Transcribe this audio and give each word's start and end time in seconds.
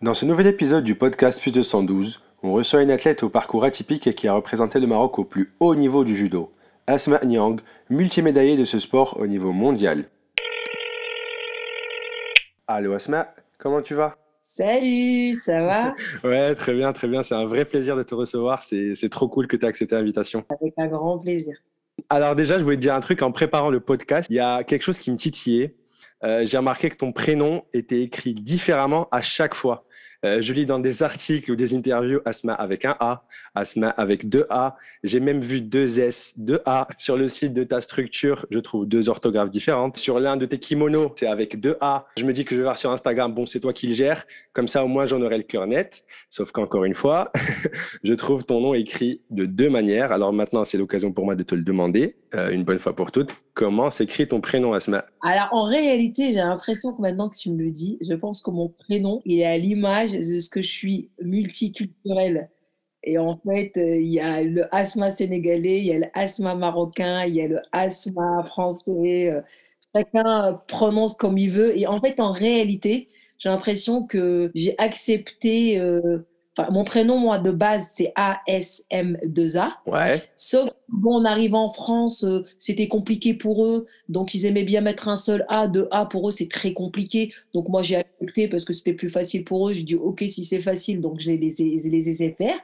Dans 0.00 0.14
ce 0.14 0.24
nouvel 0.24 0.46
épisode 0.46 0.84
du 0.84 0.94
podcast 0.94 1.42
Plus 1.42 1.50
212, 1.50 2.20
on 2.44 2.52
reçoit 2.52 2.84
une 2.84 2.92
athlète 2.92 3.24
au 3.24 3.28
parcours 3.28 3.64
atypique 3.64 4.06
et 4.06 4.14
qui 4.14 4.28
a 4.28 4.32
représenté 4.32 4.78
le 4.78 4.86
Maroc 4.86 5.18
au 5.18 5.24
plus 5.24 5.52
haut 5.58 5.74
niveau 5.74 6.04
du 6.04 6.14
judo. 6.14 6.52
Asma 6.86 7.18
Nyang, 7.24 7.60
multimédaillée 7.90 8.56
de 8.56 8.64
ce 8.64 8.78
sport 8.78 9.16
au 9.18 9.26
niveau 9.26 9.50
mondial. 9.50 10.04
Allô 12.68 12.92
Asma, 12.92 13.34
comment 13.58 13.82
tu 13.82 13.94
vas? 13.94 14.16
Salut, 14.38 15.32
ça 15.32 15.62
va? 15.62 15.94
Ouais, 16.22 16.54
très 16.54 16.74
bien, 16.74 16.92
très 16.92 17.08
bien. 17.08 17.24
C'est 17.24 17.34
un 17.34 17.46
vrai 17.46 17.64
plaisir 17.64 17.96
de 17.96 18.04
te 18.04 18.14
recevoir. 18.14 18.62
C'est 18.62 19.10
trop 19.10 19.26
cool 19.26 19.48
que 19.48 19.56
tu 19.56 19.64
aies 19.64 19.68
accepté 19.68 19.96
l'invitation. 19.96 20.44
Avec 20.60 20.74
un 20.76 20.86
grand 20.86 21.18
plaisir. 21.18 21.56
Alors 22.08 22.36
déjà, 22.36 22.56
je 22.56 22.62
voulais 22.62 22.76
te 22.76 22.82
dire 22.82 22.94
un 22.94 23.00
truc 23.00 23.20
en 23.22 23.32
préparant 23.32 23.70
le 23.70 23.80
podcast. 23.80 24.28
Il 24.30 24.36
y 24.36 24.40
a 24.40 24.62
quelque 24.62 24.82
chose 24.82 25.00
qui 25.00 25.10
me 25.10 25.16
titillait. 25.16 25.74
Euh, 26.24 26.44
j'ai 26.44 26.56
remarqué 26.56 26.90
que 26.90 26.96
ton 26.96 27.12
prénom 27.12 27.64
était 27.72 28.02
écrit 28.02 28.34
différemment 28.34 29.08
à 29.12 29.22
chaque 29.22 29.54
fois. 29.54 29.84
Euh, 30.24 30.42
je 30.42 30.52
lis 30.52 30.66
dans 30.66 30.80
des 30.80 31.02
articles 31.04 31.50
ou 31.52 31.54
des 31.54 31.76
interviews 31.76 32.20
Asma 32.24 32.52
avec 32.52 32.84
un 32.84 32.96
A, 32.98 33.24
Asma 33.54 33.88
avec 33.90 34.28
deux 34.28 34.46
A. 34.50 34.76
J'ai 35.04 35.20
même 35.20 35.40
vu 35.40 35.60
deux 35.60 36.00
S, 36.00 36.34
deux 36.38 36.60
A. 36.66 36.88
Sur 36.98 37.16
le 37.16 37.28
site 37.28 37.54
de 37.54 37.62
ta 37.62 37.80
structure, 37.80 38.44
je 38.50 38.58
trouve 38.58 38.86
deux 38.86 39.08
orthographes 39.08 39.50
différentes. 39.50 39.96
Sur 39.96 40.18
l'un 40.18 40.36
de 40.36 40.44
tes 40.44 40.58
kimonos, 40.58 41.12
c'est 41.14 41.28
avec 41.28 41.60
deux 41.60 41.76
A. 41.80 42.06
Je 42.16 42.24
me 42.24 42.32
dis 42.32 42.44
que 42.44 42.54
je 42.54 42.60
vais 42.60 42.64
voir 42.64 42.78
sur 42.78 42.90
Instagram, 42.90 43.32
bon, 43.32 43.46
c'est 43.46 43.60
toi 43.60 43.72
qui 43.72 43.86
le 43.86 43.94
gères. 43.94 44.26
Comme 44.52 44.66
ça, 44.66 44.84
au 44.84 44.88
moins, 44.88 45.06
j'en 45.06 45.22
aurai 45.22 45.36
le 45.36 45.44
cœur 45.44 45.66
net. 45.68 46.04
Sauf 46.30 46.50
qu'encore 46.50 46.84
une 46.84 46.94
fois, 46.94 47.30
je 48.02 48.14
trouve 48.14 48.44
ton 48.44 48.60
nom 48.60 48.74
écrit 48.74 49.22
de 49.30 49.46
deux 49.46 49.70
manières. 49.70 50.10
Alors 50.10 50.32
maintenant, 50.32 50.64
c'est 50.64 50.78
l'occasion 50.78 51.12
pour 51.12 51.24
moi 51.24 51.36
de 51.36 51.44
te 51.44 51.54
le 51.54 51.62
demander, 51.62 52.16
euh, 52.34 52.50
une 52.50 52.64
bonne 52.64 52.80
fois 52.80 52.94
pour 52.94 53.12
toutes. 53.12 53.30
Comment 53.54 53.90
s'écrit 53.90 54.28
ton 54.28 54.40
prénom, 54.40 54.72
Asma? 54.72 55.04
Alors, 55.22 55.48
en 55.50 55.64
réalité, 55.64 56.32
j'ai 56.32 56.38
l'impression 56.38 56.92
que 56.92 57.02
maintenant 57.02 57.28
que 57.28 57.36
tu 57.36 57.50
me 57.50 57.62
le 57.62 57.72
dis, 57.72 57.98
je 58.00 58.14
pense 58.14 58.40
que 58.40 58.50
mon 58.50 58.68
prénom, 58.68 59.20
il 59.24 59.40
est 59.40 59.46
à 59.46 59.58
l'image 59.58 60.07
de 60.12 60.40
ce 60.40 60.50
que 60.50 60.60
je 60.60 60.68
suis 60.68 61.10
multiculturelle. 61.22 62.50
Et 63.04 63.18
en 63.18 63.38
fait, 63.38 63.72
euh, 63.76 63.96
il 63.96 64.08
y 64.08 64.20
a 64.20 64.42
le 64.42 64.72
asthma 64.74 65.10
sénégalais, 65.10 65.78
il 65.78 65.86
y 65.86 65.92
a 65.92 65.98
le 65.98 66.06
asthma 66.14 66.54
marocain, 66.54 67.24
il 67.24 67.36
y 67.36 67.42
a 67.42 67.48
le 67.48 67.60
asthma 67.72 68.44
français. 68.48 69.30
Euh, 69.30 69.40
chacun 69.94 70.60
prononce 70.68 71.14
comme 71.14 71.38
il 71.38 71.50
veut. 71.50 71.76
Et 71.78 71.86
en 71.86 72.00
fait, 72.00 72.20
en 72.20 72.32
réalité, 72.32 73.08
j'ai 73.38 73.48
l'impression 73.48 74.04
que 74.06 74.50
j'ai 74.54 74.74
accepté 74.78 75.78
euh, 75.78 76.26
mon 76.70 76.84
prénom, 76.84 77.18
moi, 77.18 77.38
de 77.38 77.50
base, 77.50 77.90
c'est 77.94 78.12
A-S-M-2-A. 78.16 79.78
Ouais. 79.86 80.22
Sauf 80.36 80.70
bon, 80.88 81.14
en 81.14 81.24
arrivant 81.24 81.64
en 81.64 81.70
France, 81.70 82.24
euh, 82.24 82.44
c'était 82.58 82.88
compliqué 82.88 83.34
pour 83.34 83.64
eux. 83.64 83.86
Donc, 84.08 84.34
ils 84.34 84.46
aimaient 84.46 84.64
bien 84.64 84.80
mettre 84.80 85.08
un 85.08 85.16
seul 85.16 85.44
A. 85.48 85.68
De 85.68 85.88
A, 85.90 86.06
pour 86.06 86.28
eux, 86.28 86.32
c'est 86.32 86.48
très 86.48 86.72
compliqué. 86.72 87.32
Donc, 87.54 87.68
moi, 87.68 87.82
j'ai 87.82 87.96
accepté 87.96 88.48
parce 88.48 88.64
que 88.64 88.72
c'était 88.72 88.92
plus 88.92 89.10
facile 89.10 89.44
pour 89.44 89.68
eux. 89.68 89.72
J'ai 89.72 89.82
dit, 89.82 89.94
OK, 89.94 90.24
si 90.28 90.44
c'est 90.44 90.60
facile, 90.60 91.00
donc 91.00 91.20
je 91.20 91.30
les, 91.30 91.36
les, 91.36 91.88
les 91.88 92.22
ai 92.22 92.30
faire. 92.32 92.58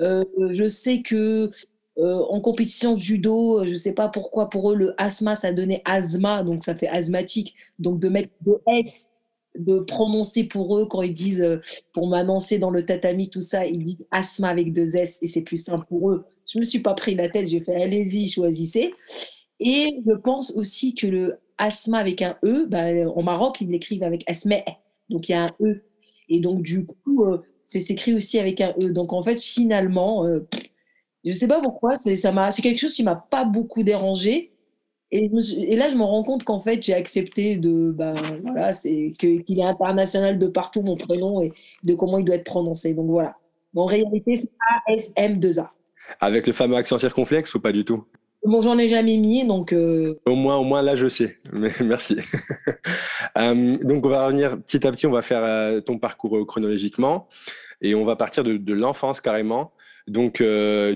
Euh, 0.00 0.24
je 0.50 0.66
sais 0.66 1.02
que 1.02 1.50
euh, 1.98 2.24
en 2.30 2.40
compétition 2.40 2.94
de 2.94 2.98
judo, 2.98 3.64
je 3.64 3.70
ne 3.70 3.76
sais 3.76 3.92
pas 3.92 4.08
pourquoi 4.08 4.48
pour 4.48 4.72
eux 4.72 4.76
le 4.76 4.94
asthma 4.96 5.34
ça 5.34 5.52
donnait 5.52 5.82
asthma, 5.84 6.42
donc 6.42 6.64
ça 6.64 6.74
fait 6.74 6.88
asthmatique. 6.88 7.54
Donc 7.78 8.00
de 8.00 8.08
mettre 8.08 8.30
de 8.46 8.58
S 8.66 9.10
de 9.58 9.80
prononcer 9.80 10.44
pour 10.44 10.78
eux 10.78 10.86
quand 10.86 11.02
ils 11.02 11.14
disent, 11.14 11.42
euh, 11.42 11.60
pour 11.92 12.08
m'annoncer 12.08 12.58
dans 12.58 12.70
le 12.70 12.84
tatami, 12.84 13.28
tout 13.28 13.40
ça, 13.40 13.66
ils 13.66 13.82
disent 13.82 14.06
asthma 14.10 14.48
avec 14.48 14.72
deux 14.72 14.96
S 14.96 15.18
et 15.22 15.26
c'est 15.26 15.42
plus 15.42 15.62
simple 15.62 15.86
pour 15.88 16.10
eux. 16.10 16.24
Je 16.46 16.58
ne 16.58 16.60
me 16.60 16.64
suis 16.64 16.80
pas 16.80 16.94
pris 16.94 17.14
la 17.14 17.28
tête, 17.28 17.48
j'ai 17.48 17.60
fait 17.60 17.82
allez-y, 17.82 18.28
choisissez. 18.28 18.94
Et 19.60 20.00
je 20.06 20.12
pense 20.12 20.50
aussi 20.52 20.94
que 20.94 21.06
le 21.06 21.38
asthma 21.58 21.98
avec 21.98 22.22
un 22.22 22.36
E, 22.44 22.66
ben, 22.66 23.08
en 23.08 23.22
Maroc, 23.22 23.60
ils 23.60 23.70
l'écrivent 23.70 24.02
avec 24.02 24.28
asma, 24.28 24.56
donc 25.08 25.28
il 25.28 25.32
y 25.32 25.34
a 25.34 25.44
un 25.44 25.54
E. 25.60 25.82
Et 26.28 26.40
donc, 26.40 26.62
du 26.62 26.86
coup, 26.86 27.24
euh, 27.24 27.38
c'est 27.62 27.80
s'écrit 27.80 28.14
aussi 28.14 28.38
avec 28.38 28.60
un 28.60 28.74
E. 28.80 28.90
Donc, 28.90 29.12
en 29.12 29.22
fait, 29.22 29.40
finalement, 29.40 30.26
euh, 30.26 30.40
je 31.24 31.30
ne 31.30 31.34
sais 31.34 31.46
pas 31.46 31.60
pourquoi, 31.60 31.96
c'est 31.96 32.16
quelque 32.62 32.78
chose 32.78 32.94
qui 32.94 33.04
m'a 33.04 33.14
pas 33.16 33.44
beaucoup 33.44 33.82
dérangé 33.82 34.52
et, 35.12 35.30
et, 35.58 35.76
là, 35.76 35.90
je 35.90 35.94
me 35.94 36.02
rends 36.02 36.24
compte 36.24 36.42
qu'en 36.42 36.58
fait, 36.58 36.82
j'ai 36.82 36.94
accepté 36.94 37.56
de, 37.56 37.90
ben, 37.90 38.14
voilà, 38.42 38.72
c'est 38.72 39.12
qu'il 39.18 39.58
est 39.58 39.62
international 39.62 40.38
de 40.38 40.46
partout, 40.46 40.80
mon 40.80 40.96
prénom, 40.96 41.42
et 41.42 41.52
de 41.84 41.94
comment 41.94 42.18
il 42.18 42.24
doit 42.24 42.36
être 42.36 42.44
prononcé. 42.44 42.94
Donc 42.94 43.10
voilà. 43.10 43.36
En 43.76 43.84
réalité, 43.84 44.36
c'est 44.36 44.50
A-S-M-2-A. 44.86 45.70
Avec 46.18 46.46
le 46.46 46.54
fameux 46.54 46.76
accent 46.76 46.96
circonflexe 46.96 47.54
ou 47.54 47.60
pas 47.60 47.72
du 47.72 47.84
tout? 47.84 48.04
Bon, 48.44 48.62
j'en 48.62 48.78
ai 48.78 48.88
jamais 48.88 49.18
mis, 49.18 49.46
donc. 49.46 49.74
Euh, 49.74 50.18
au 50.26 50.34
moins, 50.34 50.56
au 50.56 50.64
moins 50.64 50.80
là, 50.80 50.96
je 50.96 51.06
sais. 51.08 51.38
Mais, 51.52 51.70
merci. 51.84 52.16
Euh, 53.38 53.78
donc, 53.78 54.04
on 54.04 54.08
va 54.08 54.26
revenir 54.26 54.60
petit 54.60 54.86
à 54.86 54.90
petit. 54.90 55.06
On 55.06 55.12
va 55.12 55.22
faire 55.22 55.44
euh, 55.44 55.80
ton 55.80 55.98
parcours 55.98 56.46
chronologiquement, 56.46 57.28
et 57.80 57.94
on 57.94 58.04
va 58.04 58.16
partir 58.16 58.44
de, 58.44 58.56
de 58.56 58.74
l'enfance 58.74 59.20
carrément. 59.20 59.72
Donc, 60.08 60.42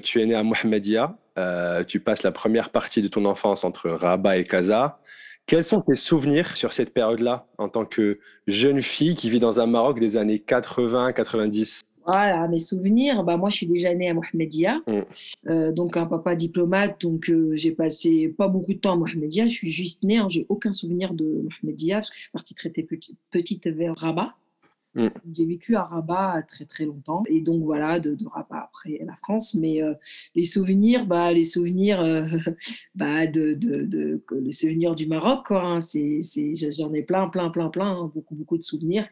tu 0.03 0.21
es 0.21 0.27
né 0.27 0.35
à 0.35 0.43
Mohamedia, 0.43 1.17
euh, 1.39 1.85
tu 1.85 2.01
passes 2.01 2.23
la 2.23 2.33
première 2.33 2.71
partie 2.71 3.03
de 3.03 3.09
ton 3.09 3.25
enfance 3.25 3.65
entre 3.65 3.91
Rabat 3.91 4.39
et 4.39 4.45
Casa. 4.45 5.01
Quels 5.47 5.65
sont 5.65 5.81
tes 5.81 5.97
souvenirs 5.97 6.57
sur 6.57 6.73
cette 6.73 6.93
période-là 6.93 7.47
en 7.59 7.69
tant 7.69 7.85
que 7.85 8.19
jeune 8.47 8.83
fille 8.83 9.15
qui 9.15 9.31
vit 9.31 9.39
dans 9.39 9.61
un 9.61 9.67
Maroc 9.67 10.01
des 10.01 10.17
années 10.17 10.43
80-90 10.47 11.85
voilà, 12.07 12.47
mes 12.47 12.59
souvenirs, 12.59 13.25
bah 13.25 13.37
moi 13.37 13.49
je 13.49 13.57
suis 13.57 13.67
déjà 13.67 13.93
née 13.93 14.09
à 14.09 14.15
Mohamedia, 14.15 14.81
mm. 14.87 15.01
euh, 15.49 15.73
donc 15.73 15.97
un 15.97 16.07
papa 16.07 16.37
diplomate, 16.37 17.01
donc 17.01 17.29
euh, 17.29 17.51
j'ai 17.57 17.73
passé 17.73 18.29
pas 18.29 18.47
beaucoup 18.47 18.75
de 18.75 18.79
temps 18.79 18.93
à 18.93 18.97
Mohamedia, 18.97 19.49
je 19.49 19.53
suis 19.53 19.73
juste 19.73 20.05
née, 20.05 20.19
hein, 20.19 20.29
j'ai 20.29 20.47
aucun 20.49 20.71
souvenir 20.71 21.15
de 21.15 21.45
Mohamedia 21.65 21.97
parce 21.97 22.11
que 22.11 22.17
je 22.17 22.21
suis 22.21 22.31
partie 22.31 22.55
très 22.55 22.71
petite 22.71 23.67
vers 23.67 23.97
Rabat. 23.97 24.35
Mm. 24.97 25.09
J'ai 25.31 25.45
vécu 25.45 25.77
à 25.77 25.85
Rabat 25.85 26.43
très 26.49 26.65
très 26.65 26.87
longtemps 26.87 27.23
et 27.29 27.43
donc 27.43 27.63
voilà 27.63 28.01
de, 28.01 28.17
Rabat 28.27 28.71
après 28.73 28.99
la 29.05 29.15
France. 29.15 29.55
Mais 29.55 29.83
euh, 29.83 29.93
les 30.35 30.45
souvenirs, 30.45 31.07
bah 31.07 31.33
les 31.35 31.45
souvenirs, 31.45 32.01
euh, 32.01 32.27
bah 32.95 33.27
de, 33.27 33.53
de, 33.53 34.23
les 34.41 34.51
souvenirs 34.51 34.95
du 34.95 35.07
Maroc 35.07 35.47
quoi. 35.47 35.63
Hein, 35.63 35.81
c'est, 35.83 36.23
j'en 36.73 36.93
ai 36.95 37.03
plein 37.03 37.29
plein 37.29 37.51
plein 37.51 37.69
plein 37.69 37.93
hein, 37.93 38.11
beaucoup 38.15 38.35
beaucoup 38.35 38.57
de 38.57 38.63
souvenirs. 38.63 39.07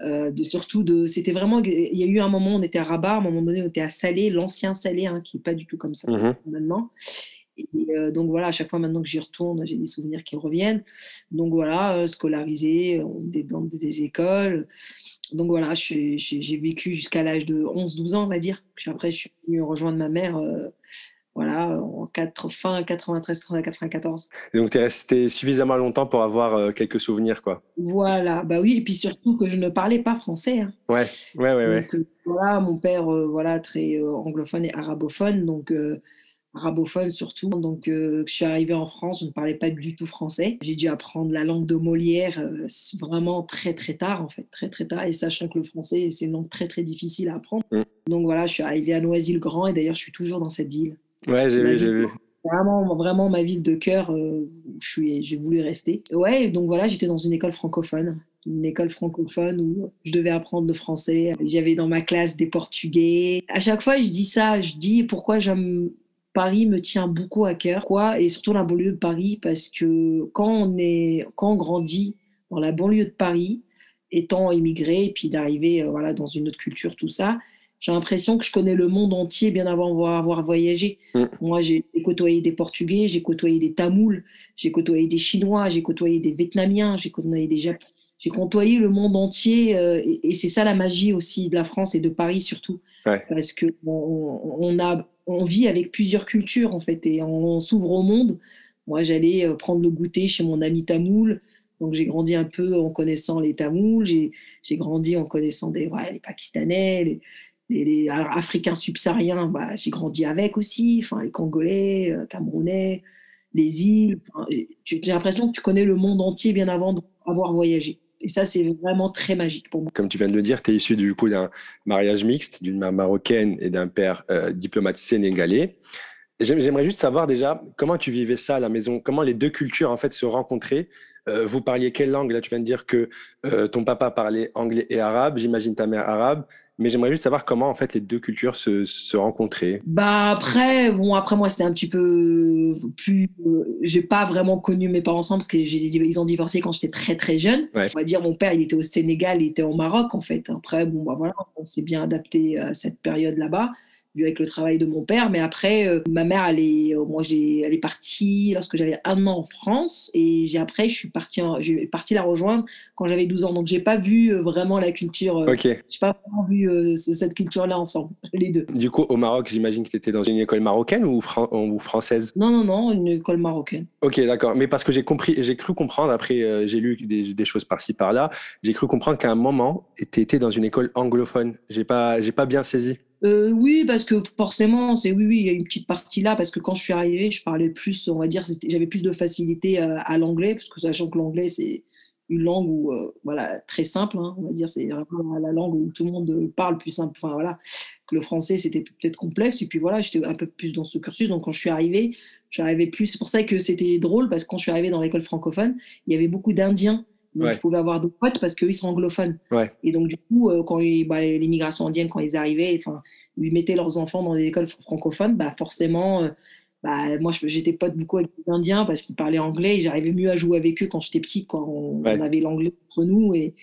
Euh, 0.00 0.32
de 0.32 0.42
surtout 0.42 0.82
de 0.82 1.06
c'était 1.06 1.30
vraiment 1.30 1.60
il 1.62 1.96
y 1.96 2.02
a 2.02 2.06
eu 2.06 2.18
un 2.18 2.28
moment 2.28 2.56
on 2.56 2.62
était 2.62 2.80
à 2.80 2.84
Rabat, 2.84 3.12
à 3.12 3.18
un 3.18 3.20
moment 3.20 3.42
donné 3.42 3.62
on 3.62 3.68
était 3.68 3.80
à 3.80 3.90
Salé, 3.90 4.28
l'ancien 4.28 4.74
Salé 4.74 5.06
hein, 5.06 5.20
qui 5.20 5.36
est 5.36 5.40
pas 5.40 5.54
du 5.54 5.66
tout 5.66 5.76
comme 5.76 5.94
ça 5.94 6.10
mm-hmm. 6.10 6.34
maintenant. 6.46 6.90
Et 7.58 8.10
donc 8.12 8.30
voilà, 8.30 8.46
à 8.46 8.50
chaque 8.50 8.70
fois 8.70 8.78
maintenant 8.78 9.02
que 9.02 9.08
j'y 9.08 9.20
retourne, 9.20 9.64
j'ai 9.66 9.76
des 9.76 9.86
souvenirs 9.86 10.24
qui 10.24 10.36
reviennent. 10.36 10.82
Donc 11.30 11.52
voilà, 11.52 12.08
scolarisé 12.08 13.02
dans 13.44 13.60
des 13.60 14.02
écoles 14.02 14.66
donc 15.34 15.48
voilà, 15.48 15.74
j'ai 15.74 16.60
vécu 16.62 16.94
jusqu'à 16.94 17.22
l'âge 17.22 17.46
de 17.46 17.62
11-12 17.62 18.14
ans, 18.14 18.24
on 18.24 18.28
va 18.28 18.38
dire. 18.38 18.62
Puis 18.74 18.90
après, 18.90 19.10
je 19.10 19.16
suis 19.16 19.32
venue 19.46 19.62
rejoindre 19.62 19.98
ma 19.98 20.08
mère 20.08 20.36
euh, 20.36 20.68
voilà, 21.34 21.78
en 21.78 22.06
4, 22.06 22.50
fin 22.50 22.82
93-94. 22.82 24.28
donc, 24.54 24.70
tu 24.70 24.78
es 24.78 24.80
resté 24.82 25.28
suffisamment 25.30 25.76
longtemps 25.76 26.06
pour 26.06 26.22
avoir 26.22 26.54
euh, 26.54 26.72
quelques 26.72 27.00
souvenirs, 27.00 27.42
quoi. 27.42 27.62
Voilà, 27.78 28.42
bah 28.44 28.60
oui, 28.60 28.76
et 28.76 28.80
puis 28.82 28.94
surtout 28.94 29.36
que 29.36 29.46
je 29.46 29.56
ne 29.56 29.68
parlais 29.68 30.00
pas 30.00 30.16
français. 30.16 30.60
Hein. 30.60 30.72
Ouais, 30.88 31.06
ouais, 31.36 31.54
ouais. 31.54 31.66
ouais. 31.66 31.88
Euh, 31.94 32.06
voilà, 32.26 32.60
mon 32.60 32.76
père, 32.76 33.04
voilà, 33.04 33.60
très 33.60 33.98
anglophone 34.02 34.66
et 34.66 34.74
arabophone, 34.74 35.46
donc 35.46 35.72
arabophone 36.54 37.10
surtout. 37.10 37.48
Donc, 37.48 37.88
euh, 37.88 38.24
je 38.26 38.32
suis 38.32 38.44
arrivée 38.44 38.74
en 38.74 38.86
France, 38.86 39.20
je 39.20 39.26
ne 39.26 39.30
parlais 39.30 39.54
pas 39.54 39.70
du 39.70 39.94
tout 39.94 40.06
français. 40.06 40.58
J'ai 40.62 40.74
dû 40.74 40.88
apprendre 40.88 41.32
la 41.32 41.44
langue 41.44 41.66
de 41.66 41.74
Molière 41.74 42.40
euh, 42.40 42.66
vraiment 42.98 43.42
très 43.42 43.74
très 43.74 43.94
tard, 43.94 44.22
en 44.22 44.28
fait, 44.28 44.46
très 44.50 44.68
très 44.68 44.86
tard. 44.86 45.04
Et 45.04 45.12
sachant 45.12 45.48
que 45.48 45.58
le 45.58 45.64
français, 45.64 46.10
c'est 46.10 46.26
une 46.26 46.32
langue 46.32 46.48
très 46.48 46.68
très 46.68 46.82
difficile 46.82 47.28
à 47.28 47.36
apprendre. 47.36 47.64
Mm. 47.72 47.82
Donc 48.08 48.24
voilà, 48.24 48.46
je 48.46 48.54
suis 48.54 48.62
arrivée 48.62 48.94
à 48.94 49.00
Noisy-le-Grand 49.00 49.68
et 49.68 49.72
d'ailleurs, 49.72 49.94
je 49.94 50.00
suis 50.00 50.12
toujours 50.12 50.40
dans 50.40 50.50
cette 50.50 50.68
ville. 50.68 50.96
Ouais, 51.26 51.48
j'ai 51.50 51.62
vu, 51.62 51.78
j'ai 51.78 51.92
vu. 51.92 52.08
Vraiment, 52.44 52.96
vraiment 52.96 53.28
ma 53.28 53.44
ville 53.44 53.62
de 53.62 53.76
cœur 53.76 54.10
euh, 54.10 54.50
où 54.66 54.76
j'ai 54.80 55.36
voulu 55.36 55.60
rester. 55.60 56.02
Ouais, 56.12 56.50
donc 56.50 56.66
voilà, 56.66 56.88
j'étais 56.88 57.06
dans 57.06 57.16
une 57.16 57.32
école 57.32 57.52
francophone 57.52 58.20
une 58.46 58.64
école 58.64 58.90
francophone 58.90 59.60
où 59.60 59.92
je 60.04 60.12
devais 60.12 60.30
apprendre 60.30 60.66
le 60.66 60.74
français. 60.74 61.32
Il 61.40 61.52
y 61.52 61.58
avait 61.58 61.74
dans 61.74 61.88
ma 61.88 62.00
classe 62.00 62.36
des 62.36 62.46
portugais. 62.46 63.44
À 63.48 63.60
chaque 63.60 63.82
fois, 63.82 63.96
je 63.96 64.08
dis 64.08 64.24
ça, 64.24 64.60
je 64.60 64.74
dis 64.76 65.04
pourquoi 65.04 65.38
j'aime 65.38 65.90
Paris 66.32 66.66
me 66.66 66.80
tient 66.80 67.08
beaucoup 67.08 67.44
à 67.44 67.54
cœur, 67.54 67.84
quoi, 67.84 68.20
et 68.20 68.28
surtout 68.28 68.52
la 68.52 68.64
banlieue 68.64 68.92
de 68.92 68.96
Paris, 68.96 69.38
parce 69.40 69.68
que 69.68 70.24
quand 70.32 70.50
on, 70.50 70.78
est, 70.78 71.26
quand 71.36 71.52
on 71.52 71.56
grandit 71.56 72.16
dans 72.50 72.60
la 72.60 72.72
banlieue 72.72 73.04
de 73.04 73.10
Paris, 73.10 73.62
étant 74.10 74.52
immigré, 74.52 75.04
et 75.04 75.12
puis 75.12 75.30
d'arriver 75.30 75.82
euh, 75.82 75.90
voilà, 75.90 76.12
dans 76.12 76.26
une 76.26 76.48
autre 76.48 76.58
culture, 76.58 76.96
tout 76.96 77.08
ça, 77.08 77.38
j'ai 77.80 77.90
l'impression 77.90 78.38
que 78.38 78.44
je 78.44 78.52
connais 78.52 78.74
le 78.74 78.86
monde 78.86 79.12
entier 79.12 79.50
bien 79.50 79.66
avant 79.66 79.88
avoir 80.06 80.44
voyagé. 80.44 80.98
Mm. 81.14 81.24
Moi, 81.40 81.62
j'ai 81.62 81.84
côtoyé 82.04 82.40
des 82.40 82.52
Portugais, 82.52 83.08
j'ai 83.08 83.22
côtoyé 83.22 83.58
des 83.58 83.74
Tamouls, 83.74 84.22
j'ai 84.54 84.70
côtoyé 84.70 85.08
des 85.08 85.18
Chinois, 85.18 85.68
j'ai 85.68 85.82
côtoyé 85.82 86.20
des 86.20 86.32
Vietnamiens, 86.32 86.96
j'ai 86.96 87.10
côtoyé 87.10 87.46
des 87.46 87.58
Japonais. 87.58 87.90
J'ai 88.18 88.30
côtoyé 88.30 88.78
le 88.78 88.88
monde 88.88 89.16
entier 89.16 89.76
euh, 89.76 90.00
et, 90.04 90.32
c'est 90.36 90.46
ça 90.46 90.62
la 90.62 90.76
magie 90.76 91.12
aussi 91.12 91.48
de 91.48 91.56
la 91.56 91.64
France 91.64 91.96
et 91.96 92.00
de 92.00 92.08
Paris 92.08 92.40
surtout. 92.40 92.80
Parce 93.04 93.52
que 93.52 93.66
on 93.84 94.78
a 94.78 95.08
on 95.26 95.44
vit 95.44 95.68
avec 95.68 95.92
plusieurs 95.92 96.26
cultures 96.26 96.74
en 96.74 96.80
fait 96.80 97.06
et 97.06 97.22
on, 97.22 97.60
s'ouvre 97.60 97.90
au 97.90 98.02
monde. 98.02 98.38
Moi, 98.86 99.02
j'allais 99.02 99.46
euh, 99.46 99.54
prendre 99.54 99.80
le 99.80 99.90
goûter 99.90 100.28
chez 100.28 100.44
mon 100.44 100.60
ami 100.62 100.84
tamoul. 100.84 101.40
Donc 101.80 101.94
j'ai 101.94 102.06
grandi 102.06 102.36
un 102.36 102.44
peu 102.44 102.78
en 102.78 102.90
connaissant 102.90 103.40
les 103.40 103.54
Tamouls, 103.54 104.04
j'ai 104.04 104.76
grandi 104.76 105.16
en 105.16 105.24
connaissant 105.24 105.72
des, 105.72 105.90
les 106.12 106.20
Pakistanais, 106.20 107.20
les, 107.68 108.08
Africains 108.08 108.76
subsahariens, 108.76 109.46
bah, 109.46 109.74
j'ai 109.74 109.90
grandi 109.90 110.24
avec 110.24 110.56
aussi, 110.56 111.00
enfin, 111.02 111.24
les 111.24 111.32
Congolais, 111.32 112.12
euh, 112.12 112.24
Camerounais, 112.26 113.02
les 113.52 113.84
îles. 113.84 114.20
j'ai 114.84 115.00
l'impression 115.06 115.48
que 115.48 115.56
tu 115.56 115.60
connais 115.60 115.84
le 115.84 115.96
monde 115.96 116.20
entier 116.20 116.52
bien 116.52 116.68
avant 116.68 116.94
d'avoir 117.26 117.52
voyagé. 117.52 117.98
Et 118.22 118.28
ça, 118.28 118.44
c'est 118.44 118.64
vraiment 118.80 119.10
très 119.10 119.34
magique 119.34 119.68
pour 119.68 119.82
moi. 119.82 119.90
Comme 119.94 120.08
tu 120.08 120.16
viens 120.16 120.28
de 120.28 120.32
le 120.32 120.42
dire, 120.42 120.62
tu 120.62 120.70
es 120.70 120.76
issu 120.76 120.96
du 120.96 121.14
coup 121.14 121.28
d'un 121.28 121.50
mariage 121.86 122.24
mixte, 122.24 122.62
d'une 122.62 122.78
mère 122.78 122.92
marocaine 122.92 123.56
et 123.60 123.68
d'un 123.68 123.88
père 123.88 124.24
euh, 124.30 124.52
diplomate 124.52 124.96
sénégalais. 124.96 125.76
J'aimerais 126.40 126.84
juste 126.84 126.98
savoir 126.98 127.26
déjà 127.26 127.62
comment 127.76 127.98
tu 127.98 128.10
vivais 128.10 128.36
ça 128.36 128.56
à 128.56 128.60
la 128.60 128.68
maison, 128.68 128.98
comment 128.98 129.22
les 129.22 129.34
deux 129.34 129.50
cultures 129.50 129.90
en 129.90 129.96
fait 129.96 130.12
se 130.12 130.26
rencontraient? 130.26 130.88
Euh, 131.28 131.44
vous 131.44 131.60
parliez 131.60 131.92
quelle 131.92 132.10
langue? 132.10 132.32
Là, 132.32 132.40
tu 132.40 132.50
viens 132.50 132.58
de 132.58 132.64
dire 132.64 132.84
que 132.84 133.08
euh, 133.46 133.68
ton 133.68 133.84
papa 133.84 134.10
parlait 134.10 134.50
anglais 134.54 134.86
et 134.90 134.98
arabe, 134.98 135.38
j'imagine 135.38 135.74
ta 135.74 135.86
mère 135.86 136.08
arabe. 136.08 136.44
Mais 136.78 136.88
j'aimerais 136.88 137.10
juste 137.10 137.22
savoir 137.22 137.44
comment 137.44 137.68
en 137.68 137.74
fait 137.74 137.94
les 137.94 138.00
deux 138.00 138.18
cultures 138.18 138.56
se, 138.56 138.84
se 138.84 139.16
rencontraient. 139.16 139.82
Bah 139.86 140.30
après, 140.30 140.90
bon 140.90 141.14
après 141.14 141.36
moi 141.36 141.48
c'était 141.48 141.64
un 141.64 141.72
petit 141.72 141.88
peu 141.88 142.72
plus. 142.96 143.28
Euh, 143.46 143.78
j'ai 143.82 144.02
pas 144.02 144.24
vraiment 144.24 144.58
connu 144.58 144.88
mes 144.88 145.02
parents 145.02 145.18
ensemble 145.18 145.40
parce 145.40 145.48
qu'ils 145.48 146.18
ont 146.18 146.24
divorcé 146.24 146.60
quand 146.60 146.72
j'étais 146.72 146.90
très 146.90 147.16
très 147.16 147.38
jeune. 147.38 147.68
On 147.74 147.82
va 147.94 148.04
dire 148.04 148.22
mon 148.22 148.34
père 148.34 148.52
il 148.52 148.62
était 148.62 148.74
au 148.74 148.82
Sénégal, 148.82 149.42
il 149.42 149.48
était 149.48 149.62
au 149.62 149.74
Maroc 149.74 150.14
en 150.14 150.20
fait. 150.20 150.48
Après 150.48 150.86
bon 150.86 151.04
bah 151.04 151.14
voilà, 151.16 151.34
on 151.56 151.64
s'est 151.64 151.82
bien 151.82 152.02
adapté 152.02 152.58
à 152.58 152.74
cette 152.74 152.98
période 153.00 153.36
là-bas 153.36 153.70
avec 154.20 154.38
le 154.38 154.46
travail 154.46 154.78
de 154.78 154.84
mon 154.84 155.02
père. 155.02 155.30
Mais 155.30 155.40
après, 155.40 155.88
euh, 155.88 156.00
ma 156.08 156.24
mère, 156.24 156.44
elle 156.46 156.60
est, 156.60 156.94
euh, 156.94 157.04
moi, 157.04 157.22
j'ai, 157.22 157.60
elle 157.60 157.72
est 157.72 157.78
partie 157.78 158.52
lorsque 158.52 158.76
j'avais 158.76 158.98
un 159.04 159.26
an 159.26 159.38
en 159.38 159.44
France. 159.44 160.10
Et 160.12 160.44
j'ai, 160.46 160.58
après, 160.58 160.88
je 160.88 160.96
suis 160.96 161.10
partie, 161.10 161.40
j'ai 161.60 161.86
parti 161.86 162.14
la 162.14 162.22
rejoindre 162.22 162.64
quand 162.94 163.06
j'avais 163.06 163.24
12 163.24 163.44
ans. 163.44 163.52
Donc, 163.52 163.66
j'ai 163.66 163.80
pas 163.80 163.96
vu 163.96 164.28
euh, 164.28 164.42
vraiment 164.42 164.78
la 164.78 164.92
culture. 164.92 165.36
ok. 165.36 165.62
J'ai 165.62 165.98
pas 166.00 166.16
vraiment 166.24 166.44
vu 166.44 166.96
cette 166.96 167.34
culture-là 167.34 167.78
ensemble, 167.78 168.10
les 168.32 168.50
deux. 168.50 168.66
Du 168.74 168.90
coup, 168.90 169.06
au 169.08 169.16
Maroc, 169.16 169.48
j'imagine 169.50 169.84
que 169.84 169.90
tu 169.90 169.96
étais 169.96 170.12
dans 170.12 170.22
une 170.22 170.38
école 170.38 170.60
marocaine 170.60 171.04
ou, 171.04 171.20
ou 171.52 171.78
française? 171.78 172.32
Non, 172.36 172.50
non, 172.50 172.64
non, 172.64 172.92
une 172.92 173.08
école 173.08 173.38
marocaine. 173.38 173.86
Ok, 174.02 174.20
d'accord. 174.20 174.54
Mais 174.54 174.66
parce 174.66 174.84
que 174.84 174.92
j'ai 174.92 175.04
compris, 175.04 175.34
j'ai 175.38 175.56
cru 175.56 175.74
comprendre, 175.74 176.12
après, 176.12 176.66
j'ai 176.68 176.80
lu 176.80 176.96
des, 176.96 177.34
des 177.34 177.44
choses 177.44 177.64
par-ci, 177.64 177.92
par-là, 177.92 178.30
j'ai 178.62 178.72
cru 178.72 178.86
comprendre 178.86 179.18
qu'à 179.18 179.30
un 179.30 179.36
moment, 179.36 179.88
tu 180.10 180.20
étais 180.20 180.38
dans 180.38 180.50
une 180.50 180.64
école 180.64 180.90
anglophone. 180.94 181.54
J'ai 181.70 181.84
pas, 181.84 182.20
j'ai 182.20 182.32
pas 182.32 182.46
bien 182.46 182.62
saisi. 182.62 182.98
Euh, 183.24 183.50
oui, 183.50 183.84
parce 183.86 184.04
que 184.04 184.20
forcément, 184.36 184.96
c'est 184.96 185.12
oui, 185.12 185.26
oui, 185.26 185.38
il 185.40 185.46
y 185.46 185.48
a 185.48 185.52
une 185.52 185.64
petite 185.64 185.86
partie 185.86 186.22
là, 186.22 186.34
parce 186.34 186.50
que 186.50 186.58
quand 186.58 186.74
je 186.74 186.82
suis 186.82 186.92
arrivée, 186.92 187.30
je 187.30 187.42
parlais 187.42 187.70
plus, 187.70 188.08
on 188.08 188.18
va 188.18 188.26
dire, 188.26 188.44
j'avais 188.68 188.86
plus 188.88 189.02
de 189.02 189.12
facilité 189.12 189.78
à, 189.78 190.00
à 190.00 190.18
l'anglais, 190.18 190.54
parce 190.54 190.68
que 190.68 190.80
sachant 190.80 191.08
que 191.08 191.18
l'anglais, 191.18 191.48
c'est 191.48 191.84
une 192.28 192.42
langue 192.42 192.68
où, 192.68 192.92
euh, 192.92 193.14
voilà, 193.22 193.60
très 193.60 193.84
simple, 193.84 194.16
hein, 194.18 194.34
on 194.38 194.42
va 194.42 194.52
dire, 194.52 194.68
c'est 194.68 194.86
la 194.86 195.52
langue 195.52 195.74
où 195.74 195.92
tout 195.94 196.04
le 196.04 196.10
monde 196.10 196.50
parle 196.56 196.78
plus 196.78 196.90
simple, 196.90 197.12
enfin 197.16 197.32
voilà, 197.34 197.58
que 198.08 198.16
le 198.16 198.22
français, 198.22 198.56
c'était 198.56 198.80
peut-être 198.80 199.16
complexe, 199.16 199.62
et 199.62 199.66
puis 199.66 199.78
voilà, 199.78 200.00
j'étais 200.00 200.24
un 200.24 200.34
peu 200.34 200.46
plus 200.46 200.72
dans 200.72 200.84
ce 200.84 200.98
cursus, 200.98 201.28
donc 201.28 201.44
quand 201.44 201.52
je 201.52 201.60
suis 201.60 201.70
arrivée, 201.70 202.16
j'arrivais 202.50 202.88
plus, 202.88 203.06
c'est 203.06 203.18
pour 203.18 203.28
ça 203.28 203.44
que 203.44 203.58
c'était 203.58 203.98
drôle, 204.00 204.28
parce 204.30 204.42
que 204.42 204.48
quand 204.48 204.58
je 204.58 204.62
suis 204.62 204.72
arrivée 204.72 204.90
dans 204.90 205.00
l'école 205.00 205.22
francophone, 205.22 205.76
il 206.06 206.12
y 206.12 206.16
avait 206.16 206.28
beaucoup 206.28 206.52
d'Indiens 206.52 207.04
donc, 207.34 207.52
je 207.52 207.58
pouvais 207.58 207.78
avoir 207.78 208.00
des 208.00 208.08
potes 208.08 208.38
parce 208.40 208.54
qu'eux, 208.54 208.68
ils 208.68 208.74
sont 208.74 208.88
anglophones. 208.88 209.38
Et 209.82 209.92
donc, 209.92 210.08
du 210.08 210.16
coup, 210.16 210.50
euh, 210.50 210.62
quand 210.62 210.78
bah, 211.06 211.22
l'immigration 211.22 211.86
indienne, 211.86 212.08
quand 212.08 212.20
ils 212.20 212.36
arrivaient, 212.36 212.74
enfin, 212.78 213.02
ils 213.36 213.52
mettaient 213.52 213.74
leurs 213.74 213.98
enfants 213.98 214.22
dans 214.22 214.34
des 214.34 214.46
écoles 214.46 214.66
francophones, 214.66 215.36
bah, 215.36 215.54
forcément, 215.58 216.24
euh, 216.24 216.28
bah, 216.82 217.18
moi, 217.20 217.32
j'étais 217.32 217.72
pote 217.72 217.96
beaucoup 217.96 218.18
avec 218.18 218.30
les 218.36 218.52
Indiens 218.52 218.84
parce 218.84 219.02
qu'ils 219.02 219.14
parlaient 219.14 219.38
anglais 219.38 219.78
et 219.78 219.82
j'arrivais 219.82 220.12
mieux 220.12 220.30
à 220.30 220.36
jouer 220.36 220.58
avec 220.58 220.82
eux 220.82 220.86
quand 220.86 221.00
j'étais 221.00 221.20
petite, 221.20 221.48
quand 221.48 221.62
on, 221.66 222.04
avait 222.04 222.40
l'anglais 222.40 222.74
entre 222.88 223.04
nous. 223.04 223.34
Et, 223.34 223.54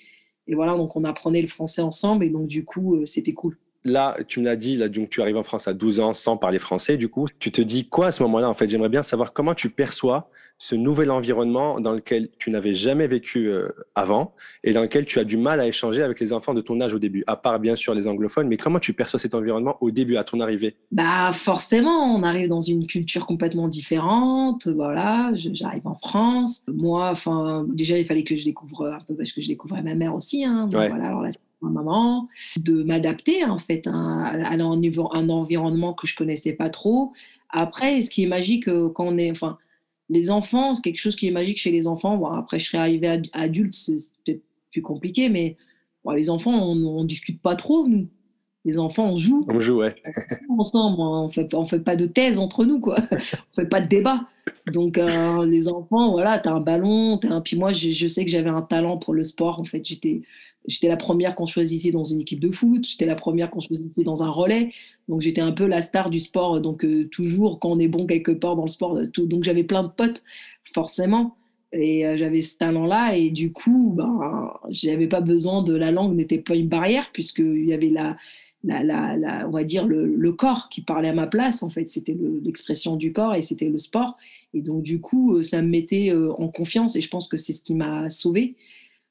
et, 0.47 0.55
voilà, 0.55 0.75
donc 0.75 0.95
on 0.95 1.03
apprenait 1.03 1.41
le 1.41 1.47
français 1.47 1.81
ensemble 1.81 2.25
et 2.25 2.29
donc, 2.29 2.47
du 2.47 2.65
coup, 2.65 2.95
euh, 2.95 3.05
c'était 3.05 3.33
cool 3.33 3.57
là, 3.85 4.17
tu 4.27 4.39
me 4.39 4.45
l'as 4.45 4.55
dit, 4.55 4.77
là, 4.77 4.89
donc 4.89 5.09
tu 5.09 5.21
arrives 5.21 5.37
en 5.37 5.43
France 5.43 5.67
à 5.67 5.73
12 5.73 5.99
ans 5.99 6.13
sans 6.13 6.37
parler 6.37 6.59
français, 6.59 6.97
du 6.97 7.07
coup, 7.07 7.27
tu 7.39 7.51
te 7.51 7.61
dis 7.61 7.87
quoi 7.87 8.07
à 8.07 8.11
ce 8.11 8.23
moment-là 8.23 8.49
En 8.49 8.55
fait, 8.55 8.69
j'aimerais 8.69 8.89
bien 8.89 9.03
savoir 9.03 9.33
comment 9.33 9.53
tu 9.53 9.69
perçois 9.69 10.29
ce 10.57 10.75
nouvel 10.75 11.09
environnement 11.09 11.79
dans 11.79 11.93
lequel 11.93 12.29
tu 12.37 12.51
n'avais 12.51 12.73
jamais 12.73 13.07
vécu 13.07 13.47
euh, 13.47 13.69
avant 13.95 14.35
et 14.65 14.73
dans 14.73 14.81
lequel 14.81 15.05
tu 15.05 15.17
as 15.17 15.23
du 15.23 15.37
mal 15.37 15.61
à 15.61 15.67
échanger 15.67 16.03
avec 16.03 16.19
les 16.19 16.33
enfants 16.33 16.53
de 16.53 16.59
ton 16.59 16.81
âge 16.81 16.93
au 16.93 16.99
début, 16.99 17.23
à 17.27 17.37
part 17.37 17.59
bien 17.59 17.77
sûr 17.77 17.95
les 17.95 18.07
anglophones, 18.07 18.47
mais 18.47 18.57
comment 18.57 18.79
tu 18.79 18.91
perçois 18.91 19.19
cet 19.19 19.35
environnement 19.35 19.77
au 19.79 19.89
début, 19.89 20.17
à 20.17 20.25
ton 20.25 20.41
arrivée? 20.41 20.75
Bah 20.91 21.31
forcément, 21.31 22.13
on 22.13 22.23
arrive 22.23 22.49
dans 22.49 22.59
une 22.59 22.87
culture 22.87 23.25
complètement 23.25 23.69
différente, 23.69 24.67
voilà, 24.67 25.31
j'arrive 25.35 25.87
en 25.87 25.95
France, 25.95 26.65
moi, 26.67 27.09
enfin, 27.09 27.65
déjà 27.69 27.97
il 27.97 28.05
fallait 28.05 28.23
que 28.23 28.35
je 28.35 28.43
découvre 28.43 28.87
un 28.87 28.99
peu 29.07 29.15
parce 29.15 29.31
que 29.31 29.41
je 29.41 29.47
découvrais 29.47 29.81
ma 29.81 29.95
mère 29.95 30.13
aussi, 30.13 30.43
hein, 30.43 30.67
donc 30.67 30.89
voilà, 30.89 31.05
alors 31.05 31.21
là, 31.21 31.29
ma 31.61 31.69
maman, 31.69 32.27
de 32.57 32.83
m'adapter 32.83 33.43
en 33.43 33.57
fait 33.57 33.85
à, 33.87 33.91
un, 33.91 34.59
un, 34.59 35.29
environnement 35.29 35.93
que 35.93 36.07
je 36.07 36.15
connaissais 36.15 36.53
pas 36.53 36.69
trop. 36.69 37.13
Après, 37.49 38.01
ce 38.01 38.09
qui 38.09 38.23
est 38.23 38.27
magique 38.27 38.67
euh, 38.67 38.89
quand 38.89 39.07
on 39.07 39.17
est, 39.17 39.31
enfin, 39.31 39.57
les 40.09 40.31
enfants, 40.31 40.73
c'est 40.73 40.81
quelque 40.81 40.99
chose 40.99 41.15
qui 41.15 41.27
est 41.27 41.31
magique 41.31 41.59
chez 41.59 41.71
les 41.71 41.87
enfants. 41.87 42.17
Bon, 42.17 42.27
après, 42.27 42.59
je 42.59 42.65
serais 42.65 42.77
arrivée 42.77 43.21
adulte, 43.33 43.73
c'est 43.73 43.95
peut-être 44.25 44.41
plus 44.71 44.81
compliqué, 44.81 45.29
mais 45.29 45.57
les 46.15 46.29
enfants, 46.29 46.51
on 46.51 46.75
ne 46.75 47.07
discute 47.07 47.41
pas 47.41 47.55
trop, 47.55 47.87
nous. 47.87 48.07
Les 48.65 48.77
enfants, 48.77 49.13
on 49.13 49.17
joue. 49.17 49.45
On 49.47 49.59
joue, 49.61 49.77
ouais. 49.77 49.95
Ensemble, 50.49 50.97
on 50.99 51.29
fait, 51.29 51.53
on 51.53 51.65
fait 51.65 51.79
pas 51.79 51.95
de 51.95 52.05
thèse 52.05 52.39
entre 52.39 52.65
nous, 52.65 52.79
quoi. 52.79 52.97
on 53.11 53.55
fait 53.55 53.69
pas 53.69 53.79
de 53.79 53.87
débat. 53.87 54.27
Donc, 54.73 54.97
euh, 54.97 55.45
les 55.45 55.69
enfants, 55.69 56.11
voilà, 56.11 56.39
tu 56.39 56.49
as 56.49 56.53
un 56.53 56.59
ballon, 56.59 57.17
as 57.23 57.27
un... 57.27 57.41
puis 57.41 57.57
moi, 57.57 57.71
je, 57.71 57.91
je 57.91 58.07
sais 58.07 58.25
que 58.25 58.31
j'avais 58.31 58.49
un 58.49 58.61
talent 58.61 58.97
pour 58.97 59.13
le 59.13 59.23
sport. 59.23 59.59
En 59.59 59.63
fait, 59.63 59.85
j'étais 59.85 60.23
J'étais 60.67 60.87
la 60.87 60.97
première 60.97 61.35
qu'on 61.35 61.45
choisissait 61.45 61.91
dans 61.91 62.03
une 62.03 62.21
équipe 62.21 62.39
de 62.39 62.51
foot, 62.51 62.85
j'étais 62.85 63.05
la 63.05 63.15
première 63.15 63.49
qu'on 63.49 63.59
choisissait 63.59 64.03
dans 64.03 64.23
un 64.23 64.29
relais. 64.29 64.71
Donc 65.07 65.21
j'étais 65.21 65.41
un 65.41 65.51
peu 65.51 65.65
la 65.65 65.81
star 65.81 66.09
du 66.09 66.19
sport. 66.19 66.59
Donc 66.59 66.83
euh, 66.83 67.07
toujours 67.09 67.59
quand 67.59 67.71
on 67.71 67.79
est 67.79 67.87
bon 67.87 68.05
quelque 68.05 68.31
part 68.31 68.55
dans 68.55 68.63
le 68.63 68.69
sport, 68.69 68.97
euh, 68.97 69.07
tout, 69.07 69.25
donc 69.25 69.43
j'avais 69.43 69.63
plein 69.63 69.83
de 69.83 69.89
potes, 69.89 70.23
forcément. 70.73 71.35
Et 71.71 72.05
euh, 72.05 72.17
j'avais 72.17 72.41
ce 72.41 72.57
talent-là. 72.57 73.15
Et 73.15 73.29
du 73.29 73.51
coup, 73.51 73.93
ben, 73.95 74.51
j'avais 74.69 75.07
pas 75.07 75.21
besoin 75.21 75.63
de 75.63 75.73
la 75.73 75.91
langue, 75.91 76.15
n'était 76.15 76.39
pas 76.39 76.55
une 76.55 76.67
barrière, 76.67 77.09
puisqu'il 77.13 77.65
y 77.65 77.73
avait 77.73 77.89
la, 77.89 78.17
la, 78.63 78.83
la, 78.83 79.47
on 79.47 79.51
va 79.51 79.63
dire 79.63 79.87
le, 79.87 80.13
le, 80.13 80.31
corps 80.33 80.67
qui 80.69 80.81
parlait 80.81 81.09
à 81.09 81.13
ma 81.13 81.27
place. 81.27 81.63
En 81.63 81.69
fait, 81.69 81.87
c'était 81.87 82.17
l'expression 82.43 82.97
du 82.97 83.13
corps 83.13 83.33
et 83.33 83.41
c'était 83.41 83.69
le 83.69 83.77
sport. 83.77 84.17
Et 84.53 84.61
donc, 84.61 84.83
du 84.83 84.99
coup, 84.99 85.41
ça 85.41 85.61
me 85.61 85.67
mettait 85.69 86.13
en 86.13 86.49
confiance. 86.49 86.95
Et 86.95 87.01
je 87.01 87.09
pense 87.09 87.27
que 87.27 87.37
c'est 87.37 87.53
ce 87.53 87.61
qui 87.61 87.75
m'a 87.75 88.09
sauvée 88.09 88.55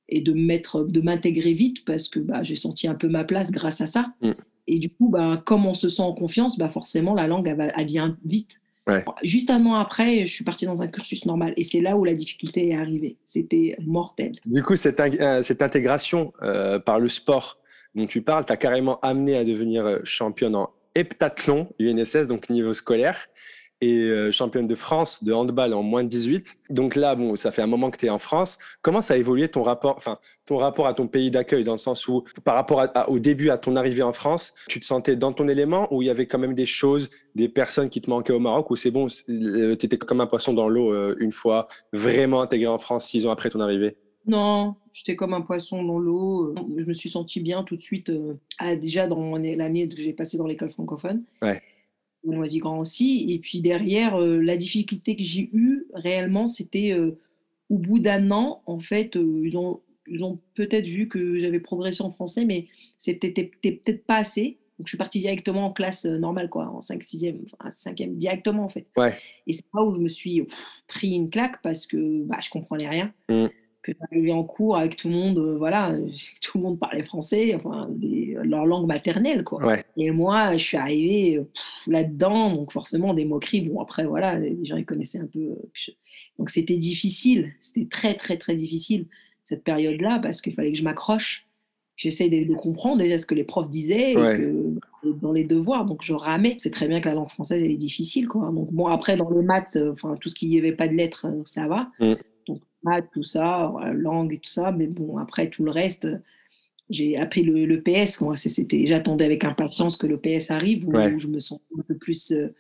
et 0.08 0.20
de 0.20 0.32
mettre, 0.32 0.84
de 0.84 1.00
m'intégrer 1.00 1.52
vite 1.52 1.84
parce 1.84 2.08
que 2.08 2.18
bah, 2.18 2.42
j'ai 2.42 2.56
senti 2.56 2.88
un 2.88 2.94
peu 2.94 3.08
ma 3.08 3.24
place 3.24 3.50
grâce 3.50 3.80
à 3.80 3.86
ça. 3.86 4.12
Mm. 4.22 4.32
Et 4.66 4.78
du 4.78 4.90
coup, 4.90 5.08
bah, 5.08 5.42
comme 5.44 5.66
on 5.66 5.74
se 5.74 5.88
sent 5.88 6.02
en 6.02 6.12
confiance, 6.12 6.58
bah, 6.58 6.68
forcément, 6.68 7.14
la 7.14 7.26
langue, 7.26 7.48
elle, 7.48 7.86
vient 7.86 8.16
vite. 8.24 8.60
Juste 9.22 9.50
un 9.50 9.64
an 9.66 9.74
après, 9.74 10.20
je 10.26 10.32
suis 10.32 10.44
partie 10.44 10.64
dans 10.64 10.80
un 10.80 10.86
cursus 10.86 11.26
normal. 11.26 11.52
Et 11.58 11.62
c'est 11.62 11.82
là 11.82 11.96
où 11.96 12.04
la 12.04 12.14
difficulté 12.14 12.70
est 12.70 12.74
arrivée. 12.74 13.16
C'était 13.26 13.76
mortel. 13.84 14.32
Du 14.46 14.62
coup, 14.62 14.76
cette, 14.76 14.98
euh, 15.00 15.42
cette 15.42 15.60
intégration 15.60 16.32
euh, 16.42 16.78
par 16.78 16.98
le 16.98 17.08
sport 17.08 17.58
dont 17.94 18.06
tu 18.06 18.22
parles, 18.22 18.46
t'a 18.46 18.56
carrément 18.56 18.98
amené 19.00 19.36
à 19.36 19.44
devenir 19.44 19.84
euh, 19.84 19.98
championne 20.04 20.54
en 20.54 20.70
heptathlon 20.94 21.68
UNSS, 21.78 22.28
donc 22.28 22.48
niveau 22.48 22.72
scolaire 22.72 23.28
et 23.80 24.10
euh, 24.10 24.32
championne 24.32 24.66
de 24.66 24.74
France 24.74 25.22
de 25.22 25.32
handball 25.32 25.72
en 25.72 25.82
moins 25.82 26.02
de 26.02 26.08
18. 26.08 26.58
Donc 26.70 26.96
là, 26.96 27.14
bon, 27.14 27.36
ça 27.36 27.52
fait 27.52 27.62
un 27.62 27.66
moment 27.66 27.90
que 27.90 27.98
tu 27.98 28.06
es 28.06 28.10
en 28.10 28.18
France. 28.18 28.58
Comment 28.82 29.00
ça 29.00 29.14
a 29.14 29.16
évolué 29.16 29.48
ton 29.48 29.62
rapport, 29.62 29.94
enfin, 29.96 30.18
ton 30.46 30.56
rapport 30.56 30.86
à 30.86 30.94
ton 30.94 31.06
pays 31.06 31.30
d'accueil 31.30 31.62
dans 31.62 31.72
le 31.72 31.78
sens 31.78 32.08
où, 32.08 32.24
par 32.44 32.54
rapport 32.54 32.84
au 33.08 33.18
début 33.18 33.50
à 33.50 33.58
ton 33.58 33.76
arrivée 33.76 34.02
en 34.02 34.12
France, 34.12 34.54
tu 34.68 34.80
te 34.80 34.84
sentais 34.84 35.14
dans 35.14 35.32
ton 35.32 35.48
élément 35.48 35.92
ou 35.92 36.02
il 36.02 36.06
y 36.06 36.10
avait 36.10 36.26
quand 36.26 36.38
même 36.38 36.54
des 36.54 36.66
choses, 36.66 37.10
des 37.34 37.48
personnes 37.48 37.88
qui 37.88 38.00
te 38.00 38.10
manquaient 38.10 38.32
au 38.32 38.40
Maroc 38.40 38.70
ou 38.70 38.76
c'est 38.76 38.90
bon, 38.90 39.06
euh, 39.28 39.76
tu 39.76 39.86
étais 39.86 39.96
comme 39.96 40.20
un 40.20 40.26
poisson 40.26 40.52
dans 40.52 40.68
l'eau 40.68 40.92
euh, 40.92 41.14
une 41.20 41.32
fois 41.32 41.68
vraiment 41.92 42.40
intégré 42.40 42.68
en 42.68 42.78
France 42.78 43.06
six 43.06 43.26
ans 43.26 43.30
après 43.30 43.50
ton 43.50 43.60
arrivée? 43.60 43.96
Non, 44.26 44.74
j'étais 44.92 45.16
comme 45.16 45.32
un 45.32 45.40
poisson 45.40 45.82
dans 45.82 45.98
l'eau. 45.98 46.54
Je 46.76 46.84
me 46.84 46.92
suis 46.92 47.08
sentie 47.08 47.40
bien 47.40 47.62
tout 47.62 47.76
de 47.76 47.80
suite, 47.80 48.12
déjà 48.78 49.06
dans 49.06 49.38
l'année 49.38 49.88
que 49.88 49.96
j'ai 49.96 50.12
passée 50.12 50.36
dans 50.36 50.46
l'école 50.46 50.70
francophone. 50.70 51.22
Ouais. 51.40 51.62
Noisy-Grand 52.24 52.78
aussi. 52.78 53.32
Et 53.32 53.38
puis 53.38 53.60
derrière, 53.60 54.16
euh, 54.16 54.40
la 54.40 54.56
difficulté 54.56 55.16
que 55.16 55.22
j'ai 55.22 55.50
eue 55.52 55.86
réellement, 55.92 56.48
c'était 56.48 56.92
euh, 56.92 57.18
au 57.70 57.78
bout 57.78 57.98
d'un 57.98 58.30
an, 58.30 58.62
en 58.66 58.78
fait, 58.78 59.16
euh, 59.16 59.42
ils 59.44 59.56
ont, 59.56 59.80
ils 60.06 60.24
ont 60.24 60.40
peut-être 60.54 60.86
vu 60.86 61.08
que 61.08 61.38
j'avais 61.38 61.60
progressé 61.60 62.02
en 62.02 62.10
français, 62.10 62.44
mais 62.44 62.66
c'était 62.96 63.30
peut-être 63.30 64.04
pas 64.04 64.16
assez. 64.16 64.58
Donc 64.78 64.86
je 64.86 64.90
suis 64.90 64.98
partie 64.98 65.18
directement 65.18 65.66
en 65.66 65.72
classe 65.72 66.04
normale, 66.04 66.48
quoi, 66.48 66.66
en 66.68 66.80
5 66.80 67.02
6e, 67.02 67.36
enfin 67.52 67.68
5e, 67.68 68.14
directement 68.14 68.64
en 68.64 68.68
fait. 68.68 68.86
Ouais. 68.96 69.18
Et 69.48 69.52
c'est 69.52 69.64
là 69.74 69.82
où 69.82 69.92
je 69.92 70.00
me 70.00 70.08
suis 70.08 70.46
pris 70.86 71.10
une 71.10 71.30
claque 71.30 71.60
parce 71.62 71.86
que 71.86 72.22
bah, 72.22 72.38
je 72.40 72.48
comprenais 72.50 72.88
rien. 72.88 73.12
Mmh. 73.28 73.46
Que 73.82 73.92
j'arrivais 74.00 74.32
en 74.32 74.44
cours 74.44 74.76
avec 74.76 74.96
tout 74.96 75.08
le 75.08 75.14
monde, 75.14 75.38
voilà, 75.58 75.96
tout 76.42 76.58
le 76.58 76.64
monde 76.64 76.78
parlait 76.78 77.02
français, 77.02 77.54
enfin, 77.56 77.88
des, 77.90 78.17
leur 78.44 78.66
langue 78.66 78.86
maternelle, 78.86 79.44
quoi. 79.44 79.76
Et 79.96 80.10
moi, 80.10 80.56
je 80.56 80.64
suis 80.64 80.76
arrivée 80.76 81.40
là-dedans, 81.86 82.54
donc 82.54 82.72
forcément 82.72 83.14
des 83.14 83.24
moqueries. 83.24 83.62
Bon, 83.62 83.80
après, 83.80 84.04
voilà, 84.04 84.38
les 84.38 84.64
gens, 84.64 84.76
ils 84.76 84.86
connaissaient 84.86 85.18
un 85.18 85.26
peu. 85.26 85.56
Donc 86.38 86.50
c'était 86.50 86.76
difficile, 86.76 87.52
c'était 87.58 87.86
très, 87.86 88.14
très, 88.14 88.36
très 88.36 88.54
difficile 88.54 89.06
cette 89.44 89.64
période-là, 89.64 90.18
parce 90.18 90.42
qu'il 90.42 90.52
fallait 90.52 90.72
que 90.72 90.78
je 90.78 90.84
m'accroche. 90.84 91.46
J'essaie 91.96 92.28
de, 92.28 92.54
comprendre 92.54 92.98
déjà 92.98 93.18
ce 93.18 93.26
que 93.26 93.34
les 93.34 93.44
profs 93.44 93.68
disaient 93.68 94.14
dans 95.02 95.32
les 95.32 95.44
devoirs, 95.44 95.84
donc 95.84 96.02
je 96.02 96.12
ramais. 96.12 96.54
C'est 96.58 96.70
très 96.70 96.86
bien 96.86 97.00
que 97.00 97.08
la 97.08 97.14
langue 97.14 97.30
française, 97.30 97.62
elle 97.62 97.72
est 97.72 97.76
difficile, 97.76 98.28
quoi. 98.28 98.52
Donc 98.54 98.72
bon, 98.72 98.86
après, 98.86 99.16
dans 99.16 99.30
les 99.30 99.42
maths, 99.42 99.78
enfin, 99.92 100.16
tout 100.20 100.28
ce 100.28 100.34
qui 100.34 100.48
n'y 100.48 100.58
avait 100.58 100.72
pas 100.72 100.86
de 100.86 100.94
lettres, 100.94 101.26
ça 101.44 101.66
va. 101.66 101.90
Mm. 101.98 102.14
Donc 102.46 102.60
maths, 102.82 103.08
tout 103.12 103.24
ça, 103.24 103.72
langue 103.94 104.34
et 104.34 104.38
tout 104.38 104.50
ça, 104.50 104.70
mais 104.70 104.86
bon, 104.86 105.16
après, 105.16 105.50
tout 105.50 105.64
le 105.64 105.72
reste 105.72 106.06
j'ai 106.90 107.16
appris 107.16 107.42
le, 107.42 107.80
PS. 107.80 108.20
Moi, 108.20 108.36
c'était, 108.36 108.86
j'attendais 108.86 109.24
avec 109.24 109.44
impatience 109.44 109.96
que 109.96 110.06
le 110.06 110.18
PS 110.18 110.50
arrive, 110.50 110.86
où, 110.88 111.18
je 111.18 111.28
me 111.28 111.38
sens 111.38 111.60
un 111.78 111.82
peu 111.82 111.94
plus 111.94 112.32
euh, 112.32 112.54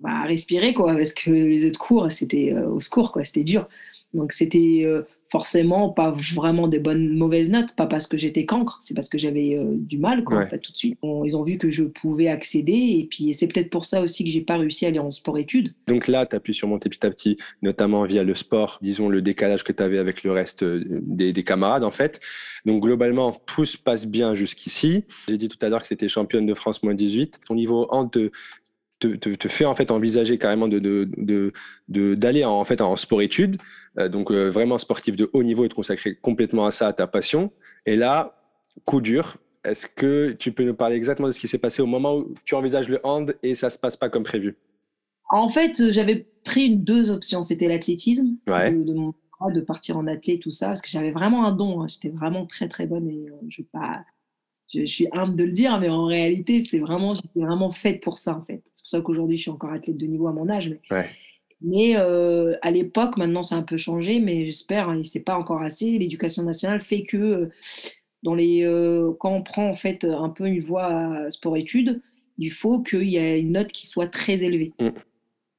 bah, 0.00 0.22
respirer, 0.22 0.74
quoi, 0.74 0.94
parce 0.94 1.12
que 1.12 1.30
les 1.30 1.64
autres 1.64 1.78
cours, 1.78 2.10
c'était 2.10 2.52
euh, 2.52 2.68
au 2.68 2.80
secours, 2.80 3.12
quoi, 3.12 3.24
c'était 3.24 3.44
dur. 3.44 3.68
Donc, 4.14 4.32
c'était 4.32 4.82
euh, 4.84 5.02
forcément 5.32 5.88
pas 5.88 6.10
vraiment 6.10 6.68
des 6.68 6.78
bonnes 6.78 7.16
mauvaises 7.16 7.50
notes, 7.50 7.74
pas 7.74 7.86
parce 7.86 8.06
que 8.06 8.18
j'étais 8.18 8.44
cancre, 8.44 8.76
c'est 8.82 8.92
parce 8.92 9.08
que 9.08 9.16
j'avais 9.16 9.56
euh, 9.56 9.64
du 9.76 9.96
mal 9.96 10.24
quoi, 10.24 10.44
tout 10.44 10.70
de 10.70 10.76
suite. 10.76 10.98
ils 11.02 11.34
ont 11.34 11.42
vu 11.42 11.56
que 11.56 11.70
je 11.70 11.84
pouvais 11.84 12.28
accéder 12.28 12.72
et 12.72 13.08
puis 13.10 13.32
c'est 13.32 13.46
peut-être 13.46 13.70
pour 13.70 13.86
ça 13.86 14.02
aussi 14.02 14.24
que 14.24 14.30
j'ai 14.30 14.42
pas 14.42 14.58
réussi 14.58 14.84
à 14.84 14.88
aller 14.88 14.98
en 14.98 15.10
sport-études. 15.10 15.72
Donc 15.88 16.06
là, 16.06 16.26
tu 16.26 16.36
as 16.36 16.40
pu 16.40 16.52
surmonter 16.52 16.90
petit 16.90 17.06
à 17.06 17.10
petit, 17.10 17.38
notamment 17.62 18.04
via 18.04 18.24
le 18.24 18.34
sport, 18.34 18.78
disons 18.82 19.08
le 19.08 19.22
décalage 19.22 19.64
que 19.64 19.72
tu 19.72 19.82
avais 19.82 19.98
avec 19.98 20.22
le 20.22 20.32
reste 20.32 20.64
euh, 20.64 20.84
des, 20.86 21.32
camarades 21.42 21.84
en 21.84 21.90
fait. 21.90 22.20
Donc 22.66 22.82
globalement, 22.82 23.32
tout 23.46 23.64
se 23.64 23.78
passe 23.78 24.06
bien 24.06 24.34
jusqu'ici. 24.34 25.04
J'ai 25.28 25.38
dit 25.38 25.48
tout 25.48 25.58
à 25.62 25.70
l'heure 25.70 25.82
que 25.82 25.88
tu 25.88 25.94
étais 25.94 26.08
championne 26.08 26.44
de 26.44 26.54
France 26.54 26.82
moins 26.82 26.94
18. 26.94 27.40
Ton 27.48 27.54
niveau 27.54 27.86
en 27.88 28.06
te, 28.06 28.30
te, 29.08 29.48
fait 29.48 29.64
en 29.64 29.74
fait 29.74 29.90
envisager 29.90 30.38
carrément 30.38 30.68
de, 30.68 30.78
de, 30.78 32.14
d'aller 32.14 32.44
en, 32.44 32.64
fait 32.64 32.80
en 32.80 32.96
sport-études. 32.96 33.60
Euh, 33.98 34.08
donc 34.08 34.30
euh, 34.30 34.48
vraiment 34.48 34.78
sportif 34.78 35.16
de 35.16 35.28
haut 35.32 35.42
niveau 35.42 35.64
et 35.64 35.68
de 35.68 35.74
consacrer 35.74 36.16
complètement 36.16 36.66
à 36.66 36.70
ça, 36.70 36.88
à 36.88 36.92
ta 36.92 37.06
passion. 37.06 37.52
Et 37.86 37.96
là, 37.96 38.42
coup 38.84 39.00
dur. 39.00 39.36
Est-ce 39.64 39.86
que 39.86 40.32
tu 40.32 40.50
peux 40.50 40.64
nous 40.64 40.74
parler 40.74 40.96
exactement 40.96 41.28
de 41.28 41.32
ce 41.32 41.38
qui 41.38 41.46
s'est 41.46 41.58
passé 41.58 41.82
au 41.82 41.86
moment 41.86 42.16
où 42.16 42.34
tu 42.44 42.54
envisages 42.54 42.88
le 42.88 42.98
hand 43.04 43.36
et 43.42 43.54
ça 43.54 43.70
se 43.70 43.78
passe 43.78 43.96
pas 43.96 44.08
comme 44.08 44.24
prévu? 44.24 44.56
En 45.30 45.48
fait, 45.48 45.90
j'avais 45.92 46.26
pris 46.44 46.76
deux 46.76 47.10
options. 47.10 47.42
C'était 47.42 47.68
l'athlétisme, 47.68 48.36
de, 48.46 49.52
de, 49.54 49.60
partir 49.60 49.96
en 49.96 50.06
athlète, 50.06 50.40
tout 50.40 50.50
ça, 50.50 50.66
parce 50.66 50.82
que 50.82 50.88
j'avais 50.88 51.12
vraiment 51.12 51.46
un 51.46 51.52
don. 51.52 51.80
Hein. 51.80 51.86
J'étais 51.86 52.08
vraiment 52.08 52.44
très 52.44 52.66
très 52.66 52.86
bonne 52.86 53.08
et 53.08 53.28
euh, 53.30 53.34
je 53.48 53.62
pas. 53.62 54.04
Je, 54.74 54.84
suis 54.84 55.06
humble 55.12 55.36
de 55.36 55.44
le 55.44 55.52
dire, 55.52 55.78
mais 55.80 55.88
en 55.88 56.06
réalité, 56.06 56.60
c'est 56.60 56.78
vraiment, 56.78 57.14
j'étais 57.14 57.40
vraiment 57.40 57.70
faite 57.70 58.00
pour 58.00 58.18
ça 58.18 58.36
en 58.36 58.42
fait. 58.42 58.62
C'est 58.72 58.82
pour 58.82 58.90
ça 58.90 59.00
qu'aujourd'hui, 59.00 59.36
je 59.36 59.42
suis 59.42 59.50
encore 59.50 59.72
athlète 59.72 59.96
de 59.96 60.06
niveau 60.06 60.28
à 60.28 60.32
mon 60.32 60.48
âge. 60.48 60.70
Mais 60.90 61.06
mais 61.62 61.94
euh, 61.96 62.56
à 62.60 62.70
l'époque, 62.70 63.16
maintenant, 63.16 63.42
ça 63.42 63.54
a 63.54 63.58
un 63.58 63.62
peu 63.62 63.76
changé, 63.76 64.18
mais 64.18 64.44
j'espère, 64.44 64.88
hein, 64.88 65.00
il 65.02 65.22
pas 65.22 65.36
encore 65.36 65.62
assez. 65.62 65.96
L'éducation 65.96 66.42
nationale 66.42 66.80
fait 66.80 67.04
que 67.04 67.16
euh, 67.16 67.52
dans 68.24 68.34
les, 68.34 68.64
euh, 68.64 69.12
quand 69.20 69.32
on 69.32 69.42
prend 69.42 69.68
en 69.68 69.74
fait 69.74 70.04
un 70.04 70.28
peu 70.28 70.46
une 70.46 70.60
voie 70.60 71.30
sport-études, 71.30 72.02
il 72.38 72.50
faut 72.50 72.82
qu'il 72.82 73.08
y 73.08 73.16
ait 73.16 73.38
une 73.38 73.52
note 73.52 73.70
qui 73.70 73.86
soit 73.86 74.08
très 74.08 74.42
élevée 74.42 74.72
mm. 74.80 74.88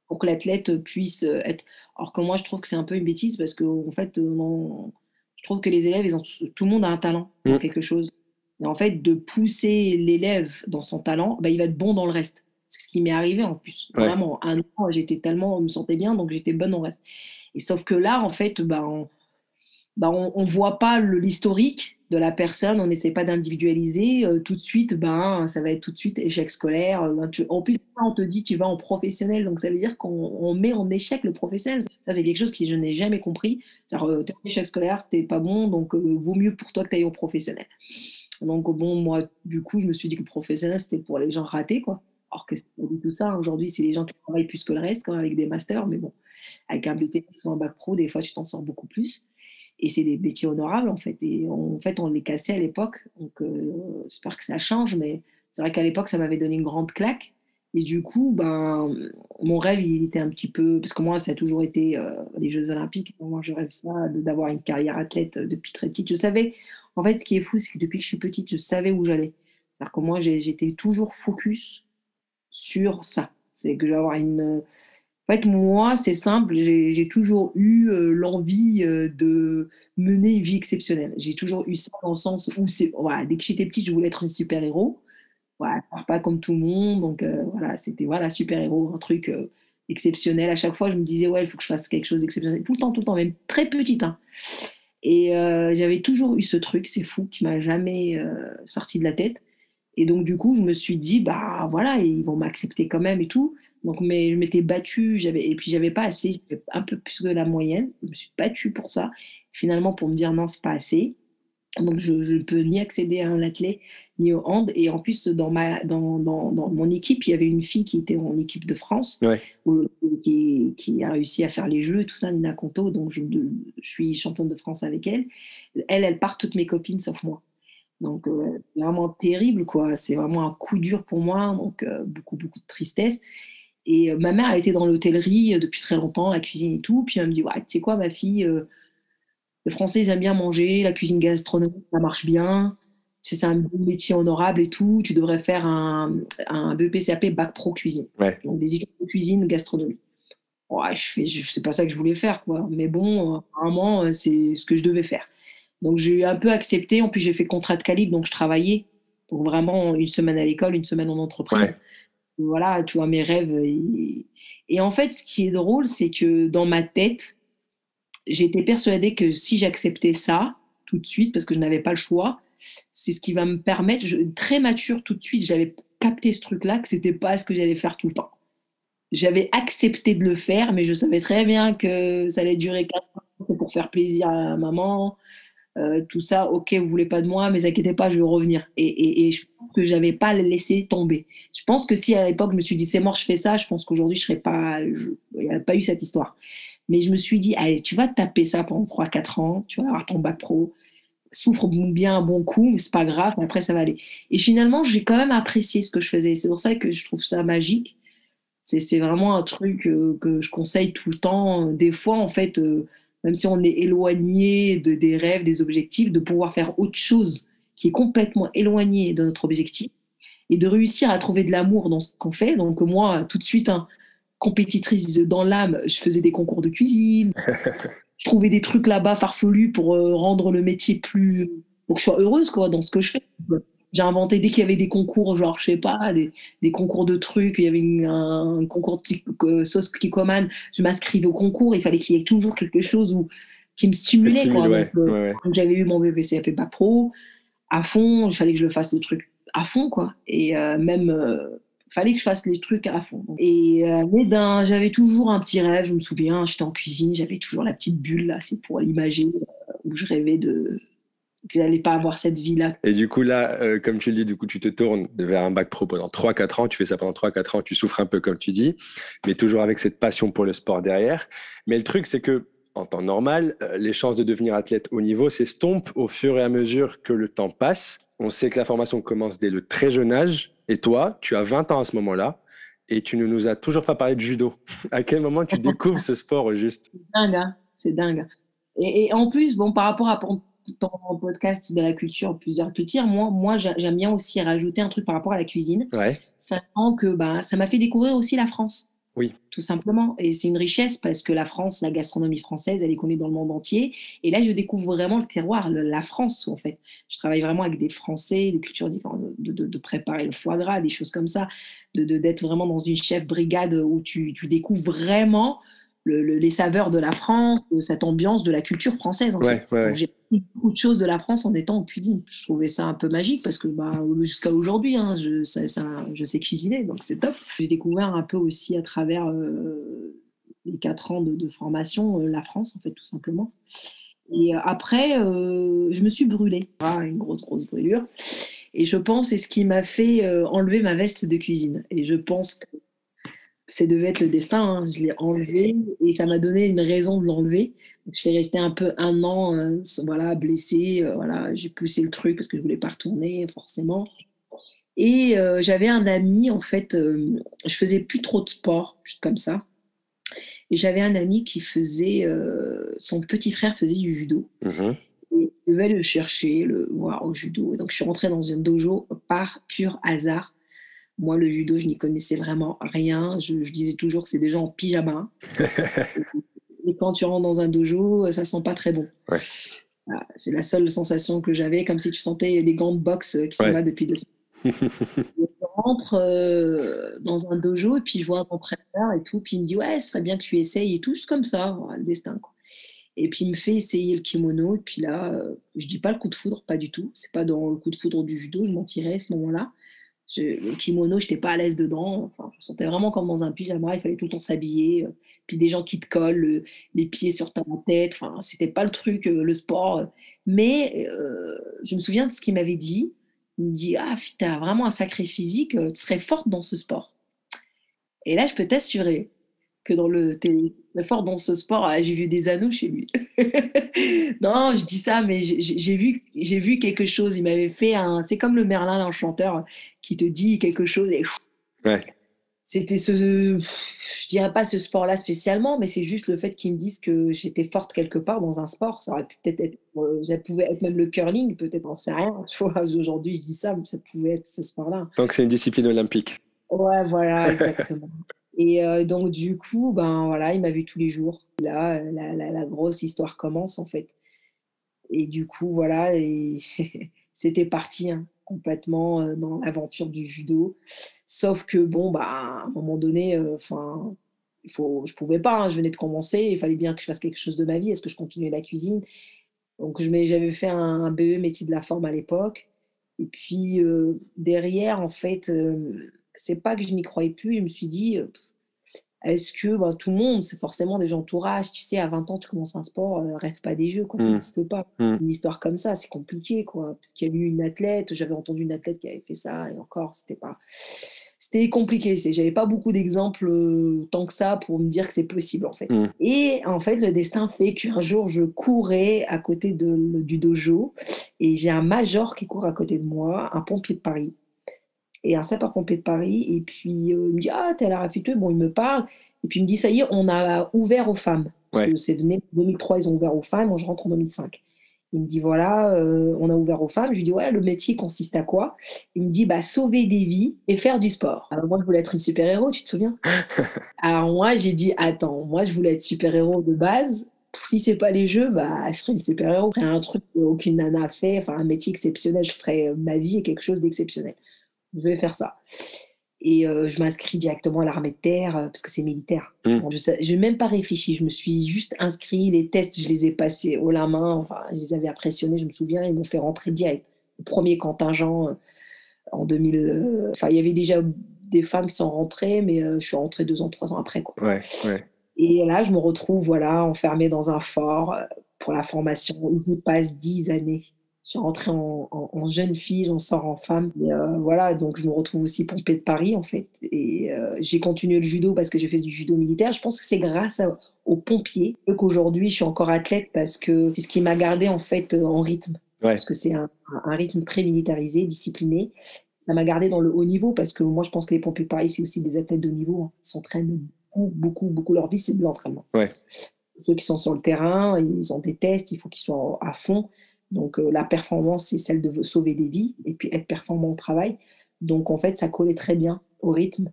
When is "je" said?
2.35-2.43, 4.17-5.43, 32.65-32.75, 39.79-39.87, 63.43-63.53, 66.09-66.15, 68.03-68.09, 68.49-68.57, 73.85-73.91, 83.87-83.93, 90.89-90.97, 91.63-91.67, 100.55-100.61, 104.31-104.35, 108.01-108.07, 111.99-112.13, 123.11-123.21, 123.81-123.89, 150.93-151.11, 151.25-151.49, 151.91-151.97, 154.75-154.83, 158.25-158.31, 171.53-171.59, 180.83-180.93, 188.09-188.17, 189.31-189.47, 191.55-191.63, 192.51-192.57, 193.15-193.25, 193.57-193.65, 194.15-194.23, 197.01-197.11, 205.99-206.09, 206.91-207.05, 210.39-210.49, 225.85-225.97, 228.17-228.25, 231.99-232.05, 233.01-233.11, 235.59-235.65, 240.75-240.81, 248.59-248.67, 252.19-252.23, 255.85-255.93, 259.95-260.05, 304.41-304.51, 307.09-307.19, 322.25-322.43, 325.15-325.43, 325.43-326.23, 335.11-336.03, 338.85-338.97, 342.03-342.15, 344.89-345.03, 348.11-348.19, 352.57-352.61, 356.95-357.75, 365.65-365.71, 367.91-367.95, 371.77-371.87, 373.39-373.53, 384.65-385.65, 388.19-388.25, 395.75-395.85, 398.63-398.71, 401.19-401.25, 402.37-402.43, 411.83-411.95, 418.47-418.53, 424.75-424.85, 433.13-434.27, 443.35-443.41, 465.07-465.13, 465.69-465.77, 467.01-467.05, 468.09-468.15, 476.83-476.93, 477.57-477.61, 498.27-498.43, 513.77-513.85, 517.13-517.17, 521.79-521.85, 525.63-525.73, 528.91-528.99, 529.75-529.81, 532.43-532.51, 534.95-535.01, 536.89-536.99, 539.89-540.31, 541.13-541.23, 542.99-543.07, 544.71-544.79, 545.57-545.65, 552.81-553.05, 555.83-555.91, 561.33-561.39, 564.97-565.05, 569.71-569.81, 572.49-572.53, 581.03-581.09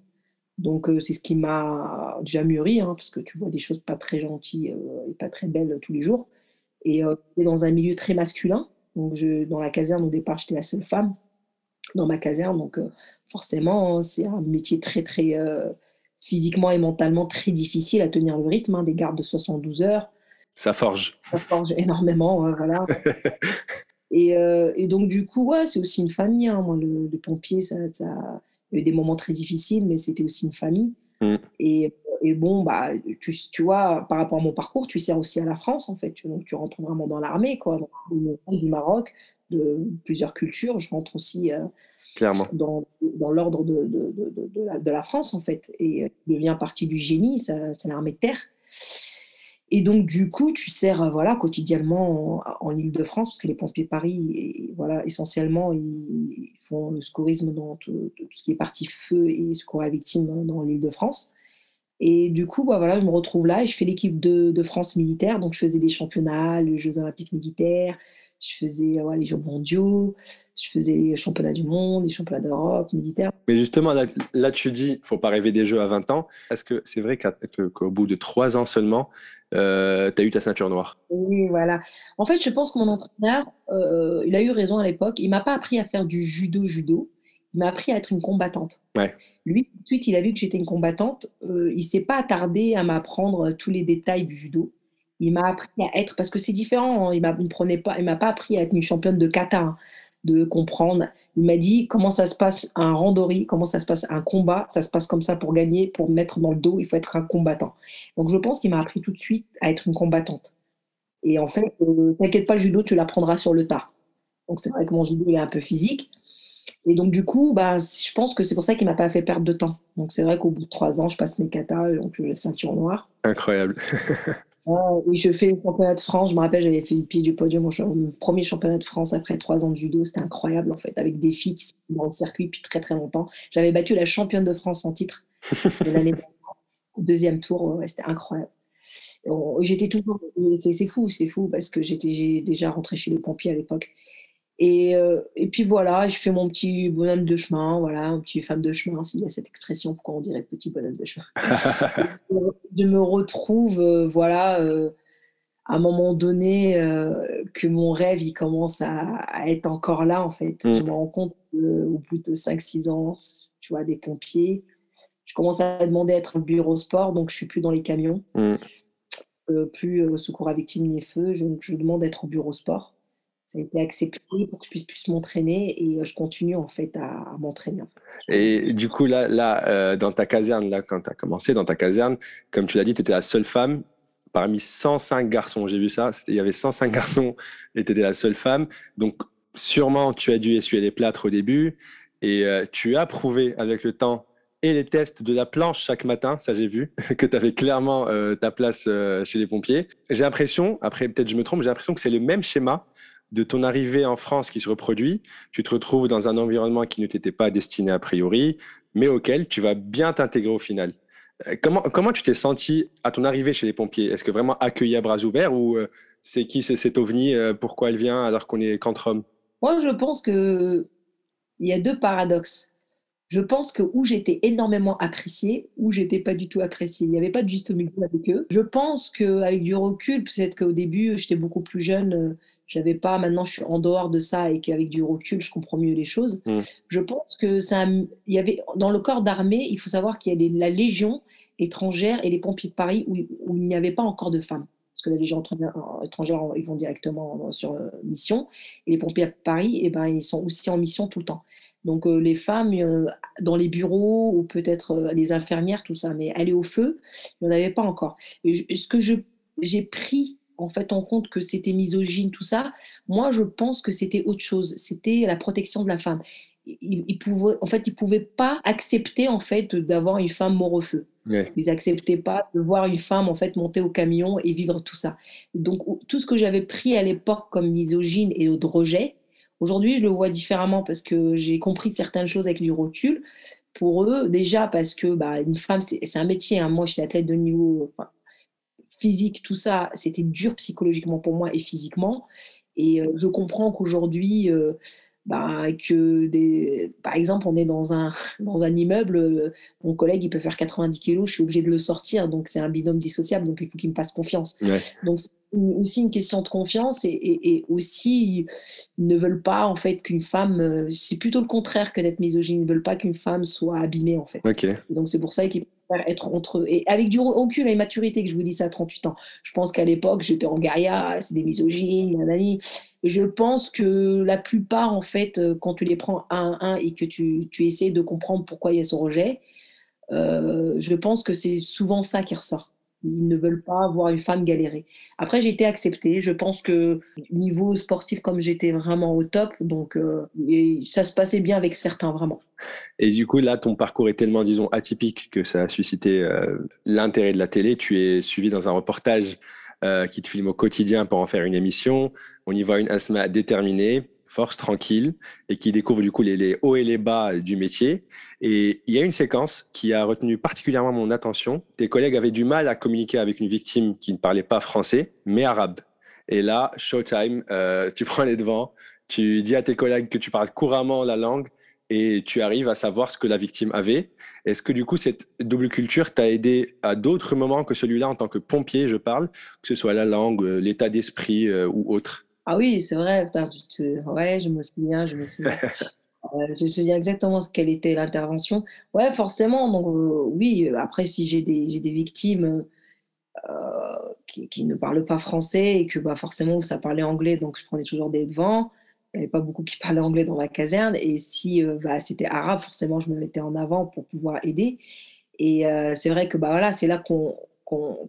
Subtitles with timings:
[0.57, 3.81] Donc, euh, c'est ce qui m'a déjà mûri, hein, parce que tu vois des choses
[3.81, 6.27] pas très gentilles euh, et pas très belles tous les jours.
[6.87, 7.03] Et
[7.37, 8.67] dans un milieu très masculin.
[8.97, 9.13] Donc,
[9.49, 11.13] dans la caserne, au départ, j'étais la seule femme
[11.95, 12.57] dans ma caserne.
[12.57, 12.81] Donc,
[13.31, 15.37] forcément, hein, c'est un métier très, très
[16.21, 20.11] physiquement et mentalement très difficile à tenir le rythme, hein, des gardes de 72 heures.
[20.55, 21.19] Ça forge.
[21.31, 22.85] Ça forge énormément, voilà.
[24.11, 26.49] et, euh, et donc, du coup, ouais, c'est aussi une famille.
[26.49, 26.61] hein.
[26.63, 29.97] Moi, le, les pompiers, ça, ça, il y a eu des moments très difficiles, mais
[29.97, 30.93] c'était aussi une famille.
[31.21, 31.37] Mm.
[31.61, 35.41] Et, et bon, bah, tu, tu vois, par rapport à mon parcours, tu sers aussi
[35.41, 36.15] à la France, en fait.
[36.25, 37.81] Donc, tu rentres vraiment dans l'armée, quoi.
[38.49, 39.13] Du Maroc,
[39.51, 40.79] de plusieurs cultures.
[40.79, 41.65] Je rentre aussi euh,
[42.17, 42.47] Clairement.
[42.53, 45.73] dans, dans l'ordre de, de, de, de, la, de la France, en fait.
[45.79, 48.39] Et euh, devient partie du génie, ça- c'est l'armée de terre.
[49.73, 53.55] Et donc, du coup, tu sers euh, voilà, quotidiennement en, en Ile-de-France, parce que les
[53.55, 58.87] pompiers Paris, voilà, essentiellement, ils font le secourisme dans tout, tout ce qui est partie
[58.87, 61.33] feu et secours à la victime dans, dans l'Île-de-France.
[62.01, 64.63] Et du coup, bah, voilà, je me retrouve là et je fais l'équipe de, de
[64.63, 65.39] France militaire.
[65.39, 67.99] Donc, je faisais des championnats, les Jeux olympiques militaires,
[68.41, 70.17] je faisais les Jeux mondiaux,
[70.59, 73.33] je faisais les championnats du monde, les championnats d'Europe militaires.
[73.49, 76.27] Mais justement, là, là, tu dis, faut pas rêver des jeux à 20 ans.
[76.51, 79.11] Est-ce que c'est vrai qu'au bout de trois ans seulement,
[79.55, 80.99] euh, tu as eu ta ceinture noire?
[81.11, 81.83] Oui, voilà.
[82.17, 85.19] En fait, je pense que mon entraîneur, euh, il a eu raison à l'époque.
[85.19, 87.11] Il m'a pas appris à faire du judo-judo.
[87.55, 88.81] Il m'a appris à être une combattante.
[88.97, 89.15] Ouais.
[89.45, 91.27] Lui, tout de suite, il a vu que j'étais une combattante.
[91.49, 94.73] Euh, il s'est pas attardé à m'apprendre tous les détails du judo.
[95.19, 97.09] Il m'a appris à être, parce que c'est différent.
[97.11, 97.15] hein.
[97.15, 99.77] Il me prenait pas, il m'a pas appris à être une championne de kata, hein,
[100.25, 101.09] de comprendre.
[101.37, 104.67] Il m'a dit comment ça se passe un randori, comment ça se passe un combat.
[104.69, 106.79] Ça se passe comme ça pour gagner, pour me mettre dans le dos.
[106.79, 107.75] Il faut être un combattant.
[108.17, 110.55] Donc, je pense qu'il m'a appris tout de suite à être une combattante.
[111.23, 113.89] Et en fait, euh, t'inquiète pas, le judo, tu l'apprendras sur le tas.
[114.49, 116.11] Donc, c'est vrai que mon judo est un peu physique.
[116.85, 119.23] Et donc, du coup, bah, je pense que c'est pour ça qu'il m'a pas fait
[119.23, 119.79] perdre de temps.
[119.97, 122.75] Donc, c'est vrai qu'au bout de trois ans, je passe mes katas, donc la ceinture
[122.75, 123.09] noire.
[123.25, 123.77] Incroyable.
[124.69, 126.31] Euh, et je fais le championnat de France.
[126.31, 129.39] Je me rappelle, j'avais fait le pied du podium au premier championnat de France après
[129.39, 130.05] trois ans de judo.
[130.05, 132.95] C'était incroyable, en fait, avec des filles qui sont dans le circuit depuis très, très
[132.95, 133.29] longtemps.
[133.51, 135.25] J'avais battu la championne de France en titre
[135.85, 136.15] de l'année
[137.01, 138.51] deuxième tour, ouais, c'était incroyable.
[139.61, 140.21] J'étais toujours.
[140.57, 143.95] C'est fou, c'est fou, parce que j'étais déjà rentré chez les pompiers à l'époque.
[144.63, 148.43] Et, euh, et puis voilà, je fais mon petit bonhomme de chemin, voilà, un petit
[148.43, 151.25] femme de chemin, s'il y a cette expression, pourquoi on dirait petit bonhomme de chemin?
[152.77, 154.91] Je me retrouve, euh, voilà, euh,
[155.65, 156.75] à un moment donné,
[157.55, 158.91] que mon rêve, il commence à,
[159.29, 160.63] à être encore là, en fait.
[160.65, 160.75] Mm.
[160.75, 163.17] Je me rends compte qu'au bout de 5-6 ans,
[163.61, 164.63] tu vois, des pompiers,
[165.25, 167.83] je commence à demander à être au bureau sport, donc je suis plus dans les
[167.83, 168.57] camions, Mm.
[169.73, 172.95] plus euh, secours à victimes ni feu, je, je demande d'être au bureau sport.
[173.51, 176.97] Ça a été accepté pour que je puisse plus m'entraîner et je continue en fait
[176.97, 177.83] à, m'entraîner.
[178.29, 181.75] Et du coup, là, là dans ta caserne, là, quand tu as commencé dans ta
[181.75, 182.17] caserne,
[182.51, 183.83] comme tu l'as dit, tu étais la seule femme
[184.33, 185.67] parmi 105 garçons.
[185.67, 187.35] J'ai vu ça, il y avait 105 garçons
[187.75, 188.69] et tu étais la seule femme.
[188.97, 189.17] Donc,
[189.55, 191.77] sûrement, tu as dû essuyer les plâtres au début
[192.23, 194.27] et tu as prouvé avec le temps
[194.63, 198.09] et les tests de la planche chaque matin, ça j'ai vu, que tu avais clairement
[198.09, 199.89] euh, ta place euh, chez les pompiers.
[200.11, 202.87] J'ai l'impression, après peut-être je me trompe, j'ai l'impression que c'est le même schéma
[203.33, 205.23] de ton arrivée en France qui se reproduit.
[205.53, 208.59] Tu te retrouves dans un environnement qui ne t'était pas destiné a priori,
[208.95, 210.93] mais auquel tu vas bien t'intégrer au final.
[211.47, 214.07] Euh, comment, comment tu t'es senti à ton arrivée chez les pompiers?
[214.07, 215.79] Est-ce que vraiment accueilli à bras ouverts ou
[216.23, 219.23] c'est qui c'est cet ovni Pourquoi elle vient alors qu'on est qu'entre hommes?
[219.63, 220.85] Moi, je pense qu'il
[221.61, 222.71] y a deux paradoxes
[223.31, 227.07] je pense que où j'étais énormément appréciée, où j'étais pas du tout appréciée.
[227.07, 228.47] Il n'y avait pas de juste milieu avec eux.
[228.51, 232.39] Je pense qu'avec du recul, peut-être qu'au début, j'étais beaucoup plus jeune, euh,
[232.71, 235.77] j'avais pas, maintenant je suis en dehors de ça et qu'avec du recul, je comprends
[235.77, 236.41] mieux les choses.
[236.47, 236.61] Mmh.
[236.89, 240.41] Je pense que ça, il y avait, dans le corps d'armée, il faut savoir qu'il
[240.41, 241.21] y a la Légion
[241.59, 244.67] étrangère et les pompiers de Paris où, où il n'y avait pas encore de femmes
[244.95, 245.43] parce que la Légion
[246.03, 248.49] étrangère, ils vont directement sur euh, mission.
[248.87, 251.43] Et les pompiers à Paris, eh ben, ils sont aussi en mission tout le temps.
[251.85, 253.07] Donc euh, les femmes euh,
[253.41, 257.01] dans les bureaux ou peut-être euh, les infirmières, tout ça, mais aller au feu,
[257.41, 258.17] il n'y en avait pas encore.
[258.45, 262.73] Est-ce que j'ai pris en fait en compte que c'était misogyne, tout ça
[263.09, 264.75] Moi, je pense que c'était autre chose.
[264.77, 266.21] C'était la protection de la femme.
[266.67, 270.81] Ils, pouvaient, en fait, ils pouvaient pas accepter en fait d'avoir une femme mort au
[270.81, 271.07] feu.
[271.57, 274.97] Ils n'acceptaient pas de voir une femme en fait monter au camion et vivre tout
[274.97, 275.17] ça.
[275.55, 279.15] Donc tout ce que j'avais pris à l'époque comme misogyne et de rejet,
[279.61, 283.23] Aujourd'hui, je le vois différemment parce que j'ai compris certaines choses avec du recul.
[283.75, 286.59] Pour eux, déjà parce que bah, une femme, c'est un métier.
[286.59, 286.71] Hein.
[286.71, 287.93] Moi, j'étais athlète de niveau
[289.01, 292.27] physique, tout ça, c'était dur psychologiquement pour moi et physiquement.
[292.77, 294.75] Et euh, je comprends qu'aujourd'hui, euh,
[295.27, 298.11] bah, que des, par exemple, on est dans un,
[298.41, 301.71] dans un immeuble, euh, mon collègue, il peut faire 90 kilos, je suis obligée de
[301.71, 304.57] le sortir, donc c'est un binôme dissociable, donc il faut qu'il me fasse confiance.
[305.03, 308.47] Donc c'est aussi une question de confiance et, et, aussi
[308.99, 312.21] ils ne veulent pas en fait qu'une femme, euh, c'est plutôt le contraire que d'être
[312.21, 314.41] misogyne, ils ne veulent pas qu'une femme soit abîmée en fait.
[314.91, 315.67] Donc c'est pour ça qu'ils
[316.07, 316.65] être entre eux.
[316.69, 319.17] Et avec du recul et maturité que je vous dis ça à 38 ans.
[319.43, 322.59] Je pense qu'à l'époque, j'étais en guérilla, c'est des misogynes, nanani.
[323.03, 326.77] Je pense que la plupart, en fait, euh, quand tu les prends un à un
[326.77, 329.41] et que tu, tu essaies de comprendre pourquoi il y a ce rejet,
[330.13, 332.73] euh, je pense que c'est souvent ça qui ressort.
[333.03, 334.85] Ils ne veulent pas voir une femme galérer.
[335.19, 336.21] Après, j'ai été acceptée.
[336.21, 340.27] Je pense que niveau sportif, comme j'étais vraiment au top, donc euh,
[340.83, 342.41] ça se passait bien avec certains, vraiment.
[342.99, 346.59] Et du coup, là, ton parcours est tellement, disons, atypique que ça a suscité euh,
[346.85, 347.77] l'intérêt de la télé.
[347.77, 349.37] Tu es suivi dans un reportage
[349.83, 352.13] euh, qui te filme au quotidien pour en faire une émission.
[352.47, 355.15] On y voit une Asma déterminée, force tranquille
[355.49, 358.05] et qui découvre du coup les, hauts et les bas du métier.
[358.41, 361.65] Et il y a une séquence qui a retenu particulièrement mon attention.
[361.77, 365.13] Tes collègues avaient du mal à communiquer avec une victime qui ne parlait pas français,
[365.27, 365.81] mais arabe.
[366.29, 368.73] Et là, Showtime, euh, tu prends les devants,
[369.09, 371.49] tu dis à tes collègues que tu parles couramment la langue
[371.93, 374.11] et tu arrives à savoir ce que la victime avait.
[374.45, 378.15] Est-ce que du coup, cette double culture t'a aidé à d'autres moments que celui-là en
[378.15, 379.29] tant que pompier, je parle,
[379.61, 382.27] que ce soit la langue, l'état d'esprit euh, ou autre?
[382.51, 383.27] Ah oui, c'est vrai.
[384.07, 385.53] Ouais, je me souviens, je me souviens.
[386.35, 388.65] Euh, je me souviens exactement ce quelle était l'intervention.
[388.93, 389.73] Ouais, forcément.
[389.73, 390.71] Donc euh, oui.
[390.77, 392.67] Après, si j'ai des, des victimes
[393.49, 397.59] euh, qui, qui, ne parlent pas français et que bah forcément ça parlait anglais, donc
[397.59, 398.71] je prenais toujours des devants.
[399.15, 400.95] Il n'y avait pas beaucoup qui parlaient anglais dans la caserne.
[400.95, 404.79] Et si bah, c'était arabe, forcément, je me mettais en avant pour pouvoir aider.
[405.39, 407.35] Et c'est vrai que bah, voilà, c'est là qu'on,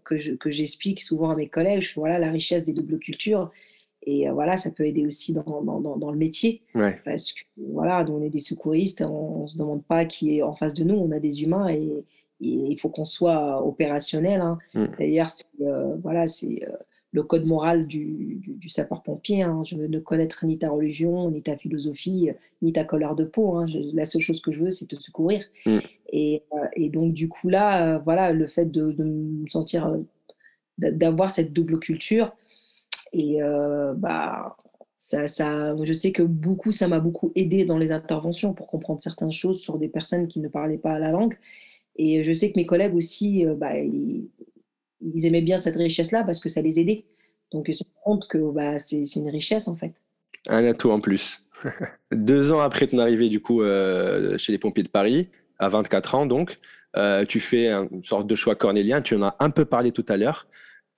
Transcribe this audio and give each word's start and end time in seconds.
que, 0.04 0.18
j'explique 0.52 1.02
souvent 1.02 1.32
à 1.32 1.36
mes 1.36 1.48
collègues, 1.48 1.88
voilà, 1.96 2.20
la 2.20 2.30
richesse 2.30 2.66
des 2.66 2.74
doubles 2.74 3.00
cultures 3.00 3.52
et 4.04 4.28
euh, 4.28 4.34
voilà, 4.34 4.58
ça 4.58 4.72
peut 4.72 4.86
aider 4.86 5.06
aussi 5.06 5.34
dans, 5.34 5.62
dans, 5.62 5.80
dans, 5.80 6.12
le 6.12 6.18
métier. 6.18 6.62
Parce 7.06 7.34
que 7.34 7.42
voilà, 7.58 8.06
on 8.10 8.22
est 8.22 8.30
des 8.30 8.40
secouristes, 8.40 9.02
on 9.02 9.44
ne 9.44 9.48
se 9.48 9.58
demande 9.58 9.84
pas 9.84 10.06
qui 10.06 10.38
est 10.38 10.42
en 10.42 10.54
face 10.54 10.74
de 10.74 10.84
nous, 10.84 10.96
on 10.96 11.12
a 11.12 11.20
des 11.20 11.44
humains 11.44 11.70
et, 11.70 12.04
il 12.44 12.80
faut 12.80 12.90
qu'on 12.90 13.06
soit 13.06 13.64
opérationnel. 13.64 14.42
Hein. 14.42 14.58
Mm. 14.74 14.86
D'ailleurs, 14.98 15.30
c'est 15.30 15.46
euh, 15.62 15.96
voilà, 16.02 16.26
c'est 16.26 16.64
euh, 16.68 16.76
le 17.12 17.22
code 17.22 17.48
moral 17.48 17.86
du, 17.86 18.42
du, 18.42 18.68
sapeur-pompier. 18.68 19.44
Hein. 19.44 19.62
Je 19.64 19.76
veux 19.76 19.86
ne 19.86 20.00
connaître 20.00 20.44
ni 20.48 20.58
ta 20.58 20.72
religion, 20.72 21.30
ni 21.30 21.44
ta 21.44 21.56
philosophie, 21.56 22.32
ni 22.64 22.74
ta 22.74 22.84
couleur 22.84 23.16
de 23.16 23.26
peau. 23.26 23.58
Hein. 23.58 23.68
la 23.94 24.06
seule 24.06 24.24
chose 24.24 24.42
que 24.42 24.52
je 24.52 24.64
veux, 24.64 24.72
c'est 24.72 24.88
te 24.88 25.00
secourir. 25.00 25.44
Mm. 25.68 25.78
Et, 26.14 26.42
et, 26.76 26.90
donc, 26.90 27.14
du 27.14 27.30
coup, 27.30 27.48
là, 27.48 28.00
voilà, 28.00 28.34
le 28.34 28.48
fait 28.48 28.66
de, 28.66 28.92
de 28.92 29.04
me 29.04 29.48
sentir, 29.48 29.96
d'avoir 30.80 31.30
cette 31.30 31.54
double 31.54 31.78
culture, 31.78 32.34
et 33.14 33.42
euh, 33.42 33.94
bah, 33.96 34.56
ça, 34.98 35.26
je 35.26 35.94
sais 35.94 36.12
que 36.12 36.24
beaucoup, 36.24 36.72
ça 36.72 36.88
m'a 36.88 37.00
beaucoup 37.00 37.32
aidé 37.36 37.66
dans 37.66 37.78
les 37.78 37.92
interventions 37.92 38.54
pour 38.54 38.68
comprendre 38.68 39.02
certaines 39.02 39.32
choses 39.32 39.62
sur 39.62 39.78
des 39.78 39.90
personnes 39.90 40.28
qui 40.28 40.40
ne 40.40 40.48
parlaient 40.48 40.78
pas 40.78 41.00
la 41.00 41.12
langue. 41.12 41.38
Et 41.98 42.24
je 42.24 42.32
sais 42.32 42.52
que 42.52 42.58
mes 42.58 42.66
collègues 42.66 42.96
aussi, 42.96 43.46
euh, 43.46 43.56
bah, 43.56 43.78
ils, 43.78 44.30
aimaient 45.26 45.42
bien 45.42 45.58
cette 45.58 45.76
richesse-là 45.76 46.24
parce 46.24 46.40
que 46.40 46.50
ça 46.50 46.62
les 46.62 46.80
aidait. 46.80 47.06
Donc 47.52 47.66
ils 47.68 47.74
se 47.74 47.84
rendent 47.84 48.22
compte 48.22 48.30
que 48.30 48.52
bah, 48.52 48.78
c'est 48.78 49.04
une 49.16 49.30
richesse 49.30 49.68
en 49.68 49.76
fait. 49.76 49.94
Un 50.48 50.64
atout 50.66 50.92
en 50.92 51.00
plus. 51.00 51.42
Deux 52.12 52.52
ans 52.52 52.62
après 52.62 52.88
ton 52.88 52.98
arrivée 52.98 53.30
du 53.30 53.42
coup 53.42 53.62
euh, 53.62 54.38
chez 54.38 54.52
les 54.52 54.58
pompiers 54.58 54.84
de 54.84 54.90
Paris, 54.90 55.28
à 55.60 55.68
24 55.68 56.16
ans 56.16 56.26
donc, 56.26 56.60
tu 57.28 57.40
fais 57.40 57.68
une 57.70 58.04
sorte 58.04 58.26
de 58.26 58.36
choix 58.36 58.56
cornélien. 58.56 59.02
Tu 59.02 59.16
en 59.16 59.24
as 59.24 59.36
un 59.40 59.50
peu 59.50 59.66
parlé 59.66 59.92
tout 59.92 60.06
à 60.08 60.18
l'heure. 60.18 60.48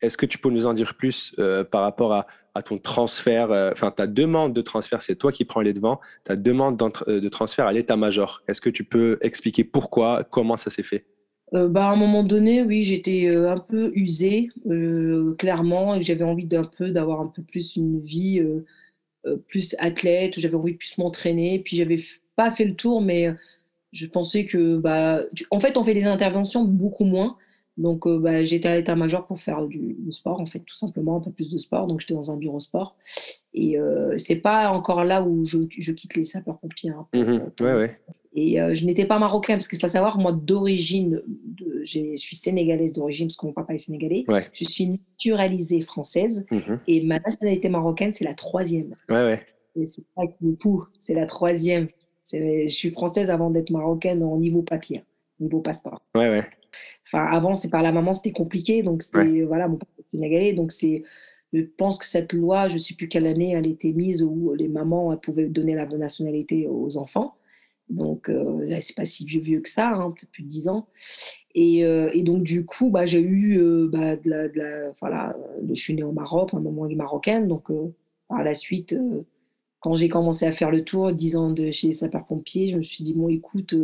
Est-ce 0.02 0.18
que 0.18 0.26
tu 0.26 0.38
peux 0.38 0.50
nous 0.50 0.66
en 0.66 0.74
dire 0.74 0.96
plus 0.96 1.34
euh, 1.40 1.64
par 1.64 1.82
rapport 1.82 2.14
à 2.14 2.62
ton 2.62 2.78
transfert, 2.78 3.52
euh, 3.52 3.72
enfin 3.72 3.90
ta 3.90 4.06
demande 4.06 4.54
de 4.54 4.62
transfert, 4.62 5.02
c'est 5.02 5.16
toi 5.16 5.32
qui 5.32 5.46
prends 5.46 5.62
les 5.62 5.74
devants, 5.74 6.00
ta 6.24 6.36
demande 6.36 6.82
euh, 7.08 7.20
de 7.20 7.30
transfert 7.30 7.66
à 7.68 7.74
l'état-major. 7.74 8.44
Est-ce 8.48 8.62
que 8.62 8.70
tu 8.70 8.84
peux 8.84 9.18
expliquer 9.22 9.64
pourquoi, 9.64 10.24
comment 10.30 10.58
ça 10.58 10.70
s'est 10.70 10.84
fait? 10.84 11.06
Bah, 11.52 11.90
à 11.90 11.92
un 11.92 11.96
moment 11.96 12.24
donné, 12.24 12.64
oui, 12.64 12.84
j'étais 12.84 13.28
un 13.28 13.60
peu 13.60 13.92
usée, 13.94 14.50
clairement, 15.38 15.94
et 15.94 16.02
j'avais 16.02 16.24
envie 16.24 16.48
d'un 16.48 16.64
peu 16.64 16.90
d'avoir 16.90 17.22
un 17.22 17.28
peu 17.28 17.44
plus 17.44 17.76
une 17.76 18.02
vie 18.02 18.44
plus 19.48 19.76
athlète, 19.78 20.40
j'avais 20.40 20.56
envie 20.56 20.74
de 20.74 20.78
plus 20.80 20.98
m'entraîner, 20.98 21.60
puis 21.60 21.78
j'avais 21.78 22.00
pas 22.36 22.52
fait 22.52 22.66
le 22.66 22.74
tour, 22.74 23.04
mais 23.04 23.36
je 23.92 24.08
pensais 24.08 24.46
que, 24.46 24.78
bah, 24.78 25.22
en 25.52 25.60
fait, 25.60 25.78
on 25.78 25.84
fait 25.84 25.94
des 25.94 26.06
interventions 26.06 26.66
beaucoup 26.66 27.06
moins. 27.06 27.38
Donc, 27.78 28.06
euh, 28.06 28.20
bah, 28.20 28.44
j'étais 28.44 28.68
à 28.68 28.76
l'état-major 28.76 29.26
pour 29.26 29.40
faire 29.40 29.66
du, 29.66 29.98
sport, 30.12 30.40
en 30.40 30.46
fait, 30.46 30.60
tout 30.60 30.76
simplement, 30.76 31.18
un 31.18 31.22
peu 31.22 31.32
plus 31.32 31.52
de 31.52 31.58
sport. 31.58 31.88
Donc, 31.88 32.02
j'étais 32.02 32.14
dans 32.14 32.32
un 32.32 32.38
bureau 32.38 32.60
sport. 32.60 32.96
Et 33.54 33.80
euh, 33.80 34.16
c'est 34.18 34.36
pas 34.36 34.70
encore 34.70 35.04
là 35.04 35.24
où 35.24 35.44
je, 35.46 35.60
quitte 35.92 36.16
les 36.16 36.24
sapeurs-pompiers. 36.24 36.92
Hein, 36.92 37.08
mmh 37.14 37.64
ouais, 37.64 37.74
ouais. 37.74 38.00
Et 38.36 38.60
euh, 38.60 38.74
je 38.74 38.86
n'étais 38.86 39.06
pas 39.06 39.20
marocaine, 39.20 39.58
parce 39.58 39.68
qu'il 39.68 39.80
faut 39.80 39.88
savoir, 39.88 40.18
moi, 40.20 40.32
d'origine, 40.32 41.22
je 41.84 42.16
suis 42.16 42.36
sénégalaise 42.36 42.94
d'origine, 42.94 43.28
parce 43.28 43.38
que 43.38 43.46
mon 43.46 43.54
papa 43.54 43.74
est 43.74 43.80
sénégalais. 43.80 44.26
Je 44.54 44.66
suis 44.66 44.88
naturalisée 44.88 45.82
française. 45.82 46.46
Mmh 46.52 46.58
et 46.88 47.02
ma 47.02 47.20
nationalité 47.20 47.70
marocaine, 47.70 48.14
c'est 48.14 48.26
la 48.26 48.34
troisième. 48.34 48.96
Ouais, 49.10 49.24
ouais. 49.24 49.42
Et 49.76 49.86
c'est 49.86 50.04
pas 50.16 50.24
c'est 51.00 51.16
la 51.16 51.26
troisième. 51.26 51.88
Je 52.32 52.68
suis 52.68 52.92
française 52.92 53.32
avant 53.32 53.50
d'être 53.50 53.72
marocaine 53.72 54.22
au 54.24 54.38
niveau 54.38 54.62
papier, 54.62 55.04
niveau 55.40 55.62
passeport. 55.62 56.02
Ouais, 56.16 56.30
ouais. 56.30 56.44
Enfin, 57.06 57.26
avant, 57.26 57.56
c'est 57.56 57.70
par 57.70 57.82
la 57.82 57.92
maman, 57.92 58.14
c'était 58.14 58.32
compliqué. 58.32 58.84
Donc, 58.84 59.04
c'était, 59.04 59.42
voilà, 59.42 59.68
mon 59.68 59.78
père 59.78 59.88
est 60.00 60.08
sénégalais. 60.08 60.54
Donc, 60.54 60.72
c'est, 60.72 61.04
je 61.54 61.62
pense 61.62 61.98
que 61.98 62.06
cette 62.06 62.34
loi, 62.34 62.68
je 62.68 62.76
ne 62.76 62.80
sais 62.80 62.96
plus 62.96 63.08
quelle 63.08 63.28
année 63.28 63.52
elle 63.52 63.68
était 63.68 63.92
mise, 63.92 64.24
où 64.24 64.54
les 64.54 64.68
mamans 64.68 65.16
pouvaient 65.18 65.48
donner 65.48 65.76
la 65.76 65.86
nationalité 65.86 66.68
aux 66.68 66.98
enfants. 66.98 67.36
Donc, 67.90 68.30
euh, 68.30 68.80
c'est 68.82 68.96
pas 68.96 69.06
si 69.06 69.26
vieux, 69.26 69.42
vieux 69.42 69.60
que 69.62 69.70
ça, 69.70 69.90
hein, 69.90 70.12
peut-être 70.12 70.32
plus 70.32 70.44
de 70.44 70.48
10 70.48 70.68
ans. 70.70 70.88
Et, 71.54 71.86
euh, 71.86 72.10
et, 72.14 72.24
donc, 72.24 72.44
du 72.44 72.66
coup, 72.66 72.90
bah, 72.90 73.06
j'ai 73.06 73.20
eu, 73.20 73.60
euh, 73.60 73.88
bah, 73.92 74.16
de 74.16 74.30
la, 74.30 74.48
de 74.50 74.58
la, 74.58 74.92
voilà, 75.00 75.36
je 75.70 75.74
suis 75.74 75.94
née 75.94 76.04
au 76.04 76.12
Maroc, 76.12 76.54
ma 76.54 76.60
maman 76.60 76.88
est 76.88 76.96
marocaine. 76.96 77.48
Donc, 77.48 77.70
par 78.28 78.44
la 78.44 78.54
suite, 78.54 78.96
quand 79.80 79.96
j'ai 79.96 80.10
commencé 80.10 80.46
à 80.46 80.52
faire 80.52 80.72
le 80.72 80.84
tour, 80.84 81.12
10 81.14 81.36
ans 81.36 81.52
de 81.52 81.72
chez 81.72 81.88
les 81.88 81.94
sapeurs-pompiers, 81.94 82.70
je 82.70 82.78
me 82.78 82.84
suis 82.84 83.04
dit, 83.04 83.14
bon, 83.14 83.30
écoute, 83.30 83.76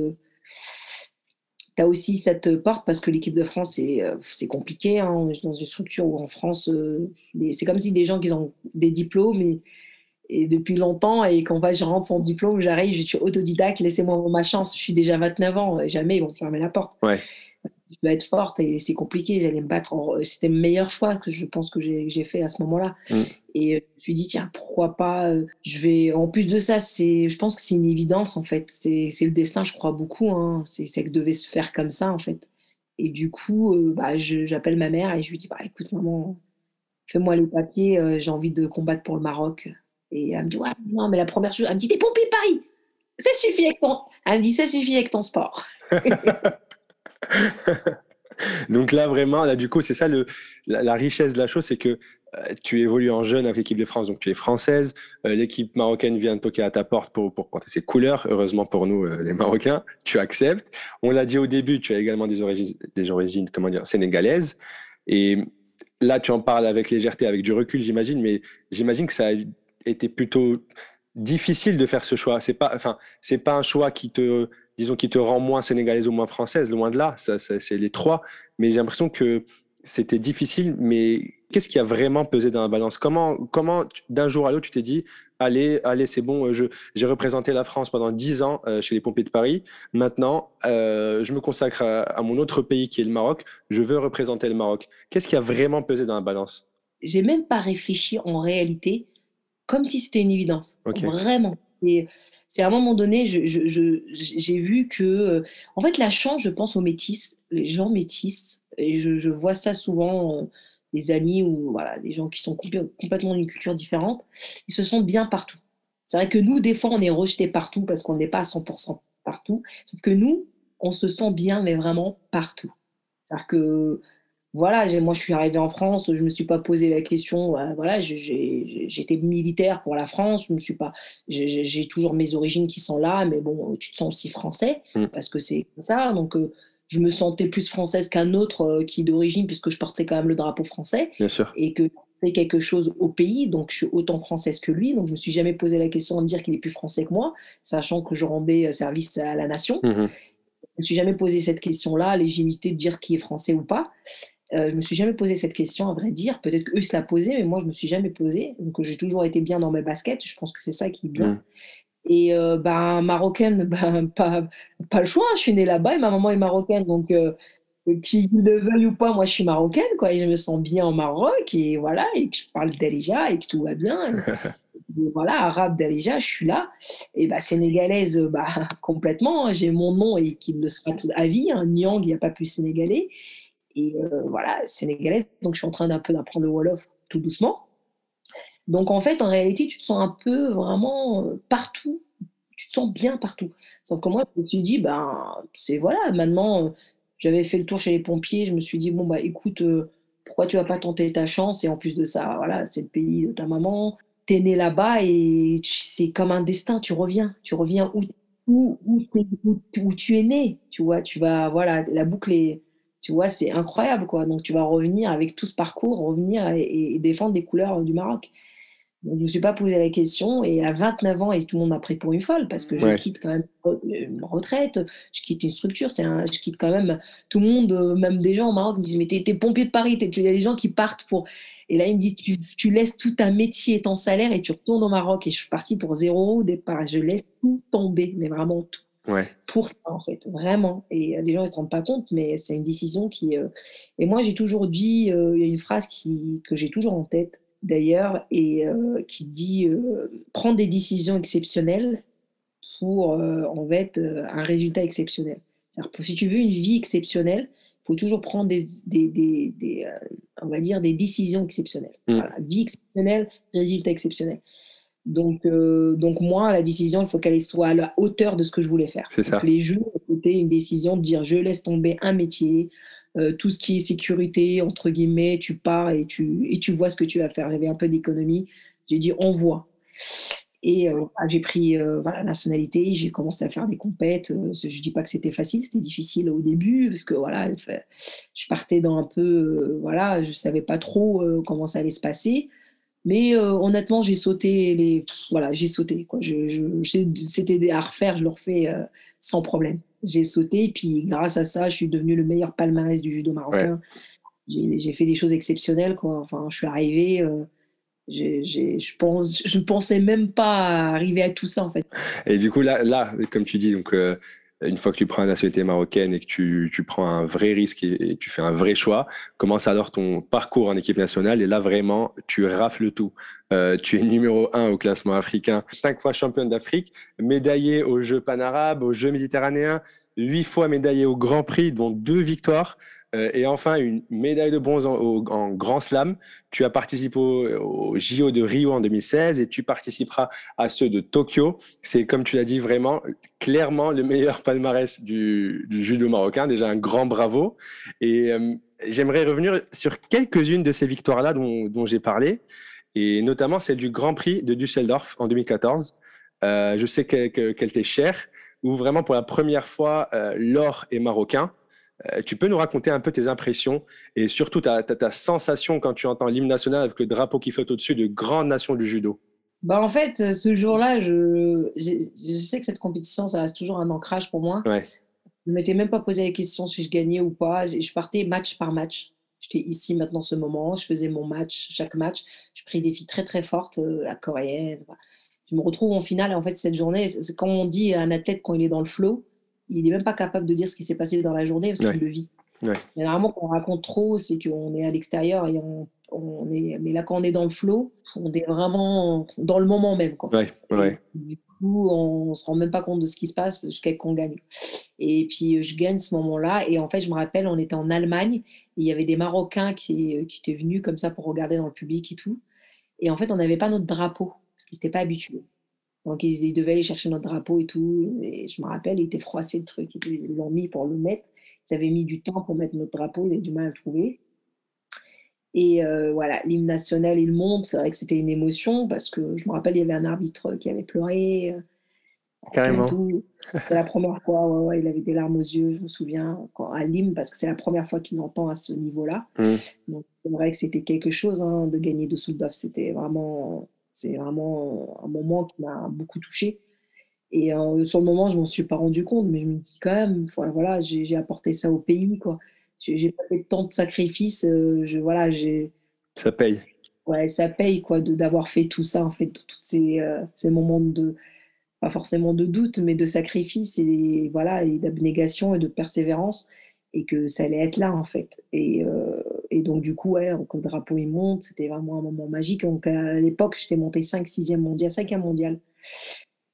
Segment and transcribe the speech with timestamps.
[1.88, 5.00] aussi cette porte parce que l'équipe de France, c'est euh, compliqué.
[5.00, 7.12] Hein, dans une structure où en France, euh,
[7.52, 11.84] c'est comme si des gens qui ont des diplômes et, depuis longtemps et quand je
[11.84, 14.78] rentre sans diplôme, j'arrive, je suis autodidacte, laissez-moi ma chance.
[14.78, 16.96] Je suis déjà 29 ans, jamais ils vont fermer la porte.
[17.90, 19.40] Je dois être forte et c'est compliqué.
[19.40, 19.96] J'allais me battre.
[20.24, 22.96] C'était le meilleur choix que je pense que j'ai fait à ce moment-là.
[23.10, 23.16] Mm.
[23.56, 26.14] Et euh, je me suis dit, tiens, pourquoi pas euh, Je vais.
[26.14, 27.28] En plus de ça, c'est.
[27.28, 28.70] Je pense que c'est une évidence en fait.
[28.70, 30.30] C'est le destin, je crois beaucoup.
[30.30, 30.64] Hein.
[30.66, 32.50] C'est que ça devait se faire comme ça en fait.
[33.00, 36.38] Et du coup, euh, bah, j'appelle ma mère et je lui dis, bah, écoute maman,
[37.08, 38.20] fais-moi les papiers.
[38.20, 39.70] j'ai envie de combattre pour le Maroc.
[40.12, 42.26] Et elle me dit, ouais, non, mais la première chose, elle me dit, t'es pompier
[42.30, 42.62] Paris.
[43.18, 44.00] Ça suffit avec ton.
[44.26, 45.66] Elle me dit, ça suffit avec ton sport.
[48.70, 50.26] Donc là, vraiment, là, du coup, c'est ça le,
[50.68, 52.00] la, richesse de la chose, c'est que
[52.36, 54.94] euh, tu évolues en jeune avec l'équipe de France, donc tu es française.
[55.26, 58.28] Euh, l'équipe marocaine vient de toquer à ta porte pour, pour porter ses couleurs.
[58.30, 60.74] Heureusement pour nous, euh, les Marocains, tu acceptes.
[61.02, 64.58] On l'a dit au début, tu as également des origines, des origines comment dire, sénégalaises.
[65.08, 65.40] Et
[66.02, 69.32] là, tu en parles avec légèreté, avec du recul, j'imagine, mais j'imagine que ça a
[69.86, 70.64] été plutôt
[71.16, 72.40] difficile de faire ce choix.
[72.42, 72.78] C'est pas,
[73.22, 74.48] c'est pas un choix qui te
[74.80, 77.90] disons, qui te rend moins sénégalaise ou moins française, loin de là, ça, c'est les
[77.90, 78.22] trois.
[78.58, 79.44] Mais j'ai l'impression que
[79.84, 82.98] c'était difficile, mais qu'est-ce qui a vraiment pesé dans la balance?
[82.98, 85.04] Comment, comment d'un jour à l'autre, tu t'es dit,
[85.38, 89.02] allez, allez, c'est bon, euh, j'ai représenté la France pendant dix ans euh, chez les
[89.02, 89.66] pompiers de Paris.
[89.92, 93.44] Maintenant, euh, je me consacre à, mon autre pays qui est le Maroc.
[93.70, 94.88] Je veux représenter le Maroc.
[95.10, 96.70] Qu'est-ce qui a vraiment pesé dans la balance?
[97.02, 99.08] J'ai même pas réfléchi en réalité,
[99.66, 100.78] comme si c'était une évidence.
[100.86, 101.58] Vraiment.
[101.82, 102.08] Et
[102.50, 105.44] c'est à un moment donné, j'ai vu que, euh,
[105.76, 109.76] en fait, la chance, je pense aux métis, les gens métis, et je, vois ça
[109.76, 110.46] souvent, euh,
[110.92, 114.26] des amis ou voilà, des gens qui sont complètement d'une culture différente,
[114.68, 115.60] ils se sentent bien partout.
[116.06, 118.44] C'est vrai que nous, des fois, on est rejeté partout parce qu'on n'est pas à
[118.44, 120.48] 100% partout, sauf que nous,
[120.80, 122.74] on se sent bien, mais vraiment partout.
[123.24, 124.02] C'est-à-dire que
[124.54, 127.58] voilà, moi je suis arrivée en France, je me suis pas posé la question.
[127.58, 130.92] Euh, voilà, j'étais militaire pour la France, je me suis pas,
[131.28, 135.08] j'ai toujours mes origines qui sont là, mais bon, tu te sens aussi français mm.
[135.08, 136.14] parce que c'est ça.
[136.14, 136.52] Donc euh,
[136.88, 140.16] je me sentais plus française qu'un autre euh, qui est d'origine puisque je portais quand
[140.16, 141.12] même le drapeau français.
[141.20, 141.54] Bien sûr.
[141.56, 141.90] Et que
[142.24, 145.16] c'est quelque chose au pays, donc je suis autant française que lui, donc je me
[145.16, 147.34] suis jamais posé la question de dire qu'il est plus français que moi,
[147.64, 149.80] sachant que je rendais service à la nation.
[149.84, 150.10] Mm-hmm.
[150.80, 153.92] Je me suis jamais posé cette question-là, légitimité de dire qui est français ou pas.
[154.54, 156.42] Euh, je me suis jamais posé cette question, à vrai dire.
[156.42, 158.56] Peut-être qu'eux se la posaient, mais moi, je me suis jamais posé.
[158.60, 160.26] Donc, j'ai toujours été bien dans mes baskets.
[160.26, 161.34] Je pense que c'est ça qui est bien.
[161.34, 161.42] Mm.
[162.06, 164.48] Et euh, ben, marocaine, ben, pas,
[164.90, 165.26] pas le choix.
[165.36, 166.84] Je suis née là-bas et ma maman est marocaine.
[166.84, 167.34] Donc, euh,
[168.04, 169.84] qu'il le veuille ou pas, moi, je suis marocaine.
[170.00, 171.54] Quoi, et je me sens bien au Maroc.
[171.54, 174.14] Et voilà, et que je parle d'Alija et que tout va bien.
[175.14, 176.72] voilà, arabe d'Alija, je suis là.
[177.14, 179.46] Et bah, sénégalaise, bah, complètement.
[179.46, 179.54] Hein.
[179.54, 181.52] J'ai mon nom et qui le sera à vie.
[181.52, 181.66] Hein.
[181.68, 183.10] Nyang, il n'y a pas plus sénégalais
[183.76, 185.26] et euh, voilà, sénégalaise.
[185.42, 187.68] Donc, je suis en train d'un peu d'apprendre le Wolof tout doucement.
[188.68, 192.02] Donc, en fait, en réalité, tu te sens un peu vraiment euh, partout.
[192.56, 193.52] Tu te sens bien partout.
[193.84, 196.70] Sauf que moi, je me suis dit, ben, c'est voilà, maintenant, euh,
[197.18, 198.46] j'avais fait le tour chez les pompiers.
[198.46, 199.64] Je me suis dit, bon, bah, écoute,
[200.26, 201.64] pourquoi tu vas pas tenter ta chance?
[201.64, 203.98] Et en plus de ça, voilà, c'est le pays de ta maman.
[204.28, 206.80] Tu es né là-bas et c'est comme un destin.
[206.80, 207.36] Tu reviens.
[207.44, 208.04] Tu reviens où,
[208.48, 210.60] où, où, où, tu es né.
[210.70, 212.62] Tu vois, tu vas, voilà, la boucle est
[213.02, 214.26] tu vois, c'est incroyable, quoi.
[214.26, 218.30] Donc, tu vas revenir avec tout ce parcours, revenir et, défendre des couleurs du Maroc.
[219.06, 220.44] je ne me suis pas posé la question.
[220.44, 222.78] Et à 29 ans, et tout le monde m'a pris pour une folle parce que
[222.78, 223.46] je quitte quand même
[223.84, 224.80] une retraite,
[225.14, 228.22] je quitte une structure, c'est un, je quitte quand même tout le monde, euh, même
[228.22, 230.34] des gens au Maroc me disent Mais t'es, es pompier de Paris, il y a
[230.34, 231.26] des gens qui partent pour.
[231.70, 234.42] Et là, ils me disent tu, tu, laisses tout ta métier et ton salaire et
[234.42, 235.28] tu retournes au Maroc.
[235.28, 236.86] Et je suis partie pour zéro au départ.
[236.86, 238.82] Je laisse tout tomber, mais vraiment tout.
[239.10, 239.28] Ouais.
[239.48, 240.86] Pour ça, en fait, vraiment.
[240.92, 243.38] Et les gens ne se rendent pas compte, mais c'est une décision qui.
[243.38, 243.48] Euh,
[243.98, 247.04] et moi, j'ai toujours dit il y a une phrase qui, que j'ai toujours en
[247.04, 252.04] tête d'ailleurs, et euh, qui dit euh, prendre des décisions exceptionnelles
[252.80, 255.42] pour euh, en fait un résultat exceptionnel.
[256.00, 259.88] si tu veux une vie exceptionnelle, il faut toujours prendre des, des, des,
[260.42, 261.98] on va dire des décisions exceptionnelles.
[262.08, 262.22] Mm.
[262.40, 264.42] vie exceptionnelle, résultat exceptionnel.
[265.06, 268.62] Donc, donc moi, la décision, il faut qu'elle soit à la hauteur de ce que
[268.62, 269.06] je voulais faire.
[269.10, 269.40] C'est ça.
[269.44, 272.70] Les jours, c'était une décision de dire je laisse tomber un métier,
[273.18, 276.90] euh, tout ce qui est sécurité, entre guillemets, tu pars et tu, et tu vois
[276.90, 277.50] ce que tu vas faire.
[277.50, 278.48] J'avais un peu d'économie.
[278.88, 279.68] J'ai dit, on voit.
[280.62, 284.28] Et euh, bah, j'ai pris euh, la nationalité, j'ai commencé à faire des compètes.
[284.28, 288.48] je ne dis pas que c'était facile, c'était difficile au début, parce que voilà, je
[288.48, 292.50] partais dans un peu, voilà, je ne savais pas trop comment ça allait se passer.
[293.06, 295.06] Mais honnêtement, j'ai sauté les.
[295.32, 296.06] Voilà, j'ai sauté.
[296.06, 296.20] Quoi.
[296.22, 298.68] Je, c'était à refaire, je le refais
[299.20, 300.66] sans problème j'ai sauté.
[300.66, 303.80] Et puis, grâce à ça, je suis devenu le meilleur palmarès du judo marocain.
[304.48, 305.96] J'ai fait des choses exceptionnelles.
[305.96, 306.20] Quoi.
[306.20, 307.22] Enfin, je suis arrivé.
[307.22, 307.44] Euh,
[308.08, 311.86] je pense, je ne pensais même pas arriver à tout ça, en fait.
[312.26, 314.16] Et du coup, là, là comme tu dis, donc, euh,
[314.62, 317.84] une fois que tu prends la nationalité marocaine et que tu, prends un vrai risque
[317.84, 319.08] et, tu fais un vrai choix,
[319.38, 323.14] commence alors ton parcours en équipe nationale et là vraiment tu rafles tout.
[323.54, 328.22] Euh, tu es numéro un au classement africain, cinq fois championne d'Afrique, médaillé aux Jeux
[328.22, 329.82] panarabes, aux Jeux méditerranéens,
[330.18, 332.78] huit fois médaillé au Grand Prix, dont deux victoires.
[333.16, 336.16] Euh, et enfin, une médaille de bronze en, Grand Slam.
[336.52, 341.00] Tu as participé au, JO de Rio en 2016 et tu participeras à ceux de
[341.00, 341.58] Tokyo.
[341.82, 343.02] C'est, comme tu l'as dit, vraiment
[343.40, 346.48] clairement le meilleur palmarès du, judo marocain.
[346.48, 347.58] Déjà un grand bravo.
[348.00, 348.56] Et euh,
[348.88, 352.42] j'aimerais revenir sur quelques-unes de ces victoires-là dont, j'ai parlé,
[352.96, 355.96] et notamment celle du Grand Prix de Düsseldorf en 2014.
[356.44, 358.28] Euh, je sais qu'elle t'est chère,
[358.62, 361.52] où vraiment pour la première fois, l'or est marocain.
[362.14, 363.84] Euh, tu peux nous raconter un peu tes impressions
[364.16, 367.72] et surtout ta, ta, sensation quand tu entends l'hymne national avec le drapeau qui flotte
[367.72, 369.20] au-dessus de grandes nations du judo
[369.62, 373.90] bah en fait, ce jour-là, je, je, sais que cette compétition, ça reste toujours un
[373.90, 374.64] ancrage pour moi.
[374.66, 374.86] Ouais.
[375.46, 377.68] Je ne m'étais même pas posé la question si je gagnais ou pas.
[377.68, 379.12] Je partais match par match.
[379.42, 382.24] J'étais ici maintenant ce moment, je faisais mon match, chaque match.
[382.54, 384.86] Je pris des filles très très fortes, euh, la coréenne.
[385.50, 386.32] Je me retrouve en finale.
[386.32, 388.70] Et en fait, cette journée, c'est comme on dit à un athlète quand il est
[388.70, 389.26] dans le flow,
[389.70, 391.92] il n'est même pas capable de dire ce qui s'est passé dans la journée parce
[391.92, 392.30] qu'il le vit.
[392.62, 392.74] Ouais.
[392.96, 395.60] Généralement, quand on raconte trop, c'est qu'on est à l'extérieur et
[396.12, 396.78] on, est.
[396.80, 400.18] Mais là, quand on est dans le flow, on est vraiment dans le moment même.
[400.18, 400.30] Quoi.
[401.16, 403.94] Du coup, on ne se rend même pas compte de ce qui se passe jusqu'à
[403.94, 404.36] qu'on gagne.
[404.98, 406.68] Et puis, je gagne ce moment-là.
[406.68, 408.44] Et en fait, je me rappelle, on était en Allemagne et
[408.78, 411.72] il y avait des Marocains qui, qui étaient venus comme ça pour regarder dans le
[411.72, 412.40] public et tout.
[413.00, 415.46] Et en fait, on n'avait pas notre drapeau parce qu'ils n'étaient pas habitués.
[416.10, 418.18] Donc, ils, devaient aller chercher notre drapeau et tout.
[418.24, 419.92] Et je me rappelle, il était froissé le truc.
[420.08, 421.24] Ils l'ont mis pour le mettre.
[421.70, 423.28] Ils avaient mis du temps pour mettre notre drapeau.
[423.28, 424.20] Ils avaient du mal à le trouver.
[425.54, 427.68] Et euh, voilà, l'hymne national, il monte.
[427.68, 430.06] C'est vrai que c'était une émotion parce que je me rappelle, il y avait un
[430.06, 431.52] arbitre qui avait pleuré.
[431.52, 431.62] Euh,
[432.54, 432.90] Carrément.
[433.54, 436.40] C'est la première fois, il avait des larmes aux yeux, je me souviens,
[436.74, 439.28] à l'hymne, parce que c'est la première fois qu'il l'entend à ce niveau-là.
[439.38, 439.56] Mmh.
[439.90, 442.52] Donc, c'est vrai que c'était quelque chose hein, de gagner de Soldov.
[442.54, 443.68] C'était vraiment
[444.00, 446.62] c'est vraiment un moment qui m'a beaucoup touchée.
[447.32, 449.78] Et euh, sur le moment, je m'en suis pas rendu compte, mais je me dis
[449.80, 452.40] quand même, voilà, voilà j'ai apporté ça au pays, quoi.
[452.80, 455.72] J'ai pas fait tant de sacrifices, euh, je, voilà, j'ai.
[456.16, 456.62] Ça paye.
[457.06, 460.80] Ouais, ça paye, quoi, d'avoir fait tout ça, en fait, tous ces, euh, ces moments
[460.80, 461.16] de,
[461.82, 466.48] pas forcément de doute, mais de sacrifice et voilà, et d'abnégation et de persévérance,
[466.94, 468.42] et que ça allait être là, en fait.
[468.54, 468.86] Et,
[469.52, 472.62] et donc, du coup, quand le drapeau il monte, c'était vraiment un moment magique.
[472.62, 475.60] Donc, à l'époque, j'étais montée 5 6e mondial, 5e mondial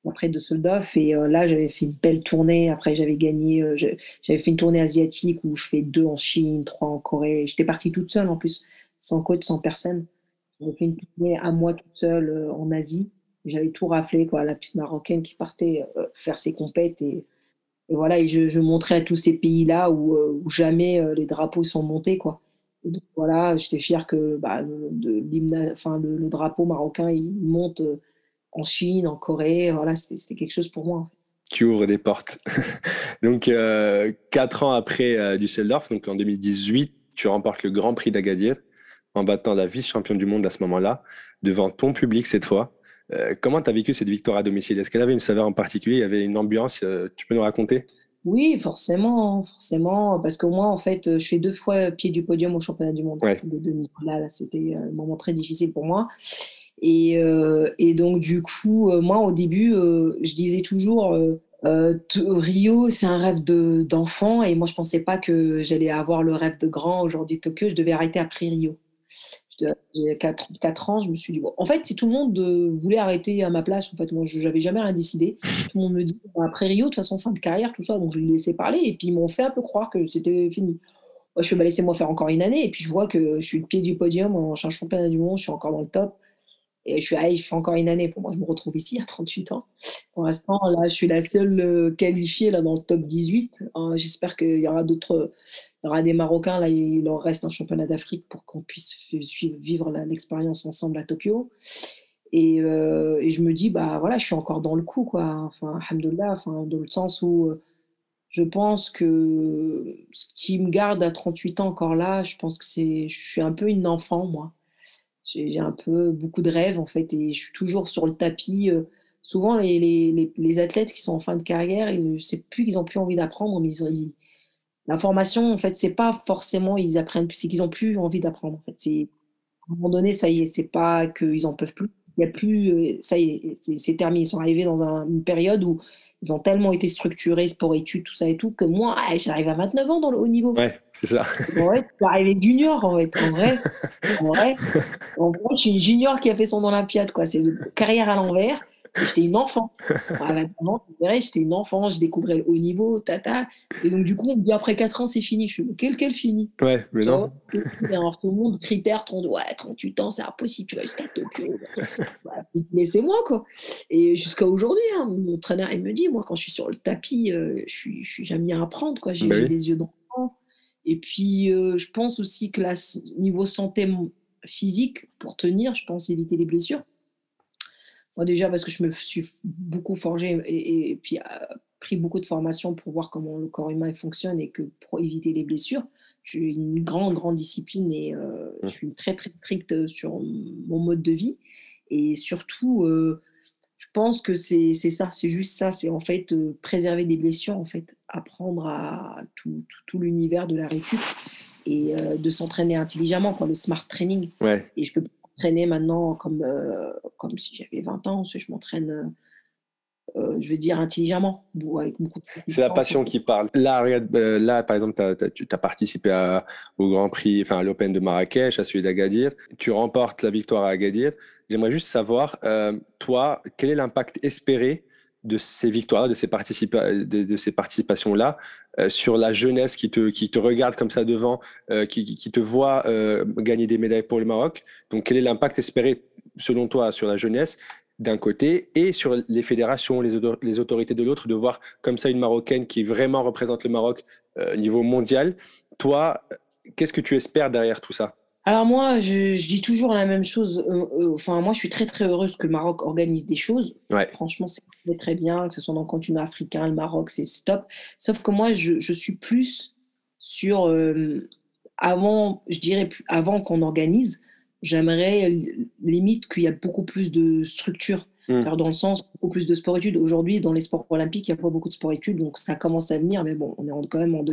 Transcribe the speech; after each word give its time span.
après 0.07 0.29
de 0.29 0.39
Soldov. 0.39 0.89
Et 0.95 1.15
euh, 1.15 1.27
là, 1.27 1.47
j'avais 1.47 1.67
fait 1.67 1.85
une 1.85 1.91
belle 1.91 2.23
tournée. 2.23 2.69
Après, 2.69 2.95
j'avais 2.95 3.17
gagné, 3.17 3.61
euh, 3.61 3.75
j'avais 3.75 4.39
fait 4.39 4.51
une 4.51 4.57
tournée 4.57 4.81
asiatique 4.81 5.41
où 5.43 5.55
je 5.55 5.67
fais 5.67 5.81
deux 5.81 6.05
en 6.05 6.15
Chine, 6.15 6.63
trois 6.63 6.89
en 6.89 6.99
Corée. 6.99 7.45
J'étais 7.47 7.65
partie 7.65 7.91
toute 7.91 8.11
seule 8.11 8.29
en 8.29 8.37
plus, 8.37 8.65
sans 8.99 9.21
coach, 9.21 9.43
sans 9.43 9.59
personne. 9.59 10.05
J'ai 10.61 10.71
fait 10.71 10.85
une 10.85 10.95
tournée 10.95 11.37
à 11.37 11.51
moi 11.51 11.73
toute 11.73 11.93
seule 11.93 12.29
euh, 12.29 12.53
en 12.53 12.71
Asie. 12.71 13.11
J'avais 13.43 13.69
tout 13.69 13.87
raflé, 13.87 14.25
quoi, 14.25 14.43
la 14.43 14.55
petite 14.55 14.75
marocaine 14.75 15.21
qui 15.21 15.35
partait 15.35 15.85
faire 16.15 16.35
ses 16.35 16.53
compètes. 16.53 17.03
Et, 17.03 17.25
voilà, 17.89 18.25
je, 18.25 18.59
montrais 18.59 18.95
à 18.95 19.01
tous 19.01 19.15
ces 19.15 19.37
pays-là 19.37 19.91
où, 19.91 20.17
où 20.17 20.49
jamais 20.49 20.99
les 21.13 21.27
drapeaux 21.27 21.63
sont 21.63 21.83
montés, 21.83 22.17
quoi 22.17 22.41
voilà, 23.15 23.57
j'étais 23.57 23.79
fière 23.79 24.07
que 24.07 24.37
bah, 24.37 24.61
le, 24.61 26.29
drapeau 26.29 26.65
marocain 26.65 27.13
monte 27.41 27.81
euh, 27.81 28.01
en 28.51 28.63
Chine, 28.63 29.07
en 29.07 29.15
Corée. 29.15 29.71
Voilà, 29.71 29.95
c'était 29.95 30.35
quelque 30.35 30.51
chose 30.51 30.69
pour 30.69 30.85
moi. 30.85 31.09
Tu 31.51 31.63
ouvres 31.63 31.85
des 31.85 31.97
portes. 31.97 32.39
donc, 33.23 33.47
euh, 33.47 34.11
quatre 34.31 34.63
ans 34.63 34.71
après 34.71 35.17
euh, 35.17 35.37
Düsseldorf, 35.37 35.89
donc 35.89 36.07
en 36.07 36.15
2018, 36.15 36.93
tu 37.13 37.27
remportes 37.27 37.63
le 37.63 37.69
Grand 37.69 37.93
Prix 37.93 38.11
d'Agadir 38.11 38.55
en 39.13 39.23
battant 39.23 39.53
la 39.53 39.65
vice-championne 39.65 40.17
du 40.17 40.25
monde 40.25 40.45
à 40.45 40.49
ce 40.49 40.61
moment-là, 40.63 41.03
devant 41.41 41.69
ton 41.69 41.93
public 41.93 42.27
cette 42.27 42.45
fois. 42.45 42.73
Euh, 43.13 43.35
comment 43.39 43.61
tu 43.61 43.69
as 43.69 43.73
vécu 43.73 43.93
cette 43.93 44.09
victoire 44.09 44.37
à 44.37 44.43
domicile? 44.43 44.79
Est-ce 44.79 44.89
qu'elle 44.91 45.03
avait 45.03 45.13
une 45.13 45.19
saveur 45.19 45.45
en 45.45 45.53
particulier? 45.53 45.97
Il 45.97 46.01
y 46.01 46.03
avait 46.03 46.23
une 46.23 46.35
ambiance 46.35 46.83
Tu 47.15 47.25
peux 47.25 47.35
nous 47.35 47.41
raconter? 47.41 47.85
Oui, 48.25 48.57
forcément, 48.59 49.43
forcément, 49.43 50.19
parce 50.19 50.35
que 50.35 50.47
moi, 50.47 50.65
en 50.65 50.77
fait, 50.77 51.17
je 51.19 51.27
fais 51.27 51.37
deux 51.37 51.53
fois 51.53 51.91
pied 51.91 52.09
du 52.09 52.23
podium 52.23 52.55
au 52.55 52.59
championnat 52.59 52.91
du 52.91 53.03
monde 53.03 53.19
de 53.21 53.59
demi. 53.59 53.89
Là, 54.03 54.27
c'était 54.29 54.75
un 54.75 54.91
moment 54.91 55.15
très 55.15 55.31
difficile 55.31 55.71
pour 55.71 55.85
moi. 55.85 56.07
Et, 56.81 57.21
et 57.77 57.93
donc, 57.93 58.19
du 58.19 58.41
coup, 58.41 58.91
moi, 58.99 59.19
au 59.19 59.31
début, 59.31 59.73
je 59.73 60.33
disais 60.33 60.61
toujours 60.61 61.15
euh, 61.65 61.97
Rio, 62.15 62.89
c'est 62.89 63.05
un 63.05 63.17
rêve 63.17 63.43
d'enfant 63.43 64.43
et 64.43 64.55
moi 64.55 64.67
je 64.67 64.73
pensais 64.73 64.99
pas 64.99 65.17
que 65.17 65.63
j'allais 65.63 65.89
avoir 65.89 66.21
le 66.21 66.35
rêve 66.35 66.57
de 66.59 66.67
grand 66.67 67.01
aujourd'hui 67.01 67.39
Tokyo. 67.39 67.69
Je 67.69 67.75
devais 67.75 67.91
arrêter 67.91 68.19
après 68.19 68.47
Rio. 68.47 68.77
J'ai 69.59 70.17
4, 70.17 70.47
4, 70.59 70.89
ans, 70.89 70.99
je 70.99 71.09
me 71.09 71.15
suis 71.15 71.33
dit, 71.33 71.39
bon. 71.39 71.53
en 71.57 71.65
fait, 71.65 71.85
si 71.85 71.95
tout 71.95 72.05
le 72.05 72.11
monde 72.11 72.37
euh, 72.37 72.71
voulait 72.77 72.97
arrêter 72.97 73.43
à 73.43 73.49
ma 73.49 73.63
place, 73.63 73.89
en 73.93 73.97
fait, 73.97 74.11
moi, 74.11 74.25
je 74.25 74.39
n'avais 74.39 74.59
jamais 74.59 74.81
rien 74.81 74.93
décidé. 74.93 75.37
Tout 75.71 75.77
le 75.77 75.81
monde 75.81 75.93
me 75.93 76.03
dit, 76.03 76.17
après 76.43 76.67
Rio, 76.67 76.85
de 76.85 76.89
toute 76.89 76.95
façon, 76.95 77.17
fin 77.17 77.31
de 77.31 77.39
carrière, 77.39 77.71
tout 77.73 77.83
ça, 77.83 77.97
donc 77.97 78.13
je 78.13 78.19
les 78.19 78.33
laissé 78.33 78.53
parler, 78.53 78.79
et 78.83 78.97
puis 78.97 79.07
ils 79.07 79.13
m'ont 79.13 79.27
fait 79.27 79.43
un 79.43 79.51
peu 79.51 79.61
croire 79.61 79.89
que 79.89 80.05
c'était 80.05 80.49
fini. 80.51 80.79
Moi, 81.35 81.41
je 81.41 81.47
suis, 81.47 81.55
bah, 81.55 81.63
laissez-moi 81.63 81.93
faire 81.93 82.09
encore 82.09 82.29
une 82.29 82.41
année, 82.41 82.65
et 82.65 82.71
puis 82.71 82.83
je 82.83 82.89
vois 82.89 83.07
que 83.07 83.39
je 83.39 83.45
suis 83.45 83.59
le 83.59 83.65
pied 83.65 83.81
du 83.81 83.95
podium 83.95 84.35
en 84.35 84.55
championnat 84.55 85.09
du 85.09 85.17
monde, 85.17 85.37
je 85.37 85.43
suis 85.43 85.51
encore 85.51 85.71
dans 85.71 85.81
le 85.81 85.87
top. 85.87 86.17
Et 86.87 87.01
je 87.01 87.05
suis, 87.05 87.15
ah, 87.15 87.27
il 87.27 87.39
fait 87.39 87.55
encore 87.55 87.73
une 87.75 87.89
année 87.89 88.09
pour 88.09 88.21
moi, 88.21 88.31
je 88.31 88.37
me 88.37 88.45
retrouve 88.45 88.77
ici 88.77 88.99
à 89.01 89.05
38 89.05 89.51
ans. 89.53 89.65
Pour 90.13 90.23
l'instant, 90.23 90.59
là, 90.69 90.87
je 90.87 90.93
suis 90.93 91.07
la 91.07 91.19
seule 91.19 91.59
euh, 91.59 91.91
qualifiée 91.91 92.51
là, 92.51 92.61
dans 92.61 92.73
le 92.73 92.79
top 92.79 93.01
18. 93.01 93.63
Hein, 93.73 93.93
j'espère 93.95 94.35
qu'il 94.35 94.59
y 94.59 94.67
aura 94.67 94.83
d'autres, 94.83 95.31
il 95.85 95.87
y 95.87 95.91
aura 95.91 96.01
des 96.01 96.13
Marocains, 96.13 96.59
là, 96.59 96.67
il 96.67 97.03
leur 97.03 97.21
reste 97.21 97.45
un 97.45 97.51
championnat 97.51 97.85
d'Afrique 97.85 98.25
pour 98.27 98.43
qu'on 98.43 98.61
puisse 98.61 98.95
suivre, 99.21 99.55
vivre 99.59 99.91
l'expérience 99.91 100.65
ensemble 100.65 100.97
à 100.97 101.03
Tokyo. 101.03 101.51
Et, 102.31 102.59
euh, 102.59 103.19
et, 103.21 103.29
je 103.29 103.43
me 103.43 103.53
dis, 103.53 103.69
bah 103.69 103.99
voilà, 103.99 104.17
je 104.17 104.25
suis 104.25 104.33
encore 104.33 104.61
dans 104.61 104.73
le 104.73 104.81
coup, 104.81 105.03
quoi. 105.03 105.43
Enfin, 105.45 105.79
alhamdoulilah, 105.79 106.31
enfin, 106.31 106.63
dans 106.65 106.79
le 106.79 106.87
sens 106.87 107.21
où 107.21 107.51
euh, 107.51 107.61
je 108.29 108.41
pense 108.41 108.89
que 108.89 109.95
ce 110.11 110.25
qui 110.35 110.57
me 110.57 110.71
garde 110.71 111.03
à 111.03 111.11
38 111.11 111.59
ans 111.59 111.67
encore 111.67 111.93
là, 111.93 112.23
je 112.23 112.35
pense 112.35 112.57
que 112.57 112.65
c'est, 112.65 113.07
je 113.07 113.19
suis 113.19 113.41
un 113.41 113.51
peu 113.51 113.69
une 113.69 113.85
enfant, 113.85 114.25
moi. 114.25 114.53
J'ai 115.23 115.59
un 115.59 115.71
peu 115.71 116.09
beaucoup 116.09 116.41
de 116.41 116.49
rêves 116.49 116.79
en 116.79 116.87
fait 116.87 117.13
et 117.13 117.31
je 117.31 117.39
suis 117.39 117.53
toujours 117.53 117.89
sur 117.89 118.07
le 118.07 118.15
tapis. 118.15 118.71
Euh, 118.71 118.83
souvent, 119.21 119.55
les, 119.55 120.31
les, 120.35 120.59
athlètes 120.59 120.91
qui 120.91 121.01
sont 121.01 121.13
en 121.13 121.19
fin 121.19 121.35
de 121.35 121.43
carrière, 121.43 121.95
c'est 122.19 122.43
plus 122.49 122.65
qu'ils 122.65 122.79
ont 122.79 122.83
plus 122.83 122.99
envie 122.99 123.15
d'apprendre, 123.15 123.59
mais 123.59 123.71
ils, 123.71 124.13
l'information 124.87 125.51
en 125.51 125.57
fait, 125.57 125.75
c'est 125.75 125.89
pas 125.89 126.21
forcément 126.25 126.77
ils 126.77 126.97
apprennent, 126.97 127.27
c'est 127.31 127.47
qu'ils 127.47 127.63
ont 127.63 127.69
plus 127.69 127.97
envie 127.97 128.19
d'apprendre. 128.19 128.57
En 128.57 128.61
fait, 128.65 128.75
c'est 128.77 129.09
à 129.67 129.73
un 129.73 129.75
moment 129.75 129.89
donné, 129.89 130.11
ça 130.11 130.29
y 130.29 130.41
est, 130.41 130.45
c'est 130.45 130.63
pas 130.63 131.07
qu'ils 131.07 131.47
en 131.47 131.53
peuvent 131.53 131.73
plus. 131.73 131.89
Il 132.17 132.21
y 132.21 132.27
a 132.27 132.29
plus, 132.29 132.69
euh, 132.71 132.97
ça 133.01 133.17
y 133.17 133.29
est, 133.31 133.55
c'est 133.55 133.95
terminé. 133.95 134.21
Ils 134.21 134.27
sont 134.27 134.39
arrivés 134.39 134.63
dans 134.63 134.81
une 135.05 135.23
période 135.23 135.63
où 135.63 135.81
ils 136.21 136.31
ont 136.31 136.39
tellement 136.39 136.71
été 136.71 136.87
structurés, 136.87 137.47
sport-études, 137.47 138.03
tout 138.03 138.13
ça 138.13 138.27
et 138.27 138.37
tout, 138.37 138.51
que 138.51 138.65
moi, 138.65 138.95
j'arrive 139.15 139.49
à 139.49 139.53
29 139.53 139.89
ans 139.89 139.99
dans 139.99 140.11
le 140.11 140.17
haut 140.17 140.27
niveau. 140.27 140.53
Ouais, 140.53 140.79
c'est 140.93 141.07
ça. 141.07 141.25
En 141.57 141.65
vrai, 141.65 141.85
arrivé 142.01 142.35
junior, 142.39 142.83
en 142.83 142.97
fait. 142.97 143.11
En 143.21 143.31
vrai, 143.31 143.57
en 144.21 144.27
vrai, 144.27 144.55
en 145.17 145.29
vrai, 145.29 145.39
je 145.51 145.57
suis 145.57 145.81
junior 145.81 146.19
qui 146.19 146.29
a 146.29 146.35
fait 146.35 146.45
son 146.45 146.63
Olympiade, 146.63 147.11
quoi. 147.11 147.25
C'est 147.25 147.39
une 147.39 147.59
carrière 147.75 148.09
à 148.09 148.15
l'envers. 148.15 148.59
J'étais 148.97 149.21
une 149.21 149.35
enfant. 149.35 149.73
j'étais 151.19 151.39
une 151.39 151.53
enfant, 151.53 151.89
je 151.89 151.99
découvrais 151.99 152.37
le 152.37 152.43
haut 152.47 152.55
niveau, 152.55 152.99
tata. 152.99 153.47
Et 153.83 153.89
donc, 153.89 154.05
du 154.05 154.15
coup, 154.15 154.31
on 154.31 154.37
me 154.37 154.41
dit 154.41 154.51
après 154.51 154.75
4 154.75 155.01
ans, 155.01 155.07
c'est 155.07 155.21
fini. 155.21 155.47
Je 155.47 155.53
suis, 155.53 155.65
quel, 155.77 155.97
quel 155.97 156.13
fini? 156.13 156.49
Ouais, 156.61 156.85
mais 156.93 157.05
non. 157.05 157.31
Alors, 157.89 158.19
tout 158.19 158.31
le 158.31 158.37
monde, 158.37 158.59
critère 158.59 159.03
30, 159.05 159.25
ouais, 159.27 159.41
38 159.57 159.99
ans, 159.99 160.11
c'est 160.11 160.21
impossible, 160.21 160.67
tu 160.67 160.75
vas 160.75 160.83
jusqu'à 160.83 161.07
Tokyo. 161.07 161.55
mais 162.71 162.85
c'est 162.85 163.01
moi, 163.01 163.17
quoi. 163.25 163.45
Et 163.89 164.15
jusqu'à 164.15 164.45
aujourd'hui, 164.45 164.83
hein, 164.97 165.05
mon 165.09 165.35
entraîneur, 165.35 165.71
il 165.71 165.81
me 165.81 165.91
dit, 165.91 166.07
moi, 166.07 166.23
quand 166.25 166.35
je 166.35 166.43
suis 166.43 166.51
sur 166.51 166.67
le 166.67 166.75
tapis, 166.75 167.31
euh, 167.33 167.61
je 167.67 167.73
suis, 167.73 168.03
j'aime 168.03 168.45
bien 168.45 168.61
apprendre, 168.61 169.01
quoi. 169.01 169.13
J'ai 169.13 169.27
bah 169.27 169.41
des 169.41 169.69
yeux 169.69 169.75
d'enfant. 169.75 170.37
Et 170.85 170.97
puis, 170.97 171.51
euh, 171.51 171.77
je 171.77 171.91
pense 171.91 172.19
aussi 172.19 172.51
que 172.51 172.61
la, 172.61 172.73
niveau 173.17 173.45
santé 173.45 173.91
physique, 174.45 175.09
pour 175.19 175.35
tenir, 175.35 175.73
je 175.73 175.85
pense 175.85 176.09
éviter 176.09 176.37
les 176.37 176.45
blessures. 176.45 176.83
Moi, 178.17 178.25
déjà, 178.25 178.49
parce 178.49 178.63
que 178.63 178.71
je 178.71 178.83
me 178.83 178.91
suis 178.91 179.31
beaucoup 179.43 179.95
forgé 179.95 180.41
et, 180.45 180.95
puis 181.01 181.19
euh, 181.19 181.21
pris 181.79 181.97
beaucoup 181.97 182.19
de 182.19 182.25
formations 182.25 182.73
pour 182.73 182.93
voir 182.93 183.09
comment 183.09 183.37
le 183.37 183.47
corps 183.47 183.69
humain 183.69 183.93
fonctionne 183.93 184.39
et 184.39 184.49
que 184.49 184.63
pour 184.87 184.99
éviter 184.99 185.33
les 185.33 185.43
blessures, 185.43 185.83
j'ai 186.23 186.39
une 186.39 186.83
grande, 186.83 187.13
grande 187.13 187.35
discipline 187.35 187.91
et 187.91 188.15
euh, 188.15 188.51
je 188.63 188.69
suis 188.69 188.93
très, 188.93 189.15
très 189.15 189.29
stricte 189.31 189.85
sur 189.87 190.19
mon 190.67 190.79
mode 190.79 191.01
de 191.01 191.11
vie. 191.11 191.37
Et 191.91 192.15
surtout, 192.15 192.85
euh, 192.85 193.21
je 193.77 193.87
pense 193.93 194.21
que 194.21 194.33
c'est 194.33 194.73
ça, 194.73 195.09
c'est 195.11 195.29
juste 195.29 195.57
ça, 195.57 195.71
c'est 195.71 195.89
en 195.89 195.99
fait 195.99 196.33
préserver 196.61 197.05
des 197.05 197.17
blessures, 197.17 197.57
en 197.57 197.65
fait, 197.65 197.95
apprendre 198.07 198.65
à 198.67 199.21
tout, 199.35 199.63
tout, 199.85 199.99
l'univers 199.99 200.47
de 200.47 200.55
la 200.55 200.67
récup 200.67 200.99
et 201.67 201.93
de 202.17 202.29
s'entraîner 202.29 202.75
intelligemment, 202.75 203.33
quoi, 203.33 203.47
le 203.47 203.55
smart 203.55 203.85
training. 203.87 204.29
Ouais. 204.39 204.71
Et 204.77 204.85
je 204.85 204.93
peux 204.93 205.03
m'entraîner 205.35 205.65
maintenant 205.65 206.15
comme, 206.15 206.41
euh, 206.43 206.91
comme 207.17 207.37
si 207.37 207.55
j'avais 207.55 207.81
20 207.81 208.07
ans. 208.07 208.23
Je 208.23 208.51
m'entraîne, 208.51 208.89
euh, 208.89 210.19
euh, 210.19 210.37
je 210.39 210.49
veux 210.49 210.57
dire, 210.57 210.79
intelligemment. 210.79 211.45
Avec 211.79 211.95
beaucoup 211.99 212.21
C'est 212.47 212.61
la 212.61 212.69
passion 212.69 213.03
qui 213.03 213.19
parle. 213.19 213.49
Là, 213.53 213.83
là 214.39 214.63
par 214.63 214.75
exemple, 214.75 215.15
tu 215.33 215.47
as, 215.51 215.57
participé 215.57 216.39
au 216.77 216.89
Grand 216.89 217.09
Prix, 217.09 217.41
enfin 217.41 217.59
à 217.59 217.63
l'Open 217.63 217.91
de 217.91 217.99
Marrakech, 217.99 218.59
à 218.59 218.63
celui 218.63 218.81
d'Agadir. 218.81 219.31
Tu 219.57 219.71
remportes 219.71 220.21
la 220.23 220.31
victoire 220.31 220.63
à 220.63 220.69
Agadir. 220.69 221.11
J'aimerais 221.49 221.71
juste 221.71 221.87
savoir, 221.87 222.39
toi, 222.99 223.43
quel 223.57 223.69
est 223.69 223.75
l'impact 223.75 224.23
espéré 224.23 224.85
de 225.25 225.37
ces 225.37 225.71
victoires, 225.71 226.07
de 226.07 226.13
ces, 226.13 226.27
de, 226.27 227.37
ces 227.37 227.51
participations-là, 227.51 228.37
euh, 228.79 228.89
sur 228.89 229.17
la 229.17 229.33
jeunesse 229.33 229.75
qui 229.75 229.89
te, 229.89 230.09
qui 230.09 230.29
te 230.29 230.39
regarde 230.39 230.75
comme 230.75 230.91
ça 230.91 231.03
devant, 231.03 231.41
euh, 231.71 231.85
qui, 231.85 232.15
qui, 232.15 232.31
te 232.31 232.39
voit 232.39 232.85
euh, 232.85 233.25
gagner 233.37 233.67
des 233.67 233.77
médailles 233.77 234.03
pour 234.03 234.19
le 234.19 234.25
Maroc. 234.25 234.61
Donc, 234.91 235.05
quel 235.05 235.17
est 235.17 235.21
l'impact 235.21 235.59
espéré, 235.59 236.03
selon 236.37 236.67
toi, 236.67 236.91
sur 236.91 237.07
la 237.07 237.17
jeunesse 237.17 237.57
d'un 237.97 238.17
côté 238.17 238.69
et 238.75 238.91
sur 238.91 239.23
les 239.27 239.41
fédérations, 239.41 240.01
les, 240.01 240.19
les 240.41 240.59
autorités 240.59 240.93
de 240.93 241.03
l'autre, 241.03 241.27
de 241.27 241.33
voir 241.33 241.61
comme 241.81 241.97
ça 241.97 242.09
une 242.09 242.19
Marocaine 242.19 242.67
qui 242.67 242.83
vraiment 242.83 243.23
représente 243.23 243.63
le 243.63 243.69
Maroc 243.69 244.03
au 244.37 244.57
niveau 244.57 244.83
mondial? 244.83 245.35
Toi, 245.79 246.21
qu'est-ce 246.75 246.91
que 246.91 246.99
tu 246.99 247.15
espères 247.15 247.49
derrière 247.49 247.79
tout 247.79 247.93
ça? 247.93 248.15
Alors 248.47 248.67
moi, 248.67 248.99
je, 248.99 249.35
dis 249.35 249.59
toujours 249.59 249.91
la 249.91 250.05
même 250.05 250.23
chose. 250.23 250.63
Euh, 250.69 250.85
euh, 250.99 251.13
enfin, 251.15 251.41
moi, 251.41 251.51
je 251.51 251.57
suis 251.57 251.69
très 251.69 251.87
très 251.87 252.05
heureuse 252.05 252.37
que 252.37 252.45
le 252.45 252.51
Maroc 252.51 252.83
organise 252.83 253.25
des 253.25 253.35
choses. 253.35 253.75
Franchement, 254.13 254.45
c'est 254.45 254.61
très, 254.85 254.95
très 254.95 255.15
bien, 255.15 255.47
que 255.47 255.53
ce 255.53 255.61
soit 255.61 255.73
dans 255.73 255.81
le 255.81 255.87
continent 255.87 256.21
africain, 256.21 256.67
le 256.67 256.73
Maroc, 256.73 257.09
c'est 257.09 257.23
top. 257.43 257.65
Sauf 257.97 258.21
que 258.21 258.29
moi, 258.29 258.53
je, 258.53 258.93
suis 258.93 259.15
plus 259.15 259.75
sur 260.19 260.67
euh, 260.67 261.27
avant, 261.77 262.43
je 262.47 262.59
dirais 262.59 262.87
avant 263.07 263.41
qu'on 263.41 263.63
organise, 263.63 264.21
j'aimerais 264.61 265.31
limite 265.81 266.27
qu'il 266.27 266.43
y 266.43 266.47
a 266.47 266.51
beaucoup 266.51 266.83
plus 266.83 267.11
de 267.11 267.43
structures. 267.43 268.07
Hmm. 268.27 268.41
Dans 268.41 268.65
le 268.65 268.71
sens, 268.71 269.03
beaucoup 269.13 269.29
plus 269.29 269.45
de 269.45 269.53
sport-études. 269.53 269.97
Aujourd'hui, 269.97 270.39
dans 270.39 270.51
les 270.51 270.61
sports 270.61 270.87
olympiques, 270.89 271.27
il 271.27 271.31
n'y 271.31 271.39
a 271.39 271.41
pas 271.41 271.49
beaucoup 271.49 271.69
de 271.69 271.75
sport-études, 271.75 272.17
donc 272.17 272.39
ça 272.39 272.55
commence 272.55 272.89
à 272.89 272.97
venir, 272.97 273.23
mais 273.23 273.35
bon, 273.35 273.53
on 273.59 273.67
est 273.67 273.87
quand 273.87 273.99
même 273.99 274.15
en 274.15 274.23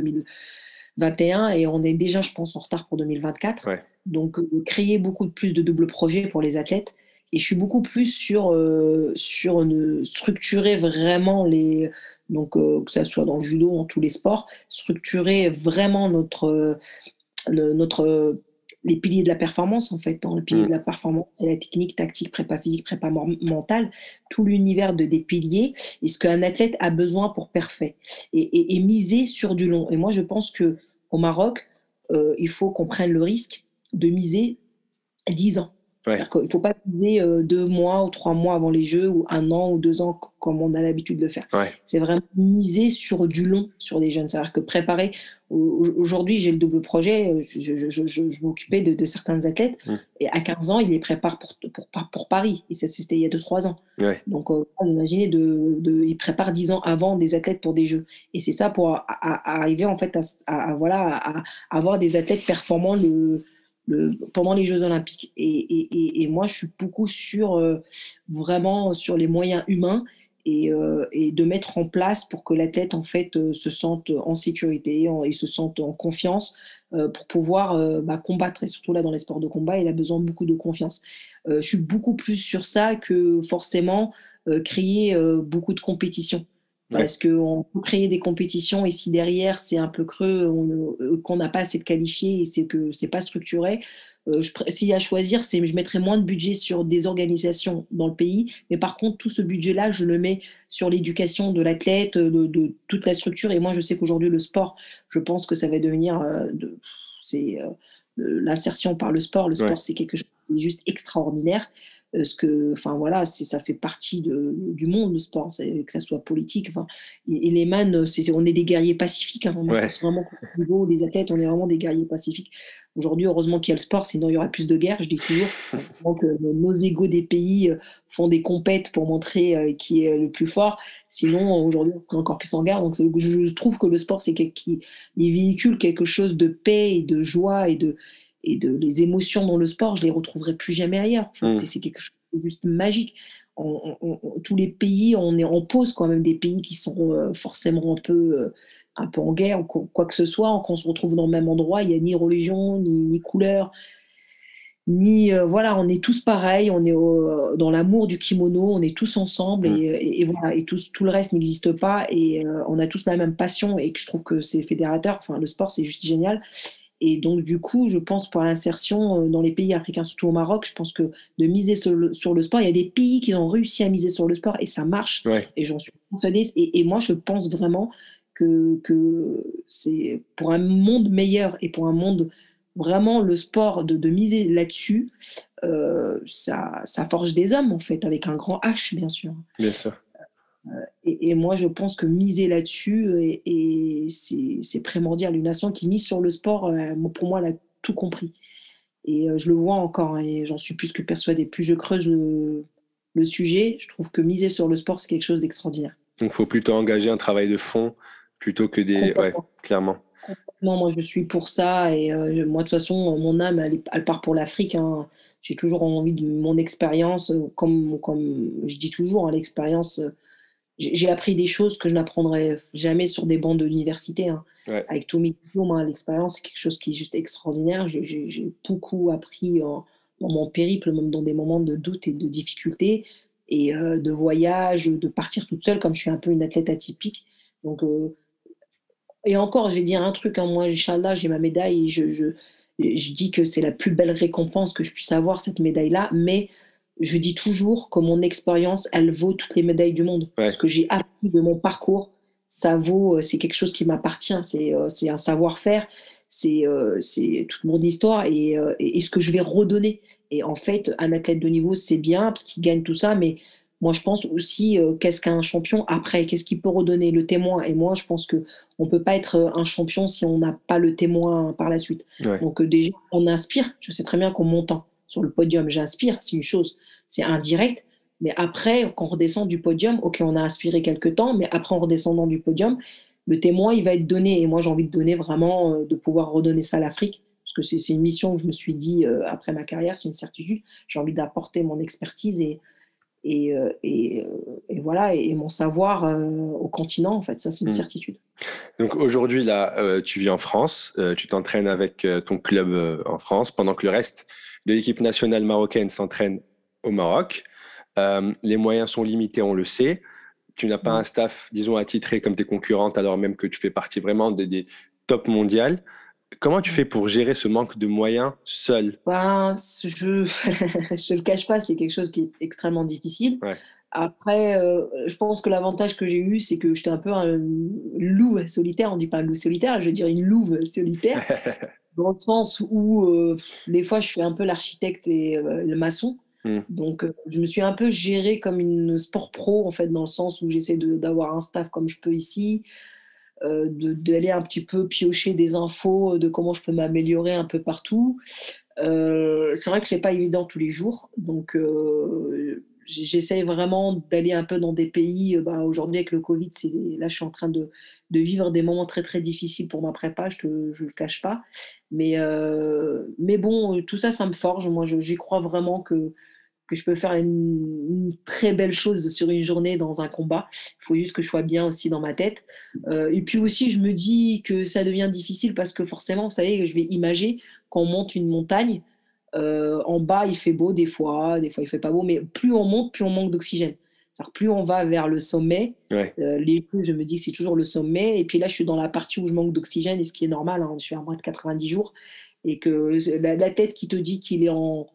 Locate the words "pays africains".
169.50-170.04